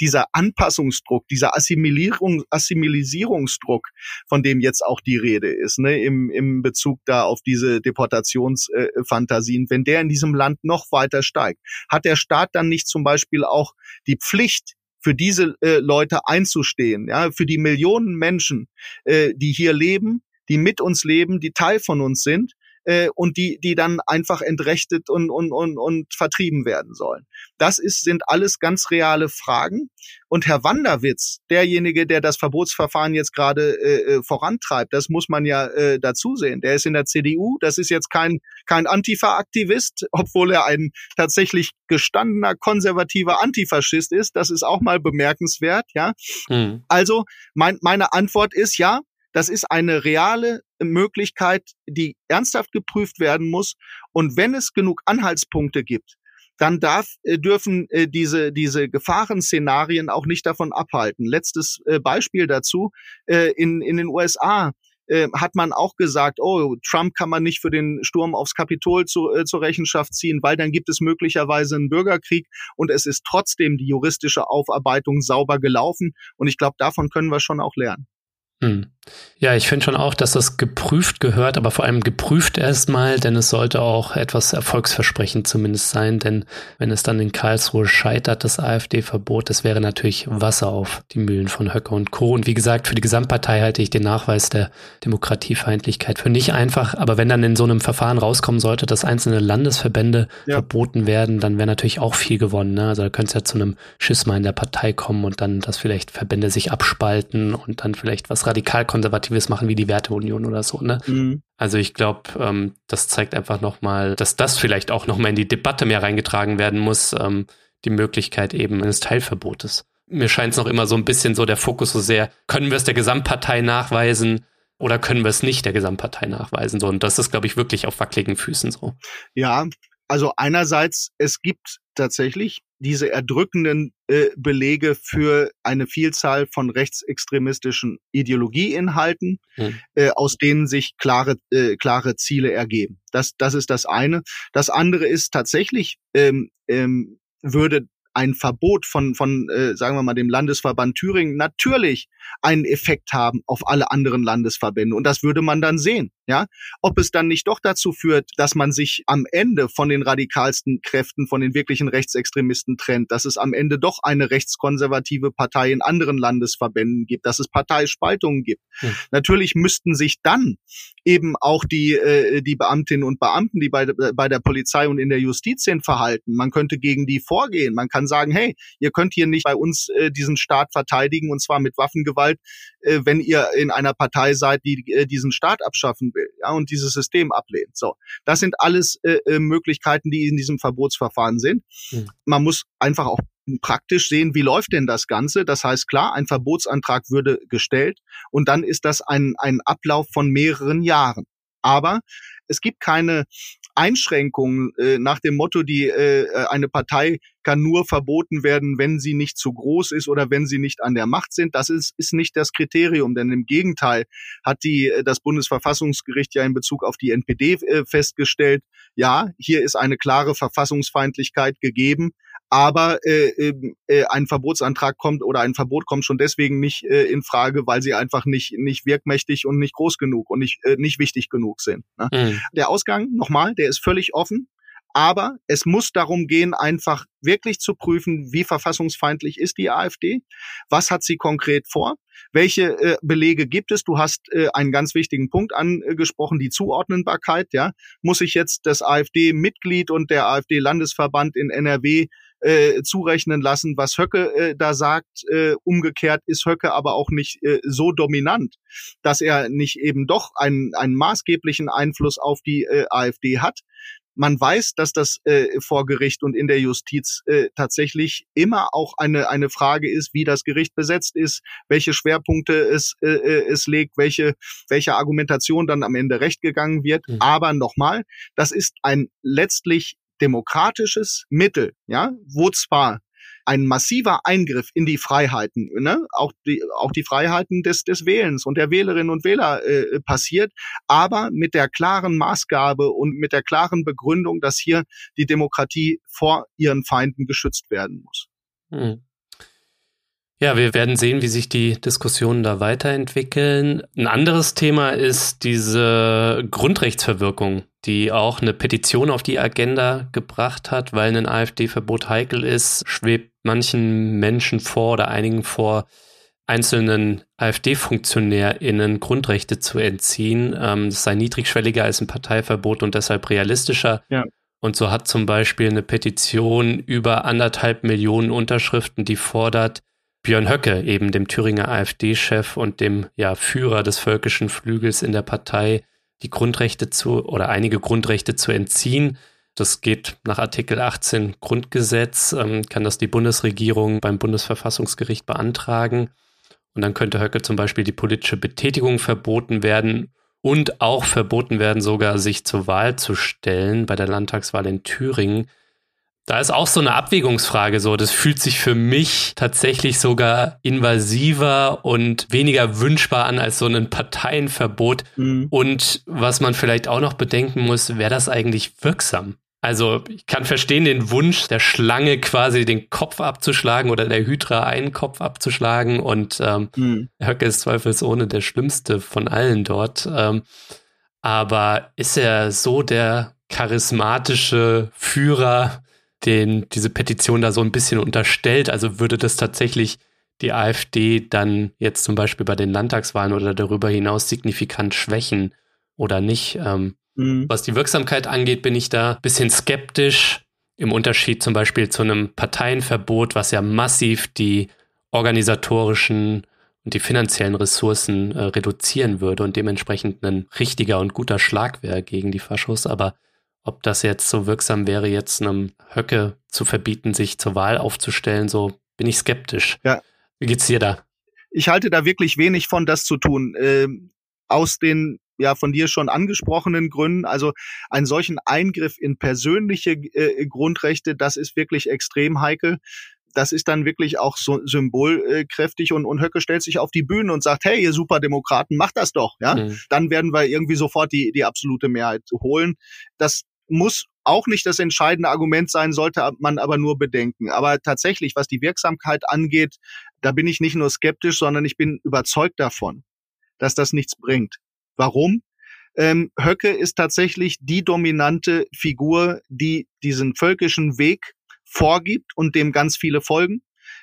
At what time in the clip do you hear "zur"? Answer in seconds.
69.44-69.60, 352.44-352.66, 417.38-417.54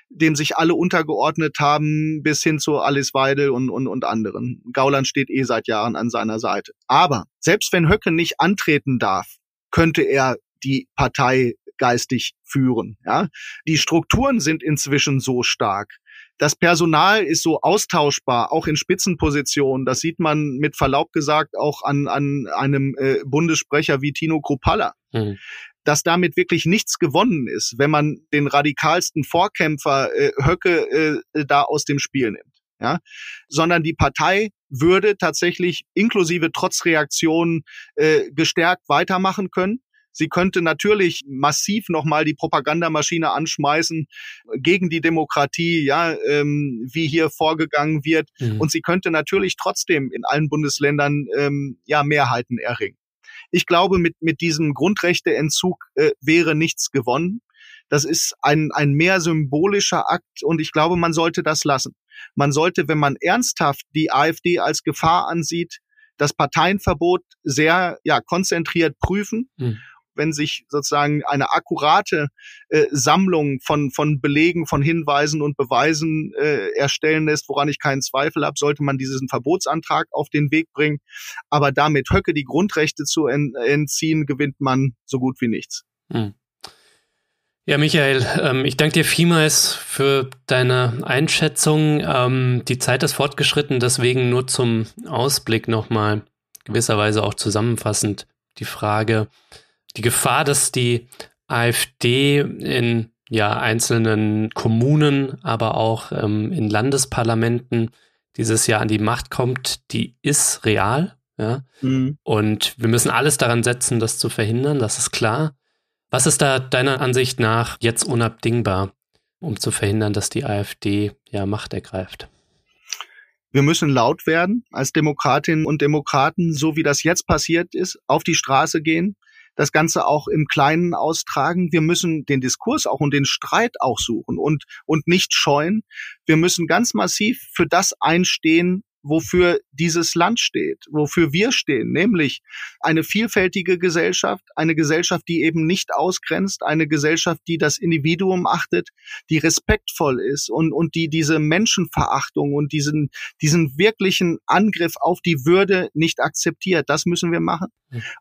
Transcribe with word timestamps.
dem 0.09 0.35
sich 0.35 0.57
alle 0.57 0.73
untergeordnet 0.73 1.57
haben, 1.59 2.21
bis 2.23 2.43
hin 2.43 2.59
zu 2.59 2.77
Alice 2.77 3.13
Weidel 3.13 3.49
und, 3.49 3.69
und, 3.69 3.87
und 3.87 4.03
anderen. 4.03 4.63
Gauland 4.73 5.07
steht 5.07 5.29
eh 5.29 5.43
seit 5.43 5.67
Jahren 5.67 5.95
an 5.95 6.09
seiner 6.09 6.39
Seite. 6.39 6.73
Aber 6.87 7.25
selbst 7.39 7.71
wenn 7.73 7.89
Höcke 7.89 8.11
nicht 8.11 8.39
antreten 8.39 8.99
darf, 8.99 9.27
könnte 9.71 10.03
er 10.03 10.37
die 10.63 10.87
Partei 10.95 11.53
geistig 11.77 12.33
führen. 12.43 12.97
Ja? 13.05 13.27
Die 13.67 13.77
Strukturen 13.77 14.39
sind 14.39 14.63
inzwischen 14.63 15.19
so 15.19 15.43
stark. 15.43 15.97
Das 16.37 16.55
Personal 16.55 17.23
ist 17.23 17.41
so 17.41 17.61
austauschbar, 17.61 18.51
auch 18.51 18.67
in 18.67 18.75
Spitzenpositionen. 18.75 19.85
Das 19.85 19.99
sieht 19.99 20.19
man 20.19 20.57
mit 20.57 20.75
Verlaub 20.75 21.11
gesagt 21.11 21.55
auch 21.57 21.81
an, 21.83 22.07
an 22.07 22.47
einem 22.53 22.95
äh, 22.97 23.17
Bundessprecher 23.25 24.01
wie 24.01 24.13
Tino 24.13 24.39
Kropalla. 24.41 24.93
Mhm. 25.11 25.37
Dass 25.83 26.03
damit 26.03 26.35
wirklich 26.35 26.65
nichts 26.65 26.99
gewonnen 26.99 27.47
ist, 27.47 27.75
wenn 27.77 27.89
man 27.89 28.17
den 28.33 28.47
radikalsten 28.47 29.23
Vorkämpfer 29.23 30.13
äh, 30.15 30.31
Höcke 30.43 31.21
äh, 31.33 31.45
da 31.45 31.61
aus 31.61 31.85
dem 31.85 31.97
Spiel 31.97 32.31
nimmt. 32.31 32.55
Ja? 32.79 32.99
Sondern 33.47 33.81
die 33.81 33.93
Partei 33.93 34.49
würde 34.69 35.17
tatsächlich 35.17 35.83
inklusive 35.93 36.51
Trotzreaktionen 36.51 37.63
äh, 37.95 38.31
gestärkt 38.31 38.87
weitermachen 38.89 39.49
können. 39.51 39.81
Sie 40.17 40.29
könnte 40.29 40.63
natürlich 40.63 41.21
massiv 41.27 41.89
nochmal 41.89 42.25
die 42.25 42.33
Propagandamaschine 42.33 43.31
anschmeißen 43.31 44.07
gegen 44.57 44.89
die 44.89 44.99
Demokratie, 44.99 45.85
ja, 45.85 46.15
ähm, 46.27 46.89
wie 46.91 47.07
hier 47.07 47.29
vorgegangen 47.29 48.03
wird. 48.03 48.29
Mhm. 48.39 48.59
Und 48.59 48.71
sie 48.71 48.81
könnte 48.81 49.11
natürlich 49.11 49.57
trotzdem 49.57 50.11
in 50.11 50.23
allen 50.25 50.49
Bundesländern 50.49 51.27
ähm, 51.37 51.77
ja 51.85 52.03
Mehrheiten 52.03 52.57
erringen. 52.57 52.97
Ich 53.51 53.67
glaube, 53.67 53.99
mit, 53.99 54.15
mit 54.19 54.41
diesem 54.41 54.73
Grundrechteentzug 54.73 55.85
äh, 55.93 56.11
wäre 56.19 56.55
nichts 56.55 56.89
gewonnen. 56.89 57.41
Das 57.89 58.05
ist 58.05 58.35
ein, 58.41 58.69
ein 58.73 58.91
mehr 58.91 59.21
symbolischer 59.21 60.09
Akt 60.09 60.43
und 60.43 60.59
ich 60.59 60.71
glaube, 60.71 60.95
man 60.97 61.13
sollte 61.13 61.43
das 61.43 61.63
lassen. 61.63 61.95
Man 62.35 62.51
sollte, 62.51 62.87
wenn 62.87 62.97
man 62.97 63.15
ernsthaft 63.19 63.83
die 63.95 64.11
AfD 64.11 64.59
als 64.59 64.83
Gefahr 64.83 65.27
ansieht, 65.27 65.79
das 66.17 66.33
Parteienverbot 66.33 67.23
sehr 67.43 67.99
ja, 68.03 68.21
konzentriert 68.21 68.97
prüfen 68.99 69.49
mhm 69.57 69.77
wenn 70.17 70.33
sich 70.33 70.65
sozusagen 70.67 71.23
eine 71.23 71.51
akkurate 71.51 72.27
äh, 72.69 72.85
Sammlung 72.91 73.59
von, 73.63 73.91
von 73.91 74.19
Belegen, 74.19 74.65
von 74.65 74.81
Hinweisen 74.81 75.41
und 75.41 75.55
Beweisen 75.55 76.33
äh, 76.37 76.71
erstellen 76.75 77.27
lässt, 77.27 77.47
woran 77.47 77.69
ich 77.69 77.79
keinen 77.79 78.01
Zweifel 78.01 78.45
habe, 78.45 78.57
sollte 78.57 78.83
man 78.83 78.97
diesen 78.97 79.29
Verbotsantrag 79.29 80.07
auf 80.11 80.29
den 80.29 80.51
Weg 80.51 80.71
bringen. 80.73 80.99
Aber 81.49 81.71
damit 81.71 82.09
Höcke 82.11 82.33
die 82.33 82.43
Grundrechte 82.43 83.03
zu 83.05 83.27
entziehen, 83.27 84.25
gewinnt 84.25 84.59
man 84.59 84.95
so 85.05 85.19
gut 85.19 85.39
wie 85.39 85.47
nichts. 85.47 85.83
Hm. 86.11 86.33
Ja, 87.69 87.77
Michael, 87.77 88.25
ähm, 88.41 88.63
ich 88.63 88.77
danke 88.77 88.93
dir 88.93 89.03
vielmals 89.03 89.73
für 89.73 90.29
deine 90.45 91.01
Einschätzung. 91.03 91.99
Ähm, 91.99 92.61
die 92.65 92.79
Zeit 92.79 93.03
ist 93.03 93.11
fortgeschritten, 93.11 93.81
deswegen 93.81 94.29
nur 94.29 94.47
zum 94.47 94.85
Ausblick 95.05 95.67
nochmal 95.67 96.21
gewisserweise 96.63 97.21
auch 97.23 97.33
zusammenfassend 97.33 98.25
die 98.59 98.65
Frage, 98.65 99.27
die 99.97 100.01
Gefahr, 100.01 100.45
dass 100.45 100.71
die 100.71 101.09
AfD 101.47 102.39
in 102.39 103.11
ja, 103.29 103.59
einzelnen 103.59 104.49
Kommunen, 104.51 105.43
aber 105.43 105.75
auch 105.75 106.13
ähm, 106.13 106.53
in 106.53 106.69
Landesparlamenten 106.69 107.91
dieses 108.37 108.67
Jahr 108.67 108.79
an 108.79 108.87
die 108.87 108.97
Macht 108.97 109.29
kommt, 109.29 109.91
die 109.91 110.15
ist 110.21 110.63
real. 110.63 111.17
Ja? 111.37 111.65
Mhm. 111.81 112.17
Und 112.23 112.75
wir 112.77 112.87
müssen 112.87 113.11
alles 113.11 113.37
daran 113.37 113.63
setzen, 113.63 113.99
das 113.99 114.19
zu 114.19 114.29
verhindern, 114.29 114.79
das 114.79 114.99
ist 114.99 115.11
klar. 115.11 115.53
Was 116.09 116.25
ist 116.25 116.41
da 116.41 116.59
deiner 116.59 117.01
Ansicht 117.01 117.41
nach 117.41 117.77
jetzt 117.81 118.03
unabdingbar, 118.03 118.93
um 119.39 119.59
zu 119.59 119.71
verhindern, 119.71 120.13
dass 120.13 120.29
die 120.29 120.45
AfD 120.45 121.11
ja 121.29 121.45
Macht 121.45 121.73
ergreift? 121.73 122.29
Wir 123.51 123.61
müssen 123.61 123.89
laut 123.89 124.25
werden 124.25 124.63
als 124.71 124.93
Demokratinnen 124.93 125.65
und 125.65 125.81
Demokraten, 125.81 126.53
so 126.53 126.77
wie 126.77 126.83
das 126.83 127.03
jetzt 127.03 127.27
passiert 127.27 127.75
ist, 127.75 127.99
auf 128.07 128.23
die 128.23 128.35
Straße 128.35 128.81
gehen, 128.81 129.17
das 129.55 129.73
Ganze 129.73 130.05
auch 130.05 130.29
im 130.29 130.45
Kleinen 130.45 130.93
austragen. 130.93 131.73
Wir 131.73 131.81
müssen 131.81 132.25
den 132.25 132.39
Diskurs 132.39 132.87
auch 132.87 133.01
und 133.01 133.13
den 133.13 133.25
Streit 133.25 133.75
auch 133.81 133.99
suchen 133.99 134.37
und, 134.37 134.63
und 134.85 135.07
nicht 135.07 135.33
scheuen. 135.33 135.81
Wir 136.25 136.37
müssen 136.37 136.67
ganz 136.67 136.93
massiv 136.93 137.41
für 137.51 137.67
das 137.67 137.93
einstehen, 137.99 138.83
wofür 139.07 139.59
dieses 139.71 140.15
Land 140.15 140.39
steht, 140.39 140.85
wofür 140.91 141.33
wir 141.33 141.51
stehen, 141.51 141.91
nämlich 141.91 142.41
eine 142.79 143.03
vielfältige 143.03 143.77
Gesellschaft, 143.77 144.43
eine 144.55 144.75
Gesellschaft, 144.75 145.27
die 145.27 145.43
eben 145.43 145.65
nicht 145.65 145.93
ausgrenzt, 145.93 146.63
eine 146.63 146.87
Gesellschaft, 146.87 147.41
die 147.47 147.57
das 147.57 147.77
Individuum 147.77 148.47
achtet, 148.47 148.89
die 149.29 149.37
respektvoll 149.37 150.19
ist 150.19 150.49
und, 150.49 150.73
und 150.73 150.95
die 150.95 151.09
diese 151.09 151.39
Menschenverachtung 151.39 152.53
und 152.53 152.71
diesen, 152.71 153.09
diesen 153.41 153.77
wirklichen 153.77 154.39
Angriff 154.45 154.93
auf 154.99 155.21
die 155.21 155.45
Würde 155.45 155.89
nicht 155.93 156.19
akzeptiert. 156.19 156.89
Das 156.89 157.05
müssen 157.05 157.31
wir 157.31 157.39
machen. 157.39 157.69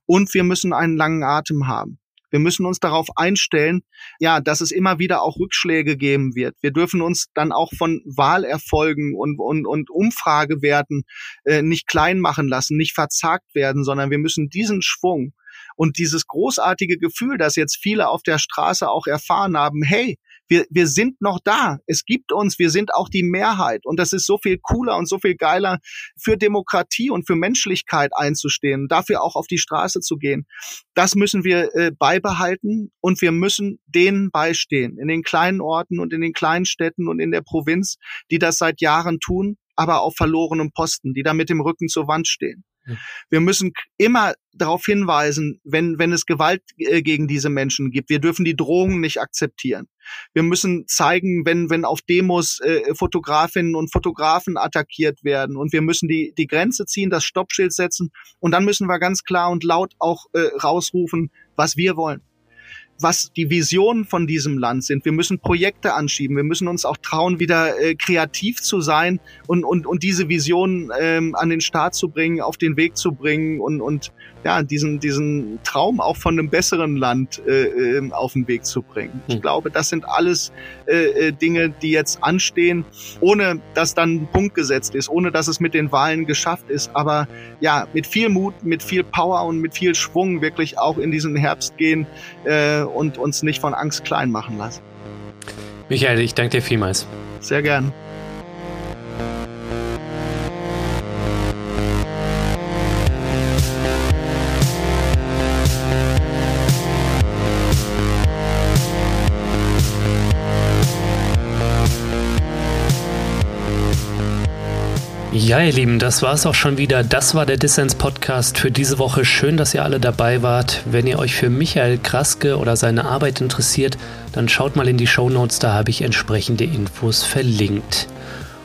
Und 0.07 0.33
wir 0.35 0.45
müssen 0.45 0.73
einen 0.73 0.97
langen 0.97 1.23
Atem 1.23 1.67
haben. 1.67 1.99
Wir 2.31 2.39
müssen 2.39 2.67
uns 2.67 2.79
darauf 2.79 3.09
einstellen, 3.17 3.83
ja, 4.19 4.41
dass 4.41 4.61
es 4.61 4.71
immer 4.71 4.99
wieder 4.99 5.23
auch 5.23 5.39
Rückschläge 5.39 5.97
geben 5.97 6.35
wird. 6.35 6.57
Wir 6.61 6.73
dürfen 6.73 7.03
uns 7.03 7.27
dann 7.35 7.53
auch 7.53 7.73
von 7.77 8.03
Wahlerfolgen 8.05 9.15
und, 9.17 9.39
und, 9.39 9.67
und 9.67 9.91
Umfragewerten 9.91 11.03
äh, 11.45 11.63
nicht 11.63 11.87
klein 11.87 12.19
machen 12.21 12.49
lassen, 12.49 12.77
nicht 12.77 12.95
verzagt 12.95 13.55
werden, 13.55 13.85
sondern 13.85 14.11
wir 14.11 14.19
müssen 14.19 14.49
diesen 14.49 14.83
Schwung 14.83 15.33
und 15.77 15.99
dieses 15.99 16.27
großartige 16.27 16.99
Gefühl, 16.99 17.39
das 17.39 17.57
jetzt 17.57 17.79
viele 17.81 18.09
auf 18.09 18.23
der 18.23 18.39
Straße 18.39 18.89
auch 18.89 19.07
erfahren 19.07 19.57
haben, 19.57 19.83
hey, 19.83 20.19
wir, 20.49 20.67
wir 20.71 20.87
sind 20.87 21.21
noch 21.21 21.41
da. 21.43 21.79
Es 21.87 22.05
gibt 22.05 22.33
uns, 22.33 22.59
wir 22.59 22.71
sind 22.71 22.95
auch 22.95 23.09
die 23.09 23.23
Mehrheit. 23.23 23.85
Und 23.85 23.99
das 23.99 24.13
ist 24.13 24.27
so 24.27 24.39
viel 24.39 24.59
cooler 24.59 24.97
und 24.97 25.09
so 25.09 25.19
viel 25.19 25.37
geiler, 25.37 25.79
für 26.21 26.37
Demokratie 26.37 27.11
und 27.11 27.27
für 27.27 27.37
Menschlichkeit 27.37 28.13
einzustehen, 28.15 28.89
dafür 28.89 29.23
auch 29.23 29.37
auf 29.37 29.47
die 29.47 29.59
Straße 29.59 30.01
zu 30.01 30.17
gehen. 30.17 30.47
Das 30.95 31.15
müssen 31.15 31.45
wir 31.45 31.75
äh, 31.75 31.91
beibehalten 31.97 32.93
und 33.01 33.21
wir 33.21 33.33
müssen 33.33 33.79
denen 33.87 34.31
beistehen, 34.31 34.99
in 34.99 35.09
den 35.09 35.23
kleinen 35.23 35.61
Orten 35.61 36.01
und 36.01 36.13
in 36.13 36.21
den 36.21 36.33
kleinen 36.33 36.65
Städten 36.65 37.09
und 37.09 37.21
in 37.21 37.31
der 37.31 37.43
Provinz, 37.43 37.97
die 38.31 38.39
das 38.39 38.59
seit 38.59 38.81
Jahren 38.81 39.19
tun, 39.21 39.57
aber 39.77 40.01
auf 40.01 40.15
verlorenem 40.17 40.73
Posten, 40.73 41.13
die 41.15 41.23
da 41.23 41.35
mit 41.35 41.51
dem 41.51 41.61
Rücken 41.61 41.89
zur 41.89 42.09
Wand 42.09 42.29
stehen. 42.29 42.65
Wir 43.31 43.41
müssen 43.41 43.73
immer 43.99 44.35
darauf 44.53 44.85
hinweisen, 44.85 45.61
wenn, 45.65 45.99
wenn 45.99 46.13
es 46.13 46.27
Gewalt 46.27 46.63
äh, 46.79 47.03
gegen 47.03 47.29
diese 47.29 47.51
Menschen 47.51 47.91
gibt. 47.91 48.09
Wir 48.11 48.21
dürfen 48.21 48.45
die 48.45 48.57
Drohungen 48.57 49.01
nicht 49.01 49.21
akzeptieren. 49.21 49.89
Wir 50.33 50.43
müssen 50.43 50.87
zeigen, 50.87 51.45
wenn, 51.45 51.69
wenn 51.69 51.85
auf 51.85 52.01
Demos 52.03 52.61
äh, 52.61 52.95
Fotografinnen 52.95 53.75
und 53.75 53.93
Fotografen 53.93 54.57
attackiert 54.57 55.25
werden. 55.25 55.57
Und 55.57 55.73
wir 55.73 55.83
müssen 55.83 56.09
die, 56.09 56.33
die 56.37 56.47
Grenze 56.47 56.87
ziehen, 56.87 57.11
das 57.11 57.25
Stoppschild 57.25 57.73
setzen. 57.73 58.11
Und 58.39 58.53
dann 58.53 58.65
müssen 58.65 58.87
wir 58.87 58.99
ganz 58.99 59.25
klar 59.25 59.51
und 59.51 59.65
laut 59.65 59.95
auch 59.99 60.27
äh, 60.33 60.49
rausrufen, 60.63 61.31
was 61.57 61.77
wir 61.77 61.97
wollen 61.97 62.23
was 63.01 63.33
die 63.33 63.51
Visionen 63.51 64.05
von 64.05 64.27
diesem 64.27 64.59
Land 64.59 64.85
sind. 64.85 65.05
Wir 65.05 65.13
müssen 65.13 65.39
Projekte 65.39 65.95
anschieben. 65.95 66.37
Wir 66.37 66.45
müssen 66.45 66.69
uns 66.69 66.85
auch 66.85 66.97
trauen, 66.97 67.41
wieder 67.41 67.79
äh, 67.81 67.95
kreativ 67.95 68.63
zu 68.63 68.81
sein 68.81 69.21
und, 69.47 69.65
und, 69.65 69.87
und 69.87 70.03
diese 70.03 70.29
Visionen 70.29 70.91
ähm, 70.99 71.35
an 71.35 71.51
den 71.51 71.61
Start 71.61 71.95
zu 71.95 72.09
bringen, 72.09 72.41
auf 72.41 72.57
den 72.57 72.77
Weg 72.77 72.97
zu 72.97 73.13
bringen 73.13 73.61
und, 73.61 73.81
und 73.81 74.13
ja, 74.45 74.63
diesen, 74.63 75.01
diesen 75.01 75.59
Traum 75.65 76.01
auch 76.01 76.17
von 76.17 76.39
einem 76.39 76.49
besseren 76.49 76.97
Land 76.97 77.43
äh, 77.47 77.65
ähm, 77.65 78.13
auf 78.13 78.35
den 78.35 78.47
Weg 78.49 78.65
zu 78.65 78.81
bringen. 78.83 79.21
Ich 79.27 79.35
hm. 79.35 79.43
glaube, 79.43 79.71
das 79.71 79.89
sind 79.89 80.09
alles 80.09 80.53
äh, 80.87 81.29
äh, 81.29 81.33
Dinge, 81.33 81.71
die 81.71 81.91
jetzt 81.91 82.23
anstehen, 82.23 82.85
ohne 83.21 83.61
dass 83.75 83.95
dann 83.95 84.15
ein 84.15 84.29
Punkt 84.33 84.55
gesetzt 84.55 84.95
ist, 84.95 85.09
ohne 85.09 85.33
dass 85.33 85.49
es 85.49 85.61
mit 85.61 85.75
den 85.75 85.91
Wahlen 85.93 86.27
geschafft 86.27 86.71
ist. 86.71 86.91
Aber 86.95 87.29
ja, 87.61 87.89
mit 87.93 88.07
viel 88.07 88.29
Mut, 88.29 88.65
mit 88.65 88.83
viel 88.83 89.03
Power 89.03 89.45
und 89.47 89.61
mit 89.61 89.75
viel 89.75 89.95
Schwung 89.95 90.41
wirklich 90.41 90.79
auch 90.79 90.99
in 90.99 91.11
diesen 91.11 91.37
Herbst 91.37 91.77
gehen 91.77 92.07
äh, 92.45 92.86
und 92.89 93.19
uns 93.19 93.43
nicht 93.43 93.61
von 93.61 93.75
Angst 93.75 94.05
klein 94.05 94.31
machen 94.31 94.59
lassen. 94.59 94.83
Michael, 95.89 96.21
ich 96.21 96.35
danke 96.35 96.59
dir 96.59 96.63
vielmals. 96.63 97.07
Sehr 97.41 97.63
gern. 97.63 97.93
Ja, 115.39 115.61
ihr 115.61 115.73
Lieben, 115.75 115.99
das 115.99 116.23
war 116.23 116.33
es 116.33 116.47
auch 116.47 116.55
schon 116.55 116.79
wieder. 116.79 117.05
Das 117.05 117.35
war 117.35 117.45
der 117.45 117.59
Dissens 117.59 117.95
Podcast 117.95 118.57
für 118.57 118.71
diese 118.71 118.99
Woche. 118.99 119.27
Schön, 119.27 119.59
dass 119.59 119.75
ihr 119.75 119.85
alle 119.85 120.01
dabei 120.01 120.41
wart. 120.41 120.81
Wenn 120.87 121.07
ihr 121.07 121.19
euch 121.19 121.35
für 121.35 121.51
Michael 121.51 121.99
Kraske 121.99 122.57
oder 122.57 122.75
seine 122.75 123.05
Arbeit 123.05 123.43
interessiert, 123.43 123.99
dann 124.33 124.49
schaut 124.49 124.77
mal 124.77 124.89
in 124.89 124.97
die 124.97 125.07
Show 125.07 125.29
Notes, 125.29 125.59
da 125.59 125.75
habe 125.75 125.91
ich 125.91 126.01
entsprechende 126.01 126.65
Infos 126.65 127.23
verlinkt. 127.23 128.09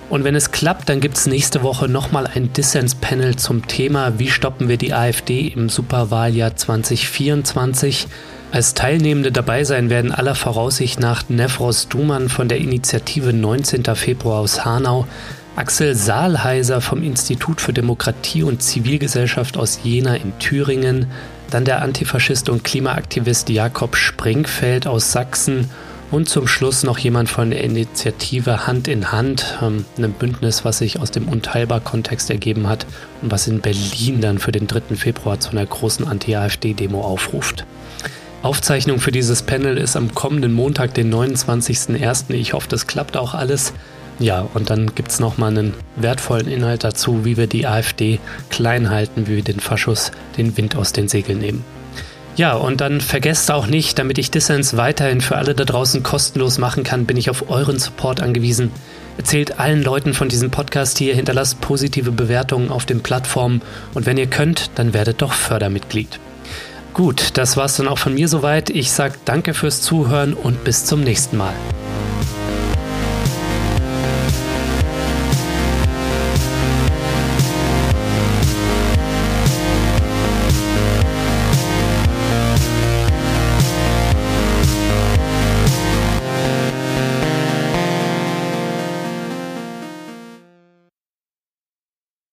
Und 0.10 0.24
wenn 0.24 0.34
es 0.34 0.52
klappt, 0.52 0.88
dann 0.88 1.02
gibt 1.02 1.18
es 1.18 1.28
nächste 1.28 1.62
Woche 1.62 1.90
nochmal 1.90 2.26
ein 2.26 2.54
Dissens-Panel 2.54 3.36
zum 3.36 3.68
Thema, 3.68 4.18
wie 4.18 4.30
stoppen 4.30 4.70
wir 4.70 4.78
die 4.78 4.94
AfD 4.94 5.48
im 5.48 5.68
Superwahljahr 5.68 6.56
2024. 6.56 8.08
Als 8.54 8.76
Teilnehmende 8.76 9.34
dabei 9.34 9.66
sein 9.66 9.90
werden 9.90 10.14
aller 10.14 10.36
Voraussicht 10.36 11.02
nach 11.02 11.28
Nefros 11.28 11.90
Dumann 11.90 12.30
von 12.30 12.48
der 12.48 12.60
Initiative 12.60 13.34
19. 13.34 13.84
Februar 13.96 14.40
aus 14.40 14.64
Hanau, 14.64 15.06
Axel 15.62 15.93
Saalheiser 15.93 16.82
vom 16.82 17.03
Institut 17.03 17.62
für 17.62 17.72
Demokratie 17.72 18.41
und 18.41 18.64
Zivilgesellschaft 18.64 19.57
aus 19.57 19.82
Jena 19.84 20.16
in 20.16 20.34
Thüringen, 20.39 21.05
dann 21.51 21.66
der 21.66 21.84
Antifaschist 21.84 22.49
und 22.49 22.64
Klimaaktivist 22.64 23.47
Jakob 23.47 23.95
Springfeld 23.95 24.88
aus 24.88 25.12
Sachsen 25.12 25.70
und 26.09 26.28
zum 26.28 26.47
Schluss 26.47 26.82
noch 26.82 26.97
jemand 26.97 27.30
von 27.30 27.51
der 27.51 27.64
Initiative 27.64 28.66
Hand 28.66 28.88
in 28.88 29.12
Hand, 29.12 29.59
ähm, 29.62 29.86
einem 29.99 30.14
Bündnis, 30.14 30.66
was 30.66 30.80
sich 30.80 30.99
aus 30.99 31.12
dem 31.12 31.30
Unteilbar-Kontext 31.30 32.32
ergeben 32.32 32.68
hat 32.68 32.88
und 33.22 33.30
was 33.30 33.47
in 33.47 33.62
Berlin 33.62 34.20
dann 34.20 34.39
für 34.39 34.51
den 34.51 34.66
3. 34.66 34.95
Februar 34.95 35.39
zu 35.39 35.51
einer 35.51 35.68
großen 35.68 36.07
Anti-AfD-Demo 36.07 37.01
aufruft. 37.01 37.68
Aufzeichnung 38.41 38.99
für 38.99 39.12
dieses 39.12 39.43
Panel 39.43 39.78
ist 39.78 39.95
am 39.95 40.16
kommenden 40.16 40.53
Montag, 40.53 40.95
den 40.95 41.14
29.01. 41.14 42.32
Ich 42.32 42.53
hoffe, 42.53 42.68
das 42.68 42.88
klappt 42.88 43.16
auch 43.16 43.36
alles. 43.36 43.74
Ja, 44.22 44.48
und 44.54 44.70
dann 44.70 44.94
gibt 44.94 45.10
es 45.10 45.20
nochmal 45.20 45.50
einen 45.50 45.74
wertvollen 45.96 46.48
Inhalt 46.48 46.84
dazu, 46.84 47.26
wie 47.26 47.38
wir 47.38 47.48
die 47.48 47.66
AfD 47.66 48.20
klein 48.52 48.92
halten, 48.92 49.28
wie 49.28 49.38
wir 49.38 49.44
den 49.44 49.60
Faschus 49.60 50.12
den 50.38 50.56
Wind 50.58 50.76
aus 50.76 50.94
den 50.94 51.08
Segeln 51.08 51.40
nehmen. 51.40 51.66
Ja, 52.36 52.54
und 52.54 52.82
dann 52.82 53.02
vergesst 53.02 53.50
auch 53.50 53.66
nicht, 53.66 53.98
damit 53.98 54.20
ich 54.20 54.30
Dissens 54.30 54.78
weiterhin 54.78 55.22
für 55.22 55.38
alle 55.38 55.56
da 55.56 55.66
draußen 55.66 56.04
kostenlos 56.04 56.60
machen 56.60 56.84
kann, 56.84 57.06
bin 57.06 57.18
ich 57.18 57.32
auf 57.32 57.50
euren 57.50 57.80
Support 57.80 58.22
angewiesen. 58.22 58.72
Erzählt 59.18 59.60
allen 59.60 59.84
Leuten 59.84 60.14
von 60.14 60.30
diesem 60.30 60.52
Podcast 60.52 61.00
hier, 61.00 61.16
hinterlasst 61.16 61.60
positive 61.60 62.12
Bewertungen 62.12 62.70
auf 62.70 62.86
den 62.86 63.02
Plattformen 63.02 63.62
und 63.96 64.06
wenn 64.06 64.18
ihr 64.18 64.28
könnt, 64.28 64.70
dann 64.76 64.94
werdet 64.94 65.22
doch 65.24 65.34
Fördermitglied. 65.34 66.20
Gut, 66.94 67.32
das 67.34 67.58
war's 67.58 67.78
dann 67.78 67.88
auch 67.88 67.98
von 67.98 68.14
mir 68.14 68.28
soweit. 68.28 68.70
Ich 68.70 68.92
sage 68.92 69.16
danke 69.26 69.54
fürs 69.54 69.82
Zuhören 69.82 70.34
und 70.34 70.64
bis 70.64 70.86
zum 70.86 71.02
nächsten 71.02 71.38
Mal. 71.38 71.54